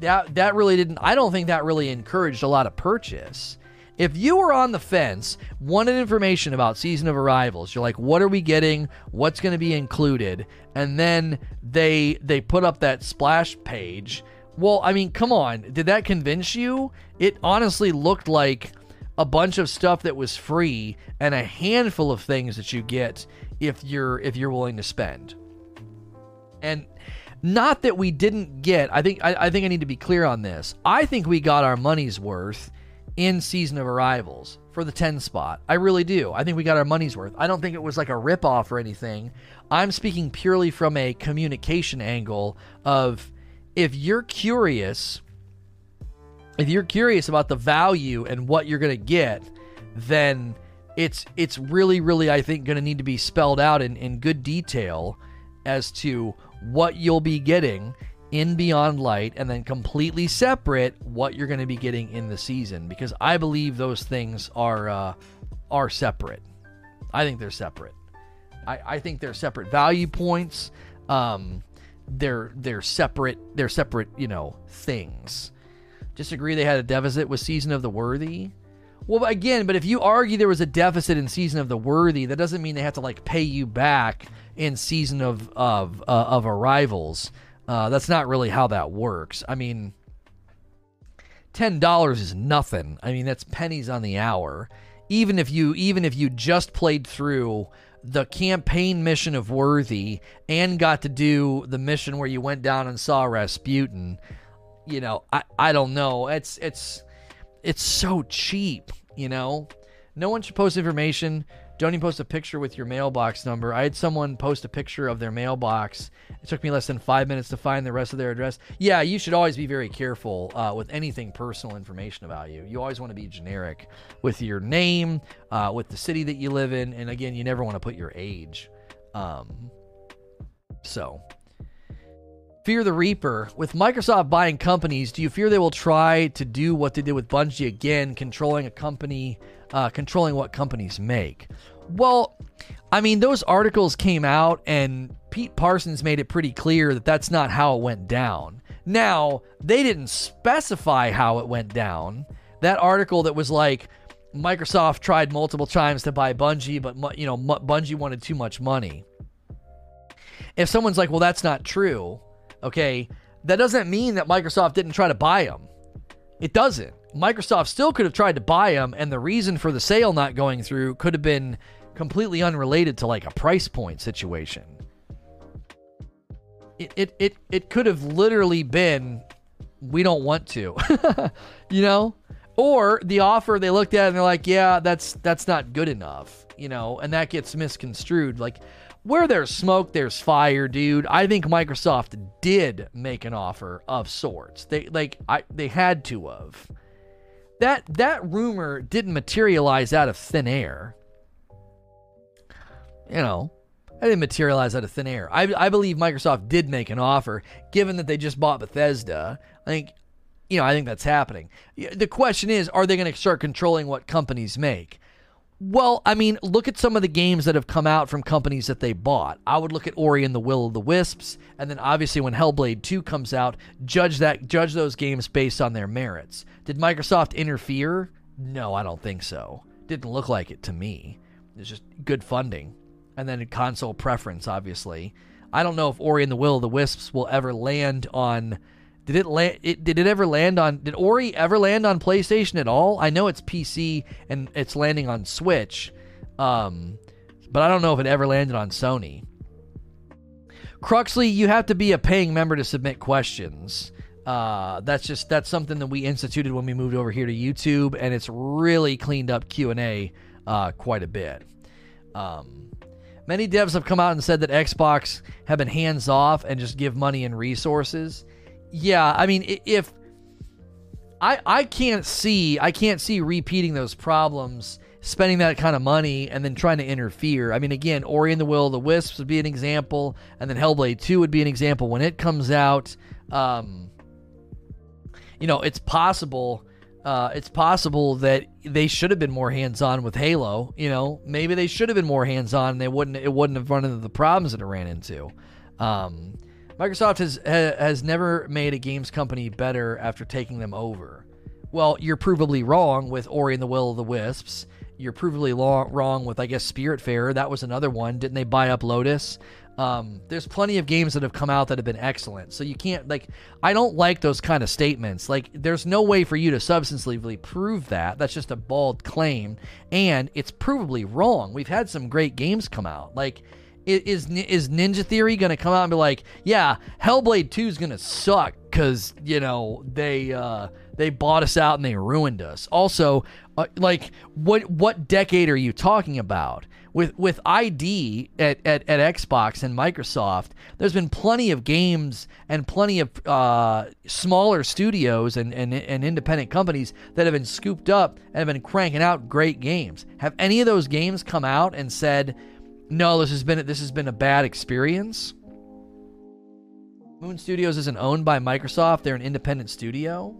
that 0.00 0.34
that 0.34 0.54
really 0.54 0.76
didn't 0.76 1.00
I 1.02 1.14
don't 1.14 1.32
think 1.32 1.48
that 1.48 1.66
really 1.66 1.90
encouraged 1.90 2.42
a 2.42 2.48
lot 2.48 2.66
of 2.66 2.74
purchase. 2.76 3.58
If 3.98 4.16
you 4.16 4.36
were 4.36 4.52
on 4.52 4.72
the 4.72 4.78
fence, 4.78 5.38
wanted 5.58 5.98
information 5.98 6.52
about 6.52 6.76
season 6.76 7.08
of 7.08 7.16
arrivals, 7.16 7.74
you're 7.74 7.82
like, 7.82 7.98
what 7.98 8.20
are 8.20 8.28
we 8.28 8.42
getting? 8.42 8.88
What's 9.10 9.40
going 9.40 9.52
to 9.52 9.58
be 9.58 9.72
included? 9.72 10.46
And 10.74 10.98
then 10.98 11.38
they 11.62 12.18
they 12.22 12.40
put 12.40 12.64
up 12.64 12.80
that 12.80 13.02
splash 13.02 13.56
page. 13.64 14.22
Well, 14.58 14.80
I 14.82 14.92
mean, 14.92 15.12
come 15.12 15.32
on. 15.32 15.72
Did 15.72 15.86
that 15.86 16.04
convince 16.04 16.54
you? 16.54 16.92
It 17.18 17.38
honestly 17.42 17.92
looked 17.92 18.28
like 18.28 18.72
a 19.18 19.24
bunch 19.24 19.56
of 19.58 19.70
stuff 19.70 20.02
that 20.02 20.16
was 20.16 20.36
free 20.36 20.96
and 21.20 21.34
a 21.34 21.42
handful 21.42 22.12
of 22.12 22.20
things 22.20 22.56
that 22.56 22.72
you 22.72 22.82
get 22.82 23.26
if 23.60 23.82
you're 23.82 24.18
if 24.20 24.36
you're 24.36 24.50
willing 24.50 24.76
to 24.76 24.82
spend. 24.82 25.34
And 26.60 26.86
not 27.42 27.82
that 27.82 27.96
we 27.96 28.10
didn't 28.10 28.60
get. 28.60 28.92
I 28.92 29.00
think 29.00 29.20
I, 29.24 29.34
I 29.38 29.50
think 29.50 29.64
I 29.64 29.68
need 29.68 29.80
to 29.80 29.86
be 29.86 29.96
clear 29.96 30.24
on 30.24 30.42
this. 30.42 30.74
I 30.84 31.06
think 31.06 31.26
we 31.26 31.40
got 31.40 31.64
our 31.64 31.76
money's 31.76 32.20
worth 32.20 32.70
in 33.16 33.40
Season 33.40 33.78
of 33.78 33.86
Arrivals 33.86 34.58
for 34.72 34.84
the 34.84 34.92
10 34.92 35.20
spot. 35.20 35.60
I 35.68 35.74
really 35.74 36.04
do. 36.04 36.32
I 36.32 36.44
think 36.44 36.56
we 36.56 36.64
got 36.64 36.76
our 36.76 36.84
money's 36.84 37.16
worth. 37.16 37.34
I 37.38 37.46
don't 37.46 37.60
think 37.60 37.74
it 37.74 37.82
was 37.82 37.96
like 37.96 38.10
a 38.10 38.12
ripoff 38.12 38.70
or 38.70 38.78
anything. 38.78 39.32
I'm 39.70 39.90
speaking 39.90 40.30
purely 40.30 40.70
from 40.70 40.96
a 40.96 41.14
communication 41.14 42.00
angle 42.00 42.58
of 42.84 43.32
if 43.74 43.94
you're 43.94 44.22
curious, 44.22 45.22
if 46.58 46.68
you're 46.68 46.82
curious 46.82 47.28
about 47.28 47.48
the 47.48 47.56
value 47.56 48.26
and 48.26 48.48
what 48.48 48.66
you're 48.66 48.78
going 48.78 48.98
to 48.98 49.04
get, 49.04 49.42
then 49.94 50.54
it's 50.96 51.24
it's 51.36 51.58
really 51.58 52.00
really 52.00 52.30
I 52.30 52.40
think 52.40 52.64
going 52.64 52.76
to 52.76 52.82
need 52.82 52.98
to 52.98 53.04
be 53.04 53.18
spelled 53.18 53.60
out 53.60 53.82
in 53.82 53.96
in 53.96 54.18
good 54.18 54.42
detail 54.42 55.18
as 55.66 55.90
to 55.92 56.34
what 56.70 56.96
you'll 56.96 57.20
be 57.20 57.38
getting 57.38 57.94
in 58.32 58.56
Beyond 58.56 59.00
Light 59.00 59.34
and 59.36 59.48
then 59.48 59.64
completely 59.64 60.26
separate 60.26 60.94
what 61.02 61.34
you're 61.34 61.46
going 61.46 61.60
to 61.60 61.66
be 61.66 61.76
getting 61.76 62.12
in 62.12 62.28
the 62.28 62.38
season 62.38 62.88
because 62.88 63.12
I 63.20 63.36
believe 63.36 63.76
those 63.76 64.02
things 64.02 64.50
are 64.56 64.88
uh, 64.88 65.14
are 65.70 65.88
separate. 65.88 66.42
I 67.12 67.24
think 67.24 67.38
they're 67.38 67.50
separate. 67.50 67.94
I, 68.66 68.78
I 68.84 68.98
think 68.98 69.20
they're 69.20 69.34
separate 69.34 69.70
value 69.70 70.06
points. 70.06 70.70
Um, 71.08 71.62
they're 72.08 72.52
they're 72.56 72.82
separate. 72.82 73.38
They're 73.56 73.68
separate. 73.68 74.08
You 74.16 74.28
know 74.28 74.56
things. 74.68 75.52
Disagree 76.14 76.54
they 76.54 76.64
had 76.64 76.78
a 76.78 76.82
deficit 76.82 77.28
with 77.28 77.40
Season 77.40 77.72
of 77.72 77.82
the 77.82 77.90
Worthy. 77.90 78.50
Well, 79.06 79.24
again, 79.24 79.66
but 79.66 79.76
if 79.76 79.84
you 79.84 80.00
argue 80.00 80.36
there 80.36 80.48
was 80.48 80.60
a 80.60 80.66
deficit 80.66 81.16
in 81.16 81.28
Season 81.28 81.60
of 81.60 81.68
the 81.68 81.76
Worthy, 81.76 82.26
that 82.26 82.36
doesn't 82.36 82.60
mean 82.60 82.74
they 82.74 82.82
have 82.82 82.94
to 82.94 83.00
like 83.00 83.24
pay 83.24 83.42
you 83.42 83.66
back 83.66 84.26
in 84.56 84.76
season 84.76 85.20
of 85.20 85.48
of 85.54 86.02
uh, 86.08 86.24
of 86.28 86.46
arrivals. 86.46 87.30
Uh, 87.68 87.88
that's 87.88 88.08
not 88.08 88.28
really 88.28 88.48
how 88.48 88.68
that 88.68 88.90
works. 88.90 89.42
I 89.48 89.54
mean, 89.54 89.92
ten 91.52 91.78
dollars 91.78 92.20
is 92.20 92.34
nothing. 92.34 92.98
I 93.02 93.12
mean, 93.12 93.26
that's 93.26 93.44
pennies 93.44 93.88
on 93.88 94.02
the 94.02 94.18
hour. 94.18 94.68
Even 95.08 95.38
if 95.38 95.50
you 95.50 95.74
even 95.74 96.04
if 96.04 96.14
you 96.14 96.30
just 96.30 96.72
played 96.72 97.06
through 97.06 97.66
the 98.04 98.24
campaign 98.26 99.02
mission 99.02 99.34
of 99.34 99.50
Worthy 99.50 100.20
and 100.48 100.78
got 100.78 101.02
to 101.02 101.08
do 101.08 101.64
the 101.66 101.78
mission 101.78 102.18
where 102.18 102.28
you 102.28 102.40
went 102.40 102.62
down 102.62 102.86
and 102.86 102.98
saw 102.98 103.24
Rasputin, 103.24 104.18
you 104.86 105.00
know, 105.00 105.24
I 105.32 105.42
I 105.58 105.72
don't 105.72 105.94
know. 105.94 106.28
It's 106.28 106.58
it's 106.58 107.02
it's 107.62 107.82
so 107.82 108.22
cheap, 108.22 108.92
you 109.16 109.28
know. 109.28 109.68
No 110.14 110.30
one 110.30 110.40
should 110.42 110.54
post 110.54 110.76
information 110.76 111.44
don't 111.78 111.90
even 111.90 112.00
post 112.00 112.20
a 112.20 112.24
picture 112.24 112.58
with 112.58 112.76
your 112.76 112.86
mailbox 112.86 113.44
number. 113.44 113.74
I 113.74 113.82
had 113.82 113.94
someone 113.94 114.36
post 114.36 114.64
a 114.64 114.68
picture 114.68 115.08
of 115.08 115.18
their 115.18 115.30
mailbox. 115.30 116.10
It 116.42 116.48
took 116.48 116.62
me 116.62 116.70
less 116.70 116.86
than 116.86 116.98
five 116.98 117.28
minutes 117.28 117.50
to 117.50 117.56
find 117.56 117.84
the 117.84 117.92
rest 117.92 118.12
of 118.12 118.18
their 118.18 118.30
address. 118.30 118.58
Yeah, 118.78 119.02
you 119.02 119.18
should 119.18 119.34
always 119.34 119.56
be 119.56 119.66
very 119.66 119.88
careful 119.88 120.52
uh, 120.54 120.72
with 120.74 120.90
anything 120.90 121.32
personal 121.32 121.76
information 121.76 122.24
about 122.24 122.50
you. 122.50 122.64
You 122.66 122.80
always 122.80 122.98
want 122.98 123.10
to 123.10 123.14
be 123.14 123.26
generic 123.26 123.88
with 124.22 124.40
your 124.40 124.60
name, 124.60 125.20
uh, 125.50 125.70
with 125.74 125.88
the 125.88 125.96
city 125.96 126.22
that 126.24 126.36
you 126.36 126.50
live 126.50 126.72
in, 126.72 126.94
and 126.94 127.10
again, 127.10 127.34
you 127.34 127.44
never 127.44 127.62
want 127.62 127.74
to 127.74 127.80
put 127.80 127.94
your 127.94 128.12
age. 128.14 128.70
Um, 129.14 129.70
so, 130.82 131.20
Fear 132.66 132.82
the 132.82 132.92
Reaper. 132.92 133.48
With 133.56 133.74
Microsoft 133.74 134.28
buying 134.28 134.58
companies, 134.58 135.12
do 135.12 135.22
you 135.22 135.30
fear 135.30 135.48
they 135.48 135.58
will 135.58 135.70
try 135.70 136.26
to 136.28 136.44
do 136.44 136.74
what 136.74 136.94
they 136.94 137.02
did 137.02 137.12
with 137.12 137.28
Bungie 137.28 137.68
again, 137.68 138.14
controlling 138.14 138.66
a 138.66 138.70
company 138.70 139.38
uh, 139.72 139.88
controlling 139.90 140.34
what 140.34 140.52
companies 140.52 140.98
make. 141.00 141.48
Well, 141.88 142.36
I 142.92 143.00
mean, 143.00 143.20
those 143.20 143.42
articles 143.42 143.96
came 143.96 144.24
out, 144.24 144.62
and 144.66 145.14
Pete 145.30 145.56
Parsons 145.56 146.02
made 146.02 146.20
it 146.20 146.28
pretty 146.28 146.52
clear 146.52 146.94
that 146.94 147.04
that's 147.04 147.30
not 147.30 147.50
how 147.50 147.76
it 147.76 147.82
went 147.82 148.08
down. 148.08 148.62
Now, 148.84 149.42
they 149.62 149.82
didn't 149.82 150.08
specify 150.08 151.10
how 151.10 151.40
it 151.40 151.48
went 151.48 151.74
down. 151.74 152.24
That 152.60 152.78
article 152.78 153.24
that 153.24 153.34
was 153.34 153.50
like, 153.50 153.88
Microsoft 154.34 155.00
tried 155.00 155.32
multiple 155.32 155.66
times 155.66 156.02
to 156.04 156.12
buy 156.12 156.34
Bungie, 156.34 156.80
but 156.80 157.18
you 157.18 157.26
know 157.26 157.36
Bungie 157.36 157.94
wanted 157.94 158.22
too 158.22 158.34
much 158.34 158.60
money. 158.60 159.04
If 160.56 160.68
someone's 160.68 160.98
like, 160.98 161.10
"Well, 161.10 161.20
that's 161.20 161.44
not 161.44 161.64
true," 161.64 162.20
okay, 162.62 163.08
that 163.44 163.56
doesn't 163.56 163.88
mean 163.88 164.16
that 164.16 164.28
Microsoft 164.28 164.74
didn't 164.74 164.92
try 164.92 165.08
to 165.08 165.14
buy 165.14 165.44
them. 165.44 165.62
It 166.40 166.52
doesn't. 166.52 166.92
Microsoft 167.16 167.68
still 167.68 167.92
could 167.92 168.06
have 168.06 168.12
tried 168.12 168.34
to 168.34 168.40
buy 168.40 168.74
them, 168.74 168.94
and 168.96 169.10
the 169.10 169.18
reason 169.18 169.58
for 169.58 169.72
the 169.72 169.80
sale 169.80 170.12
not 170.12 170.34
going 170.34 170.62
through 170.62 170.96
could 170.96 171.14
have 171.14 171.22
been 171.22 171.58
completely 171.94 172.42
unrelated 172.42 172.98
to 172.98 173.06
like 173.06 173.26
a 173.26 173.30
price 173.30 173.68
point 173.68 174.00
situation. 174.00 174.62
It 176.78 176.92
it 176.96 177.16
it, 177.18 177.36
it 177.50 177.70
could 177.70 177.86
have 177.86 178.04
literally 178.04 178.62
been 178.62 179.22
we 179.80 180.02
don't 180.02 180.22
want 180.22 180.46
to. 180.48 180.76
you 181.70 181.82
know? 181.82 182.14
Or 182.56 183.00
the 183.04 183.20
offer 183.20 183.58
they 183.60 183.70
looked 183.70 183.92
at 183.94 184.08
and 184.08 184.16
they're 184.16 184.22
like, 184.22 184.46
"Yeah, 184.46 184.80
that's 184.80 185.14
that's 185.14 185.46
not 185.46 185.72
good 185.72 185.88
enough." 185.88 186.46
You 186.56 186.68
know, 186.70 186.98
and 187.00 187.12
that 187.12 187.28
gets 187.28 187.54
misconstrued 187.54 188.40
like 188.40 188.58
where 189.02 189.28
there's 189.28 189.50
smoke, 189.50 189.92
there's 189.92 190.18
fire, 190.20 190.66
dude. 190.66 191.06
I 191.06 191.26
think 191.26 191.46
Microsoft 191.46 192.18
did 192.40 192.88
make 192.94 193.24
an 193.24 193.34
offer 193.34 193.82
of 193.86 194.08
sorts. 194.08 194.64
They 194.64 194.86
like 194.88 195.18
I 195.28 195.44
they 195.54 195.68
had 195.68 196.04
to 196.06 196.28
have 196.28 196.66
that 197.60 197.84
that 197.88 198.24
rumor 198.24 198.80
didn't 198.80 199.12
materialize 199.12 199.92
out 199.92 200.08
of 200.08 200.16
thin 200.16 200.46
air. 200.46 200.94
You 203.08 203.16
know, 203.16 203.52
I 204.02 204.06
didn't 204.06 204.20
materialize 204.20 204.74
out 204.74 204.84
of 204.84 204.90
thin 204.90 205.06
air. 205.06 205.32
I, 205.32 205.52
I 205.56 205.68
believe 205.68 205.96
Microsoft 205.96 206.48
did 206.48 206.68
make 206.68 206.90
an 206.90 206.98
offer, 206.98 207.42
given 207.72 207.96
that 207.96 208.06
they 208.06 208.16
just 208.16 208.38
bought 208.38 208.60
Bethesda. 208.60 209.38
I 209.66 209.70
think, 209.70 209.90
you 210.50 210.58
know, 210.58 210.64
I 210.64 210.72
think 210.72 210.86
that's 210.86 211.04
happening. 211.04 211.48
The 211.76 212.06
question 212.06 212.50
is, 212.50 212.68
are 212.68 212.86
they 212.86 212.96
going 212.96 213.10
to 213.10 213.18
start 213.18 213.40
controlling 213.40 213.86
what 213.86 214.06
companies 214.06 214.58
make? 214.58 214.98
Well, 215.58 216.02
I 216.04 216.14
mean, 216.14 216.38
look 216.42 216.68
at 216.68 216.76
some 216.76 216.96
of 216.96 217.02
the 217.02 217.08
games 217.08 217.46
that 217.46 217.54
have 217.54 217.66
come 217.66 217.86
out 217.86 218.10
from 218.10 218.22
companies 218.22 218.66
that 218.66 218.80
they 218.80 218.92
bought. 218.92 219.38
I 219.46 219.56
would 219.56 219.72
look 219.72 219.86
at 219.86 219.94
Ori 219.96 220.22
and 220.22 220.34
the 220.34 220.40
Will 220.40 220.66
of 220.66 220.74
the 220.74 220.80
Wisps, 220.80 221.38
and 221.58 221.70
then 221.70 221.78
obviously 221.78 222.20
when 222.20 222.34
Hellblade 222.34 222.82
2 222.82 223.02
comes 223.02 223.32
out, 223.32 223.56
judge 223.84 224.18
that 224.18 224.48
judge 224.48 224.74
those 224.74 224.96
games 224.96 225.28
based 225.28 225.62
on 225.62 225.72
their 225.72 225.86
merits. 225.86 226.44
Did 226.66 226.78
Microsoft 226.78 227.34
interfere? 227.34 228.10
No, 228.36 228.74
I 228.74 228.82
don't 228.82 229.00
think 229.00 229.22
so. 229.22 229.62
Didn't 229.86 230.10
look 230.10 230.28
like 230.28 230.50
it 230.50 230.62
to 230.64 230.74
me. 230.74 231.18
It's 231.56 231.70
just 231.70 231.82
good 232.04 232.22
funding. 232.22 232.74
And 233.16 233.26
then 233.26 233.46
console 233.46 233.94
preference, 233.94 234.46
obviously. 234.46 235.14
I 235.54 235.62
don't 235.62 235.76
know 235.76 235.88
if 235.88 235.98
Ori 235.98 236.22
and 236.22 236.30
the 236.30 236.36
Will 236.36 236.56
of 236.56 236.62
the 236.62 236.68
Wisps 236.68 237.14
will 237.14 237.28
ever 237.30 237.54
land 237.54 238.06
on 238.12 238.58
did 239.06 239.14
it 239.16 239.26
land? 239.26 239.60
It, 239.62 239.84
did 239.84 239.98
it 240.00 240.06
ever 240.08 240.26
land 240.26 240.58
on? 240.58 240.82
Did 240.82 240.96
Ori 240.96 241.34
ever 241.34 241.58
land 241.58 241.86
on 241.86 242.00
PlayStation 242.00 242.58
at 242.58 242.66
all? 242.66 242.98
I 243.00 243.10
know 243.10 243.28
it's 243.28 243.40
PC 243.40 244.04
and 244.28 244.50
it's 244.54 244.74
landing 244.74 245.08
on 245.08 245.24
Switch, 245.24 245.92
um, 246.40 246.98
but 247.50 247.62
I 247.62 247.68
don't 247.68 247.82
know 247.82 247.94
if 247.94 248.00
it 248.00 248.06
ever 248.06 248.26
landed 248.26 248.56
on 248.56 248.70
Sony. 248.70 249.24
Cruxley, 250.82 251.32
you 251.32 251.46
have 251.46 251.66
to 251.66 251.76
be 251.76 251.92
a 251.92 251.98
paying 251.98 252.34
member 252.34 252.56
to 252.56 252.64
submit 252.64 252.98
questions. 252.98 253.92
Uh, 254.26 254.80
that's 254.80 255.06
just 255.06 255.28
that's 255.28 255.48
something 255.48 255.78
that 255.78 255.86
we 255.86 256.04
instituted 256.04 256.52
when 256.52 256.66
we 256.66 256.74
moved 256.74 256.96
over 256.96 257.12
here 257.12 257.26
to 257.26 257.32
YouTube, 257.32 257.96
and 257.98 258.12
it's 258.12 258.28
really 258.28 258.96
cleaned 258.96 259.30
up 259.30 259.48
Q 259.48 259.70
and 259.70 259.78
A 259.78 260.12
uh, 260.48 260.72
quite 260.72 261.04
a 261.04 261.06
bit. 261.06 261.42
Um, 262.12 262.72
many 263.28 263.46
devs 263.46 263.74
have 263.74 263.84
come 263.84 264.00
out 264.00 264.10
and 264.10 264.24
said 264.24 264.40
that 264.40 264.50
Xbox 264.50 265.22
have 265.44 265.58
been 265.58 265.68
hands 265.68 266.08
off 266.08 266.44
and 266.44 266.58
just 266.58 266.76
give 266.76 266.96
money 266.96 267.24
and 267.24 267.38
resources 267.38 268.24
yeah, 268.70 269.14
I 269.16 269.26
mean, 269.26 269.60
if 269.64 269.92
I 271.20 271.40
I 271.46 271.64
can't 271.64 272.04
see 272.04 272.58
I 272.58 272.72
can't 272.72 273.00
see 273.00 273.20
repeating 273.20 273.74
those 273.74 273.94
problems, 273.94 274.78
spending 275.00 275.38
that 275.38 275.56
kind 275.56 275.76
of 275.76 275.82
money 275.82 276.28
and 276.28 276.44
then 276.44 276.54
trying 276.54 276.78
to 276.78 276.84
interfere. 276.84 277.52
I 277.52 277.58
mean, 277.58 277.72
again, 277.72 278.04
Ori 278.04 278.32
and 278.32 278.40
the 278.40 278.44
Will 278.44 278.66
of 278.66 278.72
the 278.72 278.80
Wisps 278.80 279.18
would 279.18 279.28
be 279.28 279.38
an 279.38 279.46
example, 279.46 280.16
and 280.40 280.50
then 280.50 280.56
Hellblade 280.56 281.00
Two 281.00 281.20
would 281.20 281.30
be 281.30 281.42
an 281.42 281.48
example 281.48 281.88
when 281.88 282.02
it 282.02 282.18
comes 282.18 282.50
out. 282.50 282.94
Um, 283.30 283.90
you 285.40 285.46
know, 285.46 285.60
it's 285.60 285.78
possible. 285.78 286.64
Uh, 287.04 287.30
it's 287.34 287.48
possible 287.48 288.16
that 288.16 288.46
they 288.64 288.88
should 288.88 289.10
have 289.10 289.20
been 289.20 289.30
more 289.30 289.48
hands-on 289.50 290.02
with 290.02 290.16
Halo. 290.16 290.74
You 290.76 290.88
know, 290.88 291.20
maybe 291.24 291.54
they 291.54 291.68
should 291.68 291.88
have 291.88 291.94
been 291.94 292.04
more 292.04 292.24
hands-on, 292.24 292.70
and 292.70 292.80
they 292.80 292.88
wouldn't. 292.88 293.16
It 293.16 293.32
wouldn't 293.32 293.56
have 293.56 293.70
run 293.70 293.84
into 293.84 293.98
the 293.98 294.10
problems 294.10 294.52
that 294.52 294.60
it 294.60 294.64
ran 294.64 294.88
into. 294.88 295.30
Um, 295.78 296.36
Microsoft 296.78 297.18
has 297.18 297.40
has 297.44 298.02
never 298.02 298.46
made 298.48 298.74
a 298.74 298.78
games 298.78 299.10
company 299.10 299.48
better 299.48 299.98
after 299.98 300.24
taking 300.24 300.58
them 300.58 300.74
over. 300.74 301.24
Well, 301.72 301.96
you're 302.00 302.16
provably 302.16 302.66
wrong 302.66 303.10
with 303.10 303.26
Ori 303.30 303.54
and 303.54 303.62
the 303.62 303.66
Will 303.66 303.90
of 303.90 303.96
the 303.96 304.04
Wisps. 304.04 304.66
You're 304.98 305.12
provably 305.12 305.54
wrong 305.92 306.24
with, 306.24 306.40
I 306.40 306.46
guess, 306.46 306.70
Spiritfarer. 306.70 307.34
That 307.34 307.50
was 307.50 307.62
another 307.62 307.90
one. 307.90 308.18
Didn't 308.18 308.34
they 308.34 308.44
buy 308.44 308.70
up 308.70 308.82
Lotus? 308.82 309.38
Um, 309.76 310.22
there's 310.28 310.46
plenty 310.46 310.78
of 310.78 310.86
games 310.86 311.12
that 311.12 311.22
have 311.22 311.34
come 311.34 311.50
out 311.50 311.68
that 311.68 311.76
have 311.76 311.84
been 311.84 311.98
excellent. 311.98 312.54
So 312.54 312.64
you 312.64 312.74
can't 312.74 313.06
like. 313.08 313.28
I 313.62 313.74
don't 313.74 313.94
like 313.94 314.20
those 314.20 314.40
kind 314.40 314.62
of 314.62 314.70
statements. 314.70 315.28
Like, 315.28 315.50
there's 315.52 315.84
no 315.84 316.02
way 316.02 316.24
for 316.24 316.36
you 316.36 316.50
to 316.52 316.56
substantively 316.56 317.40
prove 317.40 317.88
that. 317.90 318.16
That's 318.16 318.32
just 318.32 318.50
a 318.50 318.56
bald 318.56 319.04
claim, 319.04 319.56
and 319.92 320.30
it's 320.34 320.50
provably 320.50 321.06
wrong. 321.08 321.52
We've 321.52 321.68
had 321.68 321.90
some 321.90 322.08
great 322.08 322.36
games 322.36 322.68
come 322.68 322.86
out. 322.86 323.14
Like 323.14 323.42
is 323.86 324.28
is 324.28 324.68
Ninja 324.68 325.04
Theory 325.04 325.36
to 325.50 325.56
come 325.56 325.72
out 325.72 325.84
and 325.84 325.90
be 325.90 325.96
like, 325.96 326.24
yeah, 326.44 326.76
Hellblade 327.02 327.50
2 327.50 327.68
is 327.68 327.78
to 327.90 327.98
suck 327.98 328.54
because 328.70 329.14
you 329.24 329.40
know 329.40 329.84
they 329.90 330.32
uh, 330.32 330.68
they 330.96 331.10
bought 331.10 331.42
us 331.42 331.56
out 331.56 331.78
and 331.78 331.84
they 331.84 331.96
ruined 331.96 332.42
us. 332.42 332.68
Also, 332.70 333.24
uh, 333.56 333.66
like 333.76 334.10
what 334.34 334.68
what 334.70 335.08
decade 335.08 335.48
are 335.48 335.56
you 335.56 335.72
talking 335.72 336.18
about? 336.18 336.66
With 336.92 337.18
with 337.18 337.40
ID 337.44 338.30
at, 338.38 338.58
at, 338.64 338.88
at 338.88 339.14
Xbox 339.14 339.62
and 339.62 339.76
Microsoft, 339.76 340.48
there's 340.78 340.94
been 340.94 341.10
plenty 341.10 341.50
of 341.50 341.62
games 341.62 342.26
and 342.48 342.66
plenty 342.66 343.00
of 343.00 343.10
uh, 343.26 343.86
smaller 344.06 344.64
studios 344.64 345.36
and, 345.36 345.52
and, 345.52 345.74
and 345.74 346.04
independent 346.04 346.50
companies 346.50 346.94
that 347.14 347.26
have 347.26 347.34
been 347.34 347.44
scooped 347.44 347.90
up 347.90 348.18
and 348.28 348.36
have 348.36 348.46
been 348.46 348.62
cranking 348.62 349.02
out 349.02 349.28
great 349.28 349.60
games. 349.60 350.06
Have 350.18 350.34
any 350.38 350.60
of 350.60 350.66
those 350.66 350.88
games 350.88 351.22
come 351.22 351.44
out 351.44 351.74
and 351.74 351.92
said, 351.92 352.34
no, 352.88 353.18
this 353.18 353.30
has 353.30 353.44
been 353.44 353.66
this 353.66 353.80
has 353.80 353.90
been 353.90 354.08
a 354.08 354.12
bad 354.12 354.44
experience. 354.44 355.34
Moon 357.20 357.38
Studios 357.38 357.76
isn't 357.78 357.96
owned 357.96 358.24
by 358.24 358.38
Microsoft; 358.38 359.02
they're 359.02 359.14
an 359.14 359.22
independent 359.22 359.70
studio. 359.70 360.36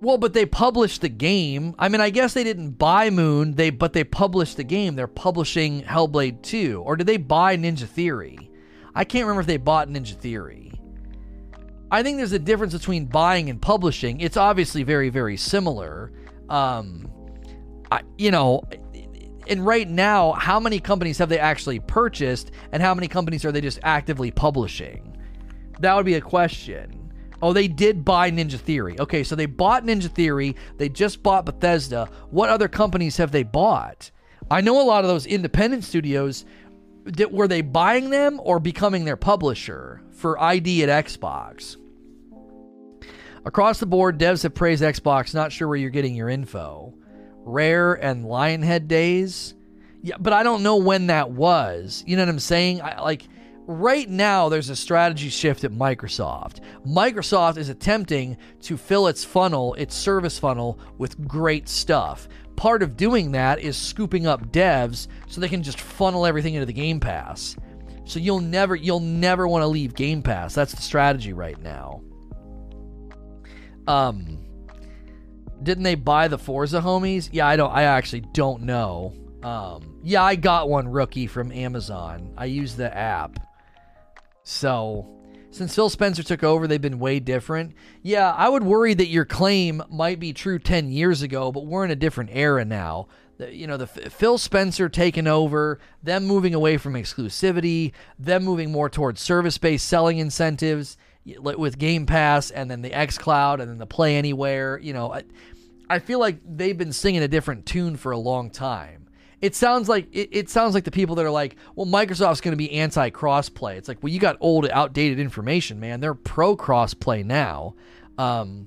Well, 0.00 0.16
but 0.16 0.32
they 0.32 0.46
published 0.46 1.02
the 1.02 1.10
game. 1.10 1.74
I 1.78 1.90
mean, 1.90 2.00
I 2.00 2.08
guess 2.08 2.32
they 2.32 2.44
didn't 2.44 2.72
buy 2.72 3.10
Moon, 3.10 3.54
they 3.54 3.68
but 3.68 3.92
they 3.92 4.04
published 4.04 4.56
the 4.56 4.64
game. 4.64 4.94
They're 4.96 5.06
publishing 5.06 5.82
Hellblade 5.82 6.42
2. 6.42 6.82
Or 6.84 6.96
did 6.96 7.06
they 7.06 7.18
buy 7.18 7.56
Ninja 7.56 7.86
Theory? 7.86 8.50
I 8.94 9.04
can't 9.04 9.24
remember 9.24 9.42
if 9.42 9.46
they 9.46 9.58
bought 9.58 9.88
Ninja 9.88 10.14
Theory. 10.14 10.72
I 11.90 12.02
think 12.02 12.16
there's 12.16 12.32
a 12.32 12.38
difference 12.38 12.72
between 12.72 13.06
buying 13.06 13.50
and 13.50 13.60
publishing. 13.60 14.20
It's 14.20 14.36
obviously 14.36 14.84
very, 14.84 15.10
very 15.10 15.36
similar. 15.36 16.12
Um, 16.48 17.10
I, 17.90 18.02
you 18.16 18.30
know, 18.30 18.62
and 19.50 19.66
right 19.66 19.88
now, 19.88 20.32
how 20.32 20.60
many 20.60 20.78
companies 20.78 21.18
have 21.18 21.28
they 21.28 21.38
actually 21.38 21.80
purchased, 21.80 22.52
and 22.70 22.80
how 22.80 22.94
many 22.94 23.08
companies 23.08 23.44
are 23.44 23.50
they 23.50 23.60
just 23.60 23.80
actively 23.82 24.30
publishing? 24.30 25.18
That 25.80 25.96
would 25.96 26.06
be 26.06 26.14
a 26.14 26.20
question. 26.20 27.12
Oh, 27.42 27.52
they 27.52 27.66
did 27.66 28.04
buy 28.04 28.30
Ninja 28.30 28.58
Theory. 28.58 28.98
Okay, 29.00 29.24
so 29.24 29.34
they 29.34 29.46
bought 29.46 29.84
Ninja 29.84 30.08
Theory. 30.08 30.54
They 30.76 30.88
just 30.88 31.22
bought 31.22 31.46
Bethesda. 31.46 32.08
What 32.30 32.48
other 32.48 32.68
companies 32.68 33.16
have 33.16 33.32
they 33.32 33.42
bought? 33.42 34.10
I 34.50 34.60
know 34.60 34.80
a 34.80 34.84
lot 34.84 35.04
of 35.04 35.10
those 35.10 35.26
independent 35.26 35.82
studios. 35.82 36.44
Did, 37.06 37.32
were 37.32 37.48
they 37.48 37.62
buying 37.62 38.10
them 38.10 38.40
or 38.44 38.60
becoming 38.60 39.04
their 39.04 39.16
publisher 39.16 40.02
for 40.12 40.40
ID 40.40 40.84
at 40.84 41.06
Xbox? 41.06 41.76
Across 43.44 43.80
the 43.80 43.86
board, 43.86 44.18
devs 44.18 44.42
have 44.44 44.54
praised 44.54 44.82
Xbox. 44.82 45.34
Not 45.34 45.50
sure 45.50 45.66
where 45.66 45.78
you're 45.78 45.90
getting 45.90 46.14
your 46.14 46.28
info. 46.28 46.94
Rare 47.44 47.94
and 47.94 48.24
Lionhead 48.24 48.88
days. 48.88 49.54
Yeah, 50.02 50.16
but 50.18 50.32
I 50.32 50.42
don't 50.42 50.62
know 50.62 50.76
when 50.76 51.08
that 51.08 51.30
was. 51.30 52.02
You 52.06 52.16
know 52.16 52.22
what 52.22 52.30
I'm 52.30 52.38
saying? 52.38 52.80
I, 52.80 53.00
like 53.00 53.28
right 53.66 54.08
now 54.08 54.48
there's 54.48 54.70
a 54.70 54.76
strategy 54.76 55.28
shift 55.28 55.64
at 55.64 55.72
Microsoft. 55.72 56.60
Microsoft 56.86 57.56
is 57.56 57.68
attempting 57.68 58.36
to 58.62 58.76
fill 58.76 59.06
its 59.06 59.24
funnel, 59.24 59.74
its 59.74 59.94
service 59.94 60.38
funnel 60.38 60.78
with 60.98 61.26
great 61.28 61.68
stuff. 61.68 62.28
Part 62.56 62.82
of 62.82 62.96
doing 62.96 63.32
that 63.32 63.60
is 63.60 63.76
scooping 63.76 64.26
up 64.26 64.52
devs 64.52 65.08
so 65.28 65.40
they 65.40 65.48
can 65.48 65.62
just 65.62 65.80
funnel 65.80 66.26
everything 66.26 66.54
into 66.54 66.66
the 66.66 66.72
Game 66.72 67.00
Pass. 67.00 67.56
So 68.04 68.18
you'll 68.18 68.40
never 68.40 68.74
you'll 68.74 69.00
never 69.00 69.46
want 69.46 69.62
to 69.62 69.68
leave 69.68 69.94
Game 69.94 70.22
Pass. 70.22 70.54
That's 70.54 70.74
the 70.74 70.82
strategy 70.82 71.32
right 71.32 71.60
now. 71.60 72.02
Um 73.86 74.38
didn't 75.62 75.84
they 75.84 75.94
buy 75.94 76.28
the 76.28 76.38
Forza 76.38 76.80
homies? 76.80 77.28
Yeah, 77.32 77.46
I 77.46 77.56
don't. 77.56 77.70
I 77.70 77.84
actually 77.84 78.22
don't 78.32 78.62
know. 78.62 79.12
Um, 79.42 79.98
yeah, 80.02 80.22
I 80.22 80.36
got 80.36 80.68
one 80.68 80.88
rookie 80.88 81.26
from 81.26 81.52
Amazon. 81.52 82.32
I 82.36 82.46
use 82.46 82.76
the 82.76 82.94
app. 82.94 83.38
So, 84.42 85.08
since 85.50 85.74
Phil 85.74 85.90
Spencer 85.90 86.22
took 86.22 86.42
over, 86.42 86.66
they've 86.66 86.80
been 86.80 86.98
way 86.98 87.20
different. 87.20 87.74
Yeah, 88.02 88.32
I 88.32 88.48
would 88.48 88.62
worry 88.62 88.94
that 88.94 89.08
your 89.08 89.24
claim 89.24 89.82
might 89.90 90.20
be 90.20 90.32
true 90.32 90.58
10 90.58 90.90
years 90.90 91.22
ago, 91.22 91.52
but 91.52 91.66
we're 91.66 91.84
in 91.84 91.90
a 91.90 91.96
different 91.96 92.30
era 92.32 92.64
now. 92.64 93.08
You 93.38 93.66
know, 93.66 93.78
the 93.78 93.86
Phil 93.86 94.36
Spencer 94.36 94.88
taking 94.88 95.26
over, 95.26 95.78
them 96.02 96.26
moving 96.26 96.54
away 96.54 96.76
from 96.76 96.92
exclusivity, 96.92 97.92
them 98.18 98.44
moving 98.44 98.70
more 98.70 98.90
towards 98.90 99.20
service-based 99.20 99.86
selling 99.86 100.18
incentives 100.18 100.98
with 101.24 101.78
Game 101.78 102.06
Pass 102.06 102.50
and 102.50 102.70
then 102.70 102.82
the 102.82 102.92
X 102.92 103.18
Cloud 103.18 103.60
and 103.60 103.70
then 103.70 103.78
the 103.78 103.86
Play 103.86 104.16
Anywhere. 104.16 104.78
You 104.78 104.92
know, 104.92 105.12
I, 105.12 105.22
I 105.88 105.98
feel 105.98 106.18
like 106.18 106.38
they've 106.44 106.76
been 106.76 106.92
singing 106.92 107.22
a 107.22 107.28
different 107.28 107.66
tune 107.66 107.96
for 107.96 108.12
a 108.12 108.18
long 108.18 108.50
time. 108.50 109.08
It 109.40 109.54
sounds 109.54 109.88
like 109.88 110.06
it, 110.12 110.28
it 110.32 110.50
sounds 110.50 110.74
like 110.74 110.84
the 110.84 110.90
people 110.90 111.14
that 111.16 111.24
are 111.24 111.30
like, 111.30 111.56
well, 111.74 111.86
Microsoft's 111.86 112.40
going 112.40 112.52
to 112.52 112.56
be 112.56 112.72
anti 112.72 113.10
crossplay. 113.10 113.76
It's 113.76 113.88
like, 113.88 114.02
well, 114.02 114.12
you 114.12 114.20
got 114.20 114.36
old, 114.40 114.68
outdated 114.68 115.18
information, 115.18 115.80
man. 115.80 116.00
They're 116.00 116.14
pro 116.14 116.56
crossplay 116.56 117.24
now. 117.24 117.74
Um, 118.18 118.66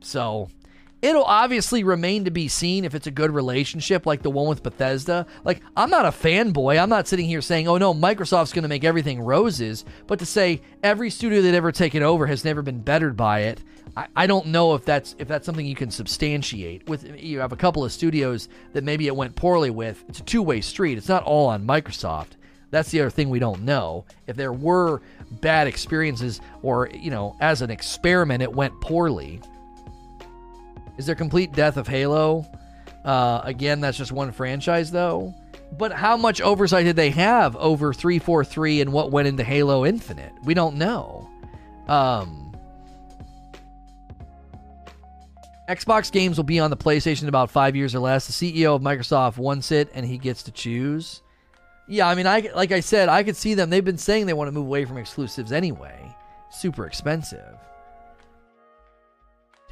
so 0.00 0.48
It'll 1.04 1.22
obviously 1.22 1.84
remain 1.84 2.24
to 2.24 2.30
be 2.30 2.48
seen 2.48 2.86
if 2.86 2.94
it's 2.94 3.06
a 3.06 3.10
good 3.10 3.30
relationship 3.30 4.06
like 4.06 4.22
the 4.22 4.30
one 4.30 4.48
with 4.48 4.62
Bethesda. 4.62 5.26
Like, 5.44 5.60
I'm 5.76 5.90
not 5.90 6.06
a 6.06 6.08
fanboy. 6.08 6.82
I'm 6.82 6.88
not 6.88 7.06
sitting 7.06 7.26
here 7.26 7.42
saying, 7.42 7.68
oh 7.68 7.76
no, 7.76 7.92
Microsoft's 7.92 8.54
going 8.54 8.62
to 8.62 8.70
make 8.70 8.84
everything 8.84 9.20
roses. 9.20 9.84
But 10.06 10.20
to 10.20 10.24
say 10.24 10.62
every 10.82 11.10
studio 11.10 11.42
that 11.42 11.52
ever 11.52 11.72
taken 11.72 12.02
over 12.02 12.26
has 12.26 12.42
never 12.42 12.62
been 12.62 12.80
bettered 12.80 13.18
by 13.18 13.40
it, 13.40 13.60
I, 13.94 14.06
I 14.16 14.26
don't 14.26 14.46
know 14.46 14.74
if 14.76 14.86
that's 14.86 15.14
if 15.18 15.28
that's 15.28 15.44
something 15.44 15.66
you 15.66 15.74
can 15.74 15.90
substantiate. 15.90 16.88
With 16.88 17.04
you 17.20 17.40
have 17.40 17.52
a 17.52 17.56
couple 17.56 17.84
of 17.84 17.92
studios 17.92 18.48
that 18.72 18.82
maybe 18.82 19.06
it 19.06 19.14
went 19.14 19.36
poorly 19.36 19.68
with. 19.68 20.02
It's 20.08 20.20
a 20.20 20.24
two 20.24 20.42
way 20.42 20.62
street. 20.62 20.96
It's 20.96 21.10
not 21.10 21.24
all 21.24 21.48
on 21.48 21.66
Microsoft. 21.66 22.28
That's 22.70 22.90
the 22.90 23.02
other 23.02 23.10
thing 23.10 23.28
we 23.28 23.40
don't 23.40 23.60
know. 23.60 24.06
If 24.26 24.36
there 24.36 24.54
were 24.54 25.02
bad 25.30 25.66
experiences, 25.66 26.40
or 26.62 26.88
you 26.94 27.10
know, 27.10 27.36
as 27.42 27.60
an 27.60 27.70
experiment, 27.70 28.42
it 28.42 28.54
went 28.54 28.80
poorly. 28.80 29.42
Is 30.96 31.06
there 31.06 31.14
complete 31.14 31.52
death 31.52 31.76
of 31.76 31.86
Halo? 31.86 32.46
Uh, 33.04 33.40
again, 33.44 33.80
that's 33.80 33.98
just 33.98 34.12
one 34.12 34.32
franchise, 34.32 34.90
though. 34.90 35.34
But 35.76 35.92
how 35.92 36.16
much 36.16 36.40
oversight 36.40 36.84
did 36.84 36.96
they 36.96 37.10
have 37.10 37.56
over 37.56 37.92
343 37.92 38.80
and 38.80 38.92
what 38.92 39.10
went 39.10 39.28
into 39.28 39.42
Halo 39.42 39.84
Infinite? 39.84 40.32
We 40.44 40.54
don't 40.54 40.76
know. 40.76 41.28
Um, 41.88 42.44
Xbox 45.68 46.12
games 46.12 46.36
will 46.36 46.44
be 46.44 46.60
on 46.60 46.70
the 46.70 46.76
PlayStation 46.76 47.22
in 47.22 47.28
about 47.28 47.50
five 47.50 47.74
years 47.74 47.94
or 47.94 48.00
less. 48.00 48.26
The 48.26 48.32
CEO 48.32 48.76
of 48.76 48.82
Microsoft 48.82 49.38
wants 49.38 49.72
it, 49.72 49.90
and 49.94 50.04
he 50.04 50.18
gets 50.18 50.42
to 50.44 50.52
choose. 50.52 51.22
Yeah, 51.88 52.08
I 52.08 52.14
mean, 52.14 52.26
I 52.26 52.50
like 52.54 52.72
I 52.72 52.80
said, 52.80 53.08
I 53.08 53.22
could 53.22 53.36
see 53.36 53.54
them. 53.54 53.70
They've 53.70 53.84
been 53.84 53.98
saying 53.98 54.26
they 54.26 54.32
want 54.32 54.48
to 54.48 54.52
move 54.52 54.66
away 54.66 54.84
from 54.84 54.96
exclusives 54.96 55.52
anyway. 55.52 56.14
Super 56.50 56.86
expensive. 56.86 57.53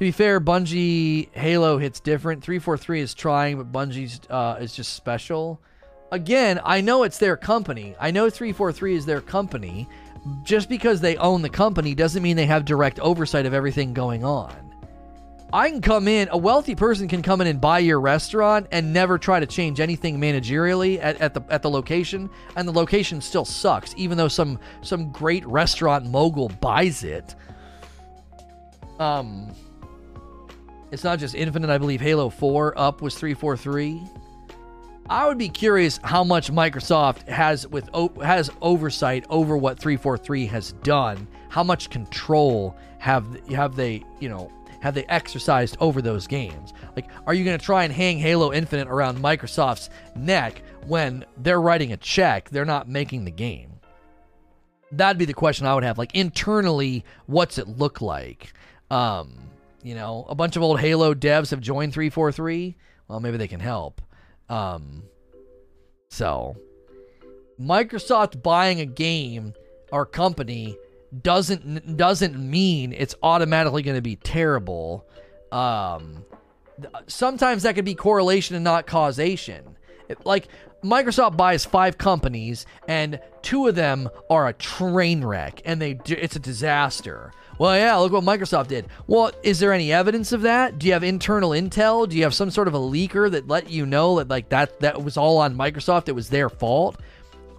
To 0.03 0.07
be 0.07 0.11
fair, 0.11 0.41
Bungie 0.41 1.29
Halo 1.31 1.77
hits 1.77 2.01
different. 2.01 2.43
343 2.43 2.99
is 2.99 3.13
trying, 3.13 3.57
but 3.57 3.71
Bungie's 3.71 4.19
uh, 4.29 4.57
is 4.59 4.75
just 4.75 4.95
special. 4.95 5.61
Again, 6.11 6.59
I 6.65 6.81
know 6.81 7.03
it's 7.03 7.19
their 7.19 7.37
company. 7.37 7.95
I 7.97 8.11
know 8.11 8.29
343 8.29 8.95
is 8.95 9.05
their 9.05 9.21
company. 9.21 9.87
Just 10.43 10.67
because 10.67 10.99
they 10.99 11.15
own 11.15 11.41
the 11.41 11.49
company 11.49 11.95
doesn't 11.95 12.21
mean 12.21 12.35
they 12.35 12.47
have 12.47 12.65
direct 12.65 12.99
oversight 12.99 13.45
of 13.45 13.53
everything 13.53 13.93
going 13.93 14.25
on. 14.25 14.53
I 15.53 15.69
can 15.69 15.79
come 15.79 16.09
in, 16.09 16.27
a 16.33 16.37
wealthy 16.37 16.75
person 16.75 17.07
can 17.07 17.21
come 17.21 17.39
in 17.39 17.47
and 17.47 17.61
buy 17.61 17.79
your 17.79 18.01
restaurant 18.01 18.67
and 18.73 18.91
never 18.91 19.17
try 19.17 19.39
to 19.39 19.45
change 19.45 19.79
anything 19.79 20.19
managerially 20.19 20.99
at, 21.01 21.15
at 21.21 21.33
the 21.33 21.43
at 21.49 21.61
the 21.61 21.69
location, 21.69 22.29
and 22.57 22.67
the 22.67 22.73
location 22.73 23.21
still 23.21 23.45
sucks, 23.45 23.93
even 23.95 24.17
though 24.17 24.27
some 24.27 24.59
some 24.81 25.13
great 25.13 25.45
restaurant 25.45 26.05
mogul 26.05 26.49
buys 26.49 27.05
it. 27.05 27.35
Um 28.99 29.49
it's 30.93 31.03
not 31.03 31.17
just 31.17 31.33
Infinite, 31.33 31.71
I 31.71 31.79
believe 31.79 31.99
Halo 31.99 32.29
4 32.29 32.77
up 32.77 33.01
was 33.01 33.15
343. 33.15 34.03
I 35.09 35.27
would 35.27 35.39
be 35.39 35.49
curious 35.49 35.99
how 36.03 36.23
much 36.23 36.51
Microsoft 36.51 37.27
has 37.27 37.67
with 37.67 37.89
has 38.21 38.49
oversight 38.61 39.25
over 39.29 39.57
what 39.57 39.79
343 39.79 40.45
has 40.45 40.73
done. 40.83 41.27
How 41.49 41.63
much 41.63 41.89
control 41.89 42.77
have 42.99 43.25
have 43.49 43.75
they, 43.75 44.03
you 44.19 44.29
know, 44.29 44.51
have 44.81 44.93
they 44.93 45.03
exercised 45.05 45.75
over 45.79 46.01
those 46.01 46.27
games? 46.27 46.73
Like, 46.95 47.09
are 47.25 47.33
you 47.33 47.43
going 47.43 47.57
to 47.57 47.65
try 47.65 47.83
and 47.83 47.91
hang 47.91 48.19
Halo 48.19 48.53
Infinite 48.53 48.87
around 48.87 49.17
Microsoft's 49.17 49.89
neck 50.15 50.61
when 50.85 51.25
they're 51.37 51.61
writing 51.61 51.91
a 51.91 51.97
check, 51.97 52.49
they're 52.49 52.65
not 52.65 52.87
making 52.87 53.25
the 53.25 53.31
game? 53.31 53.79
That'd 54.91 55.17
be 55.17 55.25
the 55.25 55.33
question 55.33 55.65
I 55.65 55.73
would 55.73 55.83
have. 55.83 55.97
Like, 55.97 56.13
internally, 56.13 57.03
what's 57.25 57.57
it 57.57 57.67
look 57.67 57.99
like? 57.99 58.53
Um, 58.91 59.42
you 59.83 59.95
know, 59.95 60.25
a 60.29 60.35
bunch 60.35 60.55
of 60.55 60.63
old 60.63 60.79
Halo 60.79 61.13
devs 61.13 61.51
have 61.51 61.59
joined 61.59 61.93
343. 61.93 62.77
Well, 63.07 63.19
maybe 63.19 63.37
they 63.37 63.47
can 63.47 63.59
help. 63.59 64.01
Um, 64.49 65.03
so, 66.09 66.55
Microsoft 67.59 68.41
buying 68.41 68.79
a 68.79 68.85
game 68.85 69.53
or 69.91 70.05
company 70.05 70.77
doesn't 71.21 71.97
doesn't 71.97 72.39
mean 72.39 72.93
it's 72.93 73.13
automatically 73.21 73.83
going 73.83 73.95
to 73.95 74.01
be 74.01 74.15
terrible. 74.15 75.05
Um, 75.51 76.25
sometimes 77.07 77.63
that 77.63 77.75
could 77.75 77.85
be 77.85 77.93
correlation 77.95 78.55
and 78.55 78.63
not 78.63 78.87
causation. 78.87 79.77
It, 80.09 80.25
like 80.25 80.47
Microsoft 80.83 81.37
buys 81.37 81.65
five 81.65 81.97
companies, 81.97 82.65
and 82.87 83.19
two 83.41 83.67
of 83.67 83.75
them 83.75 84.09
are 84.29 84.47
a 84.47 84.53
train 84.53 85.23
wreck, 85.23 85.61
and 85.65 85.81
they 85.81 85.99
it's 86.07 86.35
a 86.35 86.39
disaster. 86.39 87.31
Well, 87.59 87.75
yeah, 87.75 87.95
look 87.97 88.11
what 88.11 88.23
Microsoft 88.23 88.67
did. 88.67 88.87
Well, 89.07 89.31
is 89.43 89.59
there 89.59 89.73
any 89.73 89.93
evidence 89.93 90.31
of 90.31 90.41
that? 90.41 90.79
Do 90.79 90.87
you 90.87 90.93
have 90.93 91.03
internal 91.03 91.51
intel? 91.51 92.09
Do 92.09 92.17
you 92.17 92.23
have 92.23 92.33
some 92.33 92.49
sort 92.49 92.67
of 92.67 92.73
a 92.73 92.79
leaker 92.79 93.29
that 93.31 93.47
let 93.47 93.69
you 93.69 93.85
know 93.85 94.17
that 94.17 94.27
like 94.27 94.49
that 94.49 94.79
that 94.79 95.03
was 95.03 95.17
all 95.17 95.37
on 95.37 95.55
Microsoft? 95.55 96.07
It 96.07 96.13
was 96.13 96.29
their 96.29 96.49
fault, 96.49 96.97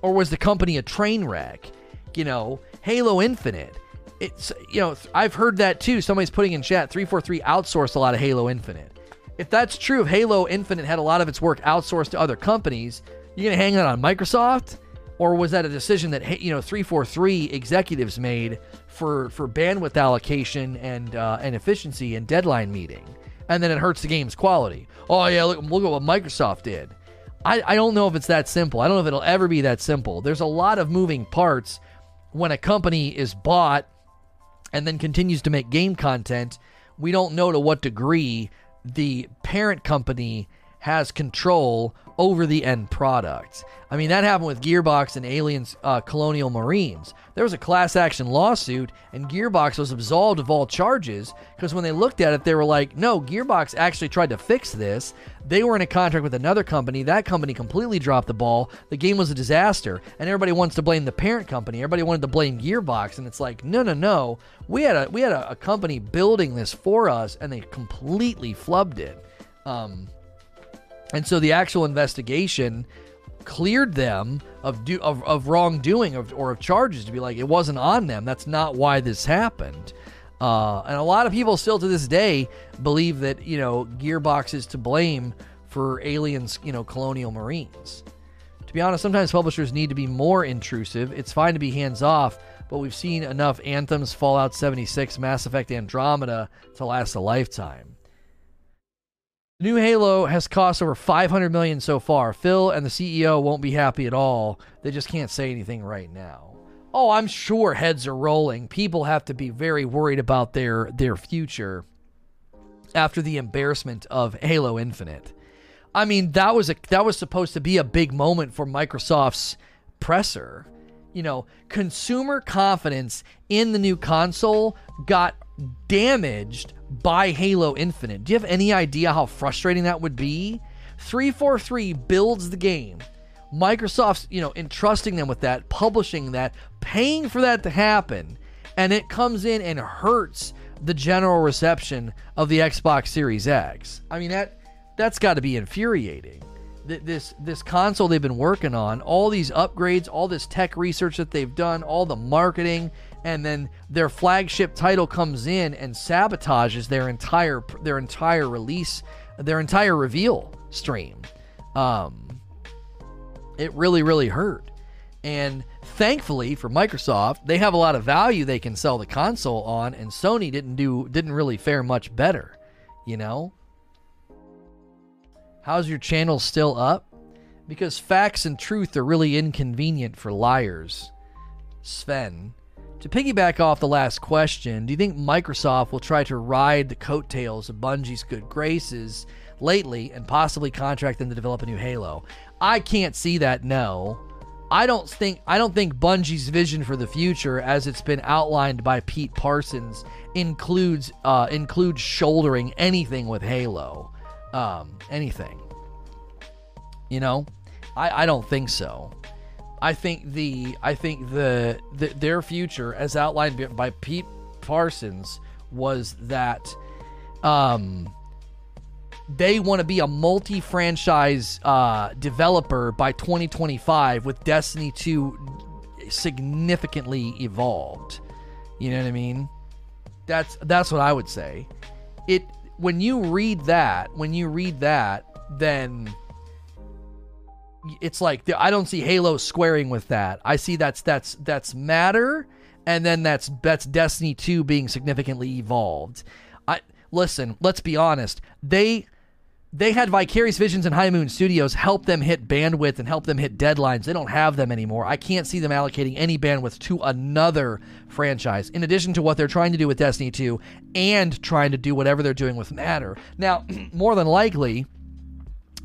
or 0.03 0.12
was 0.12 0.30
the 0.30 0.36
company 0.36 0.76
a 0.76 0.82
train 0.82 1.24
wreck? 1.24 1.70
You 2.14 2.24
know, 2.24 2.61
Halo 2.82 3.22
Infinite. 3.22 3.76
It's 4.20 4.53
you 4.70 4.80
know 4.80 4.97
I've 5.14 5.34
heard 5.34 5.59
that 5.59 5.80
too. 5.80 6.01
Somebody's 6.01 6.30
putting 6.30 6.53
in 6.53 6.62
chat 6.62 6.90
343 6.90 7.40
outsourced 7.40 7.97
a 7.97 7.99
lot 7.99 8.14
of 8.14 8.20
Halo 8.20 8.49
Infinite. 8.49 8.90
If 9.38 9.51
that's 9.51 9.76
true, 9.76 10.03
if 10.03 10.09
Halo 10.09 10.47
Infinite 10.47 10.84
had 10.84 10.99
a 10.99 11.03
lot 11.03 11.20
of 11.20 11.28
its 11.28 11.42
work 11.42 11.61
outsourced 11.62 12.11
to 12.11 12.20
other 12.20 12.36
companies, 12.36 13.03
you're 13.34 13.51
gonna 13.51 13.62
hang 13.62 13.74
that 13.74 13.86
on 13.86 14.01
Microsoft, 14.01 14.78
or 15.18 15.34
was 15.34 15.51
that 15.51 15.64
a 15.64 15.68
decision 15.68 16.11
that 16.12 16.40
you 16.40 16.53
know 16.53 16.61
343 16.61 17.47
executives 17.47 18.18
made 18.18 18.59
for 18.95 19.28
for 19.30 19.49
bandwidth 19.49 19.97
allocation 19.97 20.76
and 20.78 21.14
uh, 21.16 21.38
and 21.40 21.55
efficiency 21.55 22.16
and 22.16 22.26
deadline 22.26 22.72
meeting, 22.72 23.05
and 23.49 23.62
then 23.62 23.70
it 23.70 23.78
hurts 23.78 24.03
the 24.03 24.09
game's 24.09 24.34
quality? 24.34 24.88
Oh 25.11 25.26
yeah, 25.26 25.45
look 25.45 25.62
look 25.62 25.84
at 25.84 25.90
what 25.90 26.03
Microsoft 26.03 26.62
did. 26.62 26.90
I, 27.45 27.62
I 27.66 27.74
don't 27.74 27.95
know 27.95 28.09
if 28.09 28.14
it's 28.14 28.28
that 28.28 28.49
simple. 28.49 28.80
I 28.80 28.88
don't 28.88 28.97
know 28.97 29.03
if 29.03 29.07
it'll 29.07 29.22
ever 29.22 29.49
be 29.49 29.61
that 29.62 29.80
simple. 29.80 30.22
There's 30.22 30.40
a 30.40 30.47
lot 30.47 30.78
of 30.78 30.90
moving 30.90 31.26
parts 31.26 31.78
when 32.32 32.51
a 32.51 32.59
company 32.59 33.09
is 33.09 33.34
bought 33.34 33.86
and 34.72 34.86
then 34.86 34.99
continues 34.99 35.42
to 35.42 35.51
make 35.51 35.70
game 35.70 35.95
content, 35.95 36.59
we 36.99 37.12
don't 37.12 37.34
know 37.34 37.53
to 37.53 37.61
what 37.61 37.80
degree 37.80 38.51
the 38.84 39.28
parent 39.45 39.84
company 39.84 40.49
has 40.85 41.11
control 41.11 41.95
over 42.18 42.45
the 42.45 42.62
end 42.62 42.91
product. 42.91 43.64
I 43.91 43.97
mean, 43.97 44.11
that 44.11 44.22
happened 44.22 44.49
with 44.49 44.61
Gearbox 44.61 45.16
and 45.16 45.24
Aliens 45.24 45.76
uh, 45.82 46.03
Colonial 46.03 46.51
Marines. 46.51 47.14
There 47.35 47.43
was 47.43 47.55
a 47.55 47.59
class 47.59 47.97
action 47.97 48.26
lawsuit, 48.26 48.93
and 49.14 49.26
Gearbox 49.26 49.78
was 49.78 49.93
absolved 49.93 50.41
of 50.41 50.51
all 50.51 50.66
charges 50.66 51.32
because 51.57 51.72
when 51.72 51.85
they 51.85 51.91
looked 51.91 52.20
at 52.20 52.35
it, 52.35 52.45
they 52.45 52.55
were 52.55 52.66
like, 52.66 52.99
no, 52.99 53.18
Gearbox 53.18 53.74
actually 53.78 54.11
tried 54.11 54.28
to 54.28 54.37
fix 54.37 54.72
this. 54.72 55.14
They 55.49 55.64
were 55.64 55.74
in 55.74 55.80
a 55.80 55.87
contract 55.87 56.22
with 56.22 56.35
another 56.35 56.62
company. 56.62 57.03
That 57.03 57.24
company 57.24 57.55
completely 57.55 57.99
dropped 57.99 58.26
the 58.26 58.35
ball. 58.35 58.70
The 58.91 58.99
game 58.99 59.16
was 59.16 59.30
a 59.30 59.35
disaster, 59.35 60.03
and 60.18 60.28
everybody 60.28 60.53
wants 60.53 60.74
to 60.74 60.82
blame 60.82 61.07
the 61.07 61.12
parent 61.12 61.49
company. 61.49 61.78
Everybody 61.78 62.03
wanted 62.03 62.20
to 62.20 62.28
blame 62.28 62.61
Gearbox, 62.61 63.16
and 63.16 63.26
it's 63.26 63.41
like, 63.41 63.64
no, 63.64 63.82
no, 63.82 63.95
no. 63.95 64.39
We 64.68 64.82
had 64.82 64.97
a 64.97 65.09
we 65.11 65.22
had 65.22 65.32
a, 65.32 65.53
a 65.53 65.57
company 65.57 65.99
building 65.99 66.55
this 66.55 66.74
for 66.74 67.09
us, 67.09 67.39
and 67.41 67.51
they 67.51 67.61
completely 67.61 68.53
flubbed 68.53 68.99
it. 68.99 69.24
Um, 69.64 70.09
and 71.14 71.26
so 71.26 71.40
the 71.40 71.52
actual 71.52 71.84
investigation 71.84 72.86
cleared 73.44 73.94
them 73.94 74.40
of 74.62 74.84
do, 74.84 74.98
of, 75.00 75.22
of 75.24 75.48
wrongdoing 75.48 76.14
of, 76.14 76.32
or 76.34 76.50
of 76.50 76.58
charges 76.58 77.04
to 77.04 77.12
be 77.12 77.20
like 77.20 77.36
it 77.36 77.48
wasn't 77.48 77.78
on 77.78 78.06
them. 78.06 78.24
That's 78.24 78.46
not 78.46 78.74
why 78.74 79.00
this 79.00 79.24
happened. 79.24 79.92
Uh, 80.40 80.80
and 80.82 80.96
a 80.96 81.02
lot 81.02 81.26
of 81.26 81.32
people 81.32 81.56
still 81.56 81.78
to 81.78 81.86
this 81.86 82.08
day 82.08 82.48
believe 82.82 83.20
that 83.20 83.46
you 83.46 83.58
know 83.58 83.86
Gearbox 83.98 84.54
is 84.54 84.66
to 84.66 84.78
blame 84.78 85.34
for 85.68 86.00
aliens, 86.02 86.58
you 86.62 86.72
know, 86.72 86.84
colonial 86.84 87.30
marines. 87.30 88.04
To 88.66 88.72
be 88.72 88.80
honest, 88.80 89.02
sometimes 89.02 89.32
publishers 89.32 89.72
need 89.72 89.88
to 89.88 89.94
be 89.94 90.06
more 90.06 90.44
intrusive. 90.44 91.12
It's 91.12 91.32
fine 91.32 91.54
to 91.54 91.60
be 91.60 91.70
hands 91.70 92.02
off, 92.02 92.38
but 92.68 92.78
we've 92.78 92.94
seen 92.94 93.22
enough 93.22 93.60
Anthems, 93.64 94.12
Fallout 94.12 94.54
76, 94.54 95.18
Mass 95.18 95.46
Effect 95.46 95.70
Andromeda 95.70 96.48
to 96.76 96.84
last 96.84 97.14
a 97.14 97.20
lifetime. 97.20 97.93
New 99.61 99.76
Halo 99.76 100.26
has 100.26 100.48
cost 100.48 100.82
over 100.82 100.96
500 100.96 101.52
million 101.52 101.80
so 101.80 102.00
far. 102.00 102.32
Phil 102.32 102.70
and 102.70 102.84
the 102.84 102.90
CEO 102.90 103.40
won't 103.40 103.62
be 103.62 103.70
happy 103.70 104.07
at 104.07 104.12
all. 104.12 104.59
They 104.82 104.90
just 104.90 105.09
can't 105.09 105.30
say 105.30 105.52
anything 105.52 105.82
right 105.84 106.12
now. 106.12 106.57
Oh, 106.92 107.11
I'm 107.11 107.28
sure 107.28 107.74
heads 107.74 108.09
are 108.09 108.16
rolling. 108.16 108.66
People 108.66 109.05
have 109.05 109.24
to 109.26 109.34
be 109.34 109.50
very 109.50 109.84
worried 109.84 110.18
about 110.18 110.55
their 110.55 110.90
their 110.92 111.16
future 111.16 111.84
after 112.96 113.22
the 113.22 113.36
embarrassment 113.36 114.07
of 114.11 114.34
Halo 114.34 114.76
Infinite. 114.76 115.32
I 115.94 116.05
mean, 116.05 116.32
that 116.32 116.57
was 116.57 116.68
a 116.68 116.74
that 116.88 117.05
was 117.05 117.16
supposed 117.16 117.52
to 117.55 117.61
be 117.61 117.76
a 117.76 117.84
big 117.84 118.12
moment 118.12 118.55
for 118.55 118.66
Microsoft's 118.66 119.57
presser. 120.00 120.66
You 121.12 121.22
know, 121.22 121.46
consumer 121.68 122.40
confidence 122.40 123.22
in 123.48 123.70
the 123.70 123.78
new 123.78 123.96
console 123.96 124.76
got 125.07 125.36
damaged 125.88 126.72
by 127.02 127.30
Halo 127.30 127.76
Infinite. 127.76 128.24
Do 128.24 128.32
you 128.32 128.38
have 128.38 128.48
any 128.48 128.72
idea 128.72 129.12
how 129.12 129.26
frustrating 129.26 129.84
that 129.84 130.00
would 130.00 130.16
be? 130.16 130.61
343 130.98 131.92
builds 131.92 132.50
the 132.50 132.57
game. 132.57 132.98
Microsoft's, 133.52 134.26
you 134.30 134.40
know, 134.40 134.52
entrusting 134.57 135.16
them 135.16 135.28
with 135.28 135.40
that, 135.40 135.68
publishing 135.68 136.32
that, 136.32 136.55
paying 136.80 137.28
for 137.28 137.40
that 137.40 137.62
to 137.62 137.70
happen, 137.70 138.38
and 138.76 138.92
it 138.92 139.09
comes 139.09 139.44
in 139.44 139.62
and 139.62 139.78
hurts 139.78 140.55
the 140.82 140.94
general 140.94 141.40
reception 141.40 142.12
of 142.36 142.48
the 142.48 142.59
Xbox 142.59 143.09
Series 143.09 143.46
X. 143.46 144.02
I 144.11 144.18
mean 144.18 144.30
that 144.30 144.59
that's 144.96 145.18
got 145.18 145.34
to 145.34 145.40
be 145.40 145.57
infuriating. 145.57 146.42
This 146.86 147.34
this 147.40 147.62
console 147.62 148.09
they've 148.09 148.20
been 148.20 148.36
working 148.36 148.74
on, 148.74 149.00
all 149.00 149.30
these 149.30 149.50
upgrades, 149.50 150.09
all 150.09 150.28
this 150.28 150.46
tech 150.46 150.76
research 150.76 151.16
that 151.16 151.30
they've 151.30 151.55
done, 151.55 151.82
all 151.82 152.05
the 152.05 152.16
marketing, 152.16 152.90
and 153.24 153.44
then 153.44 153.70
their 153.88 154.08
flagship 154.08 154.74
title 154.74 155.06
comes 155.06 155.46
in 155.46 155.74
and 155.74 155.94
sabotages 155.94 156.86
their 156.88 157.08
entire 157.08 157.64
their 157.82 157.98
entire 157.98 158.48
release, 158.48 159.02
their 159.38 159.60
entire 159.60 159.96
reveal 159.96 160.52
stream. 160.70 161.22
Um, 161.74 162.40
it 163.58 163.72
really 163.72 164.02
really 164.02 164.28
hurt. 164.28 164.70
And 165.24 165.64
thankfully 165.82 166.54
for 166.54 166.68
Microsoft, 166.68 167.46
they 167.46 167.56
have 167.56 167.72
a 167.72 167.78
lot 167.78 167.96
of 167.96 168.04
value 168.04 168.44
they 168.44 168.58
can 168.58 168.76
sell 168.76 168.98
the 168.98 169.06
console 169.06 169.62
on, 169.62 169.94
and 169.94 170.10
Sony 170.10 170.52
didn't 170.52 170.76
do 170.76 171.08
didn't 171.10 171.32
really 171.32 171.56
fare 171.56 171.82
much 171.82 172.14
better. 172.14 172.58
You 173.06 173.16
know? 173.16 173.54
How's 175.62 175.88
your 175.88 175.98
channel 175.98 176.38
still 176.38 176.78
up? 176.78 177.06
Because 177.66 177.98
facts 177.98 178.44
and 178.44 178.58
truth 178.58 178.98
are 178.98 179.04
really 179.04 179.38
inconvenient 179.38 180.14
for 180.14 180.30
liars. 180.30 181.10
Sven. 181.80 182.52
To 183.05 183.11
piggyback 183.11 183.61
off 183.61 183.80
the 183.80 183.86
last 183.86 184.22
question, 184.22 184.86
do 184.86 184.92
you 184.94 184.96
think 184.96 185.18
Microsoft 185.18 185.92
will 185.92 186.00
try 186.00 186.24
to 186.24 186.38
ride 186.38 186.88
the 186.88 186.94
coattails 186.94 187.68
of 187.68 187.76
Bungie's 187.76 188.22
good 188.22 188.48
graces 188.48 189.26
lately 189.61 190.11
and 190.12 190.26
possibly 190.26 190.70
contract 190.70 191.18
them 191.18 191.28
to 191.28 191.34
develop 191.34 191.61
a 191.61 191.66
new 191.66 191.76
Halo? 191.76 192.24
I 192.62 192.80
can't 192.80 193.14
see 193.14 193.36
that, 193.36 193.62
no. 193.62 194.18
I 194.70 194.86
don't 194.86 195.07
think 195.07 195.40
I 195.46 195.59
don't 195.59 195.74
think 195.74 195.96
Bungie's 195.96 196.48
vision 196.48 196.82
for 196.82 196.96
the 196.96 197.07
future, 197.07 197.61
as 197.61 197.86
it's 197.86 198.00
been 198.00 198.22
outlined 198.24 198.82
by 198.82 199.00
Pete 199.00 199.34
Parsons, 199.34 200.07
includes 200.34 201.12
uh, 201.24 201.46
includes 201.50 202.00
shouldering 202.00 202.72
anything 202.78 203.28
with 203.28 203.42
Halo, 203.42 204.12
um, 204.55 204.96
anything. 205.11 205.61
You 207.11 207.20
know, 207.20 207.44
I, 207.96 208.22
I 208.22 208.24
don't 208.24 208.48
think 208.48 208.70
so. 208.70 209.12
I 209.82 209.92
think 209.92 210.32
the 210.32 210.76
I 210.82 210.94
think 210.94 211.30
the, 211.30 211.78
the 211.94 212.08
their 212.08 212.42
future, 212.42 212.94
as 212.94 213.16
outlined 213.16 213.76
by 213.76 213.90
Pete 213.90 214.26
Parsons, 214.60 215.40
was 215.70 216.16
that 216.20 216.66
um, 217.42 218.12
they 219.28 219.60
want 219.60 219.80
to 219.80 219.84
be 219.84 220.00
a 220.00 220.06
multi-franchise 220.06 221.60
uh, 221.62 222.10
developer 222.18 222.92
by 222.92 223.12
2025 223.12 224.24
with 224.24 224.42
Destiny 224.44 224.90
2 224.92 225.38
significantly 226.08 227.34
evolved. 227.40 228.20
You 228.78 228.90
know 228.90 228.98
what 228.98 229.06
I 229.06 229.12
mean? 229.12 229.48
That's 230.26 230.56
that's 230.62 230.90
what 230.90 231.00
I 231.00 231.12
would 231.12 231.28
say. 231.28 231.66
It 232.28 232.42
when 232.76 233.00
you 233.00 233.20
read 233.20 233.60
that, 233.66 234.14
when 234.16 234.34
you 234.34 234.48
read 234.48 234.80
that, 234.80 235.24
then 235.58 236.14
it's 238.01 238.20
like 238.20 238.49
I 238.57 238.70
don't 238.70 238.87
see 238.87 239.01
Halo 239.01 239.37
squaring 239.37 239.91
with 239.91 240.09
that. 240.09 240.41
I 240.45 240.57
see 240.57 240.76
that's 240.76 241.03
that's 241.03 241.37
that's 241.37 241.74
matter, 241.74 242.47
and 242.87 243.05
then 243.05 243.22
that's 243.22 243.51
that's 243.62 243.85
Destiny 243.85 244.35
two 244.35 244.64
being 244.64 244.89
significantly 244.89 245.59
evolved. 245.59 246.22
I 246.66 246.80
listen. 247.11 247.57
Let's 247.61 247.80
be 247.80 247.97
honest. 247.97 248.41
They 248.62 249.07
they 249.76 249.91
had 249.91 250.09
Vicarious 250.09 250.57
Visions 250.57 250.87
and 250.87 250.95
High 250.95 251.11
Moon 251.11 251.28
Studios 251.28 251.74
help 251.74 252.07
them 252.07 252.20
hit 252.20 252.47
bandwidth 252.47 253.01
and 253.01 253.09
help 253.09 253.26
them 253.26 253.39
hit 253.39 253.59
deadlines. 253.59 254.05
They 254.05 254.12
don't 254.12 254.30
have 254.30 254.55
them 254.55 254.70
anymore. 254.70 255.05
I 255.05 255.16
can't 255.16 255.49
see 255.49 255.59
them 255.59 255.72
allocating 255.72 256.14
any 256.16 256.39
bandwidth 256.39 256.78
to 256.80 257.01
another 257.01 257.80
franchise, 258.07 258.70
in 258.70 258.85
addition 258.85 259.14
to 259.14 259.22
what 259.22 259.37
they're 259.37 259.49
trying 259.49 259.72
to 259.72 259.78
do 259.78 259.89
with 259.89 259.99
Destiny 259.99 260.30
2 260.30 260.61
and 260.95 261.43
trying 261.43 261.72
to 261.72 261.76
do 261.76 261.93
whatever 261.93 262.22
they're 262.22 262.32
doing 262.32 262.55
with 262.55 262.70
Matter. 262.70 263.16
Now, 263.37 263.66
more 263.93 264.14
than 264.14 264.28
likely, 264.28 264.87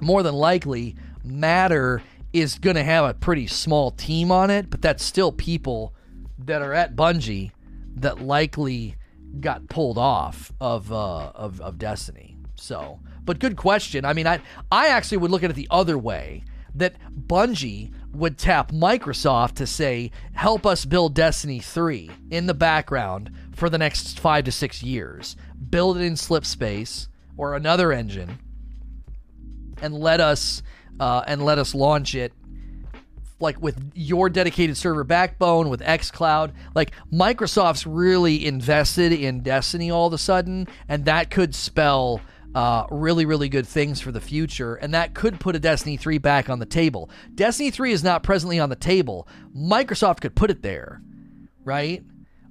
more 0.02 0.22
than 0.22 0.36
likely, 0.36 0.96
Matter 1.24 2.02
is 2.34 2.60
going 2.60 2.76
to 2.76 2.84
have 2.84 3.06
a 3.06 3.14
pretty 3.14 3.48
small 3.48 3.92
team 3.92 4.32
on 4.32 4.50
it, 4.50 4.70
but 4.70 4.82
that's 4.82 5.04
still 5.04 5.32
people 5.32 5.94
that 6.38 6.62
are 6.62 6.74
at 6.74 6.96
Bungie 6.96 7.52
that 7.96 8.22
likely 8.22 8.96
got 9.40 9.68
pulled 9.70 9.98
off 9.98 10.52
of 10.60 10.92
uh, 10.92 11.32
of, 11.36 11.60
of 11.62 11.78
Destiny. 11.78 12.38
So, 12.56 13.00
but 13.24 13.40
good 13.40 13.58
question. 13.58 14.06
I 14.06 14.14
mean, 14.14 14.28
I 14.28 14.40
I 14.72 14.88
actually 14.88 15.18
would 15.18 15.32
look 15.32 15.44
at 15.44 15.50
it 15.50 15.56
the 15.56 15.68
other 15.72 15.98
way 15.98 16.44
that 16.76 16.96
Bungie 17.28 17.92
would 18.14 18.38
tap 18.38 18.72
Microsoft 18.72 19.56
to 19.56 19.68
say, 19.68 20.12
help 20.34 20.66
us 20.66 20.86
build 20.86 21.14
Destiny 21.14 21.60
3 21.60 22.10
in 22.32 22.46
the 22.46 22.54
background 22.54 23.32
for 23.54 23.70
the 23.70 23.78
next 23.78 24.20
five 24.20 24.46
to 24.46 24.52
six 24.52 24.82
years. 24.82 25.36
Build 25.70 25.98
it 25.98 26.04
in 26.04 26.14
Slipspace 26.14 27.08
or 27.38 27.56
another 27.56 27.92
engine 27.92 28.40
and 29.82 29.94
let 29.94 30.20
us 30.20 30.62
uh, 31.00 31.24
and 31.28 31.44
let 31.44 31.58
us 31.58 31.74
launch 31.74 32.16
it 32.16 32.34
like 33.42 33.62
with 33.62 33.92
your 33.96 34.30
dedicated 34.30 34.76
server 34.76 35.04
backbone 35.04 35.70
with 35.70 35.80
xcloud. 35.82 36.52
Like 36.76 36.92
microsoft's 37.12 37.88
really 37.88 38.46
invested 38.46 39.14
in 39.14 39.42
destiny 39.42 39.92
all 39.92 40.08
of 40.08 40.14
a 40.14 40.18
sudden 40.18 40.68
and 40.90 41.06
that 41.06 41.32
could 41.32 41.56
spell 41.56 42.20
uh, 42.54 42.86
really 42.90 43.26
really 43.26 43.48
good 43.48 43.68
things 43.68 44.02
for 44.02 44.12
the 44.12 44.20
future 44.20 44.76
and 44.76 44.94
that 44.94 45.14
could 45.14 45.40
put 45.40 45.56
a 45.56 45.60
destiny 45.60 45.96
3 45.96 46.18
back 46.18 46.50
on 46.50 46.60
the 46.60 46.66
table. 46.66 47.10
Destiny 47.34 47.72
3 47.72 47.94
is 47.94 48.04
not 48.04 48.24
presently 48.24 48.60
on 48.60 48.70
the 48.70 48.76
table. 48.76 49.28
Microsoft 49.56 50.20
could 50.20 50.36
put 50.36 50.50
it 50.50 50.62
there 50.62 51.02
right? 51.70 52.04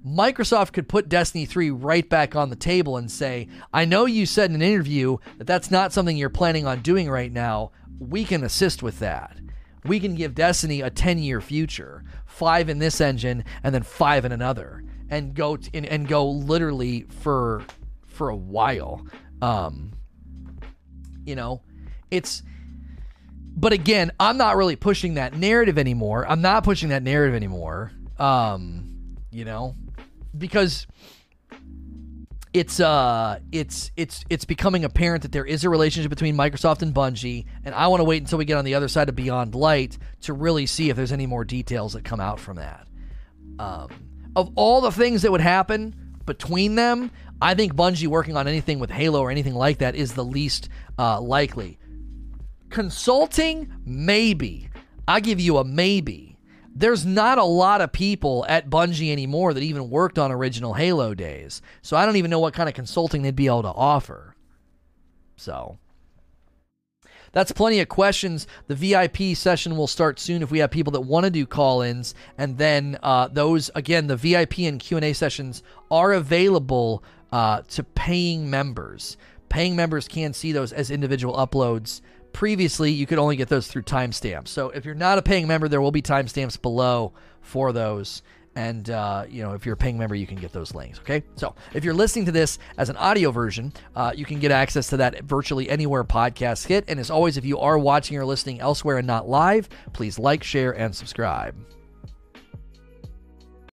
Microsoft 0.06 0.72
could 0.72 0.88
put 0.88 1.08
Destiny 1.08 1.44
3 1.44 1.70
right 1.70 2.08
back 2.08 2.36
on 2.36 2.50
the 2.50 2.56
table 2.56 2.96
and 2.96 3.10
say, 3.10 3.48
I 3.72 3.84
know 3.84 4.06
you 4.06 4.26
said 4.26 4.50
in 4.50 4.56
an 4.56 4.62
interview 4.62 5.18
that 5.38 5.46
that's 5.46 5.70
not 5.70 5.92
something 5.92 6.16
you're 6.16 6.30
planning 6.30 6.66
on 6.66 6.80
doing 6.82 7.10
right 7.10 7.32
now, 7.32 7.72
we 7.98 8.24
can 8.24 8.44
assist 8.44 8.82
with 8.82 8.98
that. 9.00 9.36
We 9.84 10.00
can 10.00 10.14
give 10.14 10.34
Destiny 10.34 10.80
a 10.80 10.90
10 10.90 11.18
year 11.18 11.40
future, 11.40 12.04
five 12.26 12.68
in 12.68 12.78
this 12.78 13.00
engine 13.00 13.44
and 13.62 13.74
then 13.74 13.82
five 13.82 14.24
in 14.24 14.32
another, 14.32 14.84
and 15.08 15.34
go 15.34 15.56
t- 15.56 15.70
and, 15.74 15.86
and 15.86 16.06
go 16.06 16.28
literally 16.28 17.06
for 17.22 17.62
for 18.06 18.28
a 18.28 18.36
while. 18.36 19.06
Um, 19.40 19.92
you 21.24 21.36
know, 21.36 21.62
it's. 22.10 22.42
But 23.56 23.72
again, 23.72 24.12
I'm 24.20 24.36
not 24.36 24.56
really 24.56 24.76
pushing 24.76 25.14
that 25.14 25.34
narrative 25.34 25.78
anymore. 25.78 26.24
I'm 26.28 26.40
not 26.40 26.62
pushing 26.62 26.90
that 26.90 27.02
narrative 27.02 27.34
anymore. 27.34 27.90
Um, 28.16 29.16
you 29.32 29.44
know, 29.44 29.74
because 30.36 30.86
it's 32.54 32.80
uh 32.80 33.38
it's 33.52 33.90
it's 33.96 34.24
it's 34.30 34.44
becoming 34.44 34.84
apparent 34.84 35.22
that 35.22 35.32
there 35.32 35.44
is 35.44 35.64
a 35.64 35.70
relationship 35.70 36.10
between 36.10 36.36
Microsoft 36.36 36.82
and 36.82 36.94
Bungie, 36.94 37.46
and 37.64 37.74
I 37.74 37.88
want 37.88 38.00
to 38.00 38.04
wait 38.04 38.22
until 38.22 38.38
we 38.38 38.44
get 38.44 38.56
on 38.56 38.64
the 38.64 38.74
other 38.74 38.88
side 38.88 39.08
of 39.08 39.16
Beyond 39.16 39.54
Light 39.54 39.98
to 40.22 40.32
really 40.32 40.66
see 40.66 40.90
if 40.90 40.96
there's 40.96 41.12
any 41.12 41.26
more 41.26 41.44
details 41.44 41.92
that 41.92 42.04
come 42.04 42.20
out 42.20 42.40
from 42.40 42.56
that. 42.56 42.86
Um, 43.58 43.88
of 44.34 44.50
all 44.54 44.80
the 44.80 44.92
things 44.92 45.22
that 45.22 45.32
would 45.32 45.40
happen 45.40 45.94
between 46.24 46.74
them, 46.74 47.10
I 47.40 47.54
think 47.54 47.74
Bungie 47.74 48.06
working 48.06 48.36
on 48.36 48.48
anything 48.48 48.78
with 48.78 48.90
Halo 48.90 49.20
or 49.20 49.30
anything 49.30 49.54
like 49.54 49.78
that 49.78 49.94
is 49.94 50.14
the 50.14 50.24
least 50.24 50.68
uh, 50.98 51.20
likely. 51.20 51.78
Consulting, 52.70 53.72
maybe. 53.84 54.68
I 55.06 55.20
give 55.20 55.40
you 55.40 55.56
a 55.56 55.64
maybe 55.64 56.27
there's 56.78 57.04
not 57.04 57.38
a 57.38 57.44
lot 57.44 57.80
of 57.80 57.90
people 57.90 58.46
at 58.48 58.70
Bungie 58.70 59.10
anymore 59.10 59.52
that 59.52 59.62
even 59.62 59.90
worked 59.90 60.18
on 60.18 60.30
original 60.30 60.74
Halo 60.74 61.12
days. 61.12 61.60
So 61.82 61.96
I 61.96 62.06
don't 62.06 62.16
even 62.16 62.30
know 62.30 62.38
what 62.38 62.54
kind 62.54 62.68
of 62.68 62.74
consulting 62.74 63.22
they'd 63.22 63.34
be 63.34 63.48
able 63.48 63.62
to 63.62 63.68
offer. 63.68 64.36
So 65.36 65.78
that's 67.32 67.50
plenty 67.50 67.80
of 67.80 67.88
questions. 67.88 68.46
The 68.68 68.76
VIP 68.76 69.36
session 69.36 69.76
will 69.76 69.88
start 69.88 70.20
soon 70.20 70.40
if 70.40 70.52
we 70.52 70.60
have 70.60 70.70
people 70.70 70.92
that 70.92 71.00
want 71.00 71.24
to 71.24 71.30
do 71.30 71.46
call-ins, 71.46 72.14
and 72.36 72.58
then 72.58 72.96
uh, 73.02 73.26
those 73.28 73.70
again, 73.74 74.06
the 74.06 74.16
VIP 74.16 74.60
and 74.60 74.78
Q 74.78 74.98
and 74.98 75.04
A 75.04 75.12
sessions 75.12 75.64
are 75.90 76.12
available 76.12 77.02
uh, 77.32 77.62
to 77.70 77.82
paying 77.82 78.48
members. 78.48 79.16
Paying 79.48 79.74
members 79.74 80.06
can 80.06 80.32
see 80.32 80.52
those 80.52 80.72
as 80.72 80.90
individual 80.90 81.34
uploads 81.34 82.02
previously 82.32 82.90
you 82.92 83.06
could 83.06 83.18
only 83.18 83.36
get 83.36 83.48
those 83.48 83.68
through 83.68 83.82
timestamps. 83.82 84.48
So 84.48 84.70
if 84.70 84.84
you're 84.84 84.94
not 84.94 85.18
a 85.18 85.22
paying 85.22 85.46
member, 85.46 85.68
there 85.68 85.80
will 85.80 85.92
be 85.92 86.02
timestamps 86.02 86.60
below 86.60 87.12
for 87.40 87.72
those. 87.72 88.22
And 88.54 88.90
uh, 88.90 89.24
you 89.28 89.42
know, 89.42 89.52
if 89.52 89.64
you're 89.64 89.74
a 89.74 89.76
paying 89.76 89.98
member, 89.98 90.16
you 90.16 90.26
can 90.26 90.36
get 90.36 90.52
those 90.52 90.74
links. 90.74 90.98
Okay, 90.98 91.22
so 91.36 91.54
if 91.74 91.84
you're 91.84 91.94
listening 91.94 92.24
to 92.26 92.32
this 92.32 92.58
as 92.76 92.88
an 92.88 92.96
audio 92.96 93.30
version, 93.30 93.72
uh, 93.94 94.12
you 94.14 94.24
can 94.24 94.40
get 94.40 94.50
access 94.50 94.88
to 94.88 94.96
that 94.96 95.22
virtually 95.22 95.70
anywhere 95.70 96.02
podcasts 96.02 96.66
hit. 96.66 96.84
And 96.88 96.98
as 96.98 97.08
always, 97.08 97.36
if 97.36 97.44
you 97.44 97.60
are 97.60 97.78
watching 97.78 98.16
or 98.16 98.24
listening 98.24 98.60
elsewhere 98.60 98.98
and 98.98 99.06
not 99.06 99.28
live, 99.28 99.68
please 99.92 100.18
like, 100.18 100.42
share, 100.42 100.72
and 100.72 100.94
subscribe. 100.94 101.54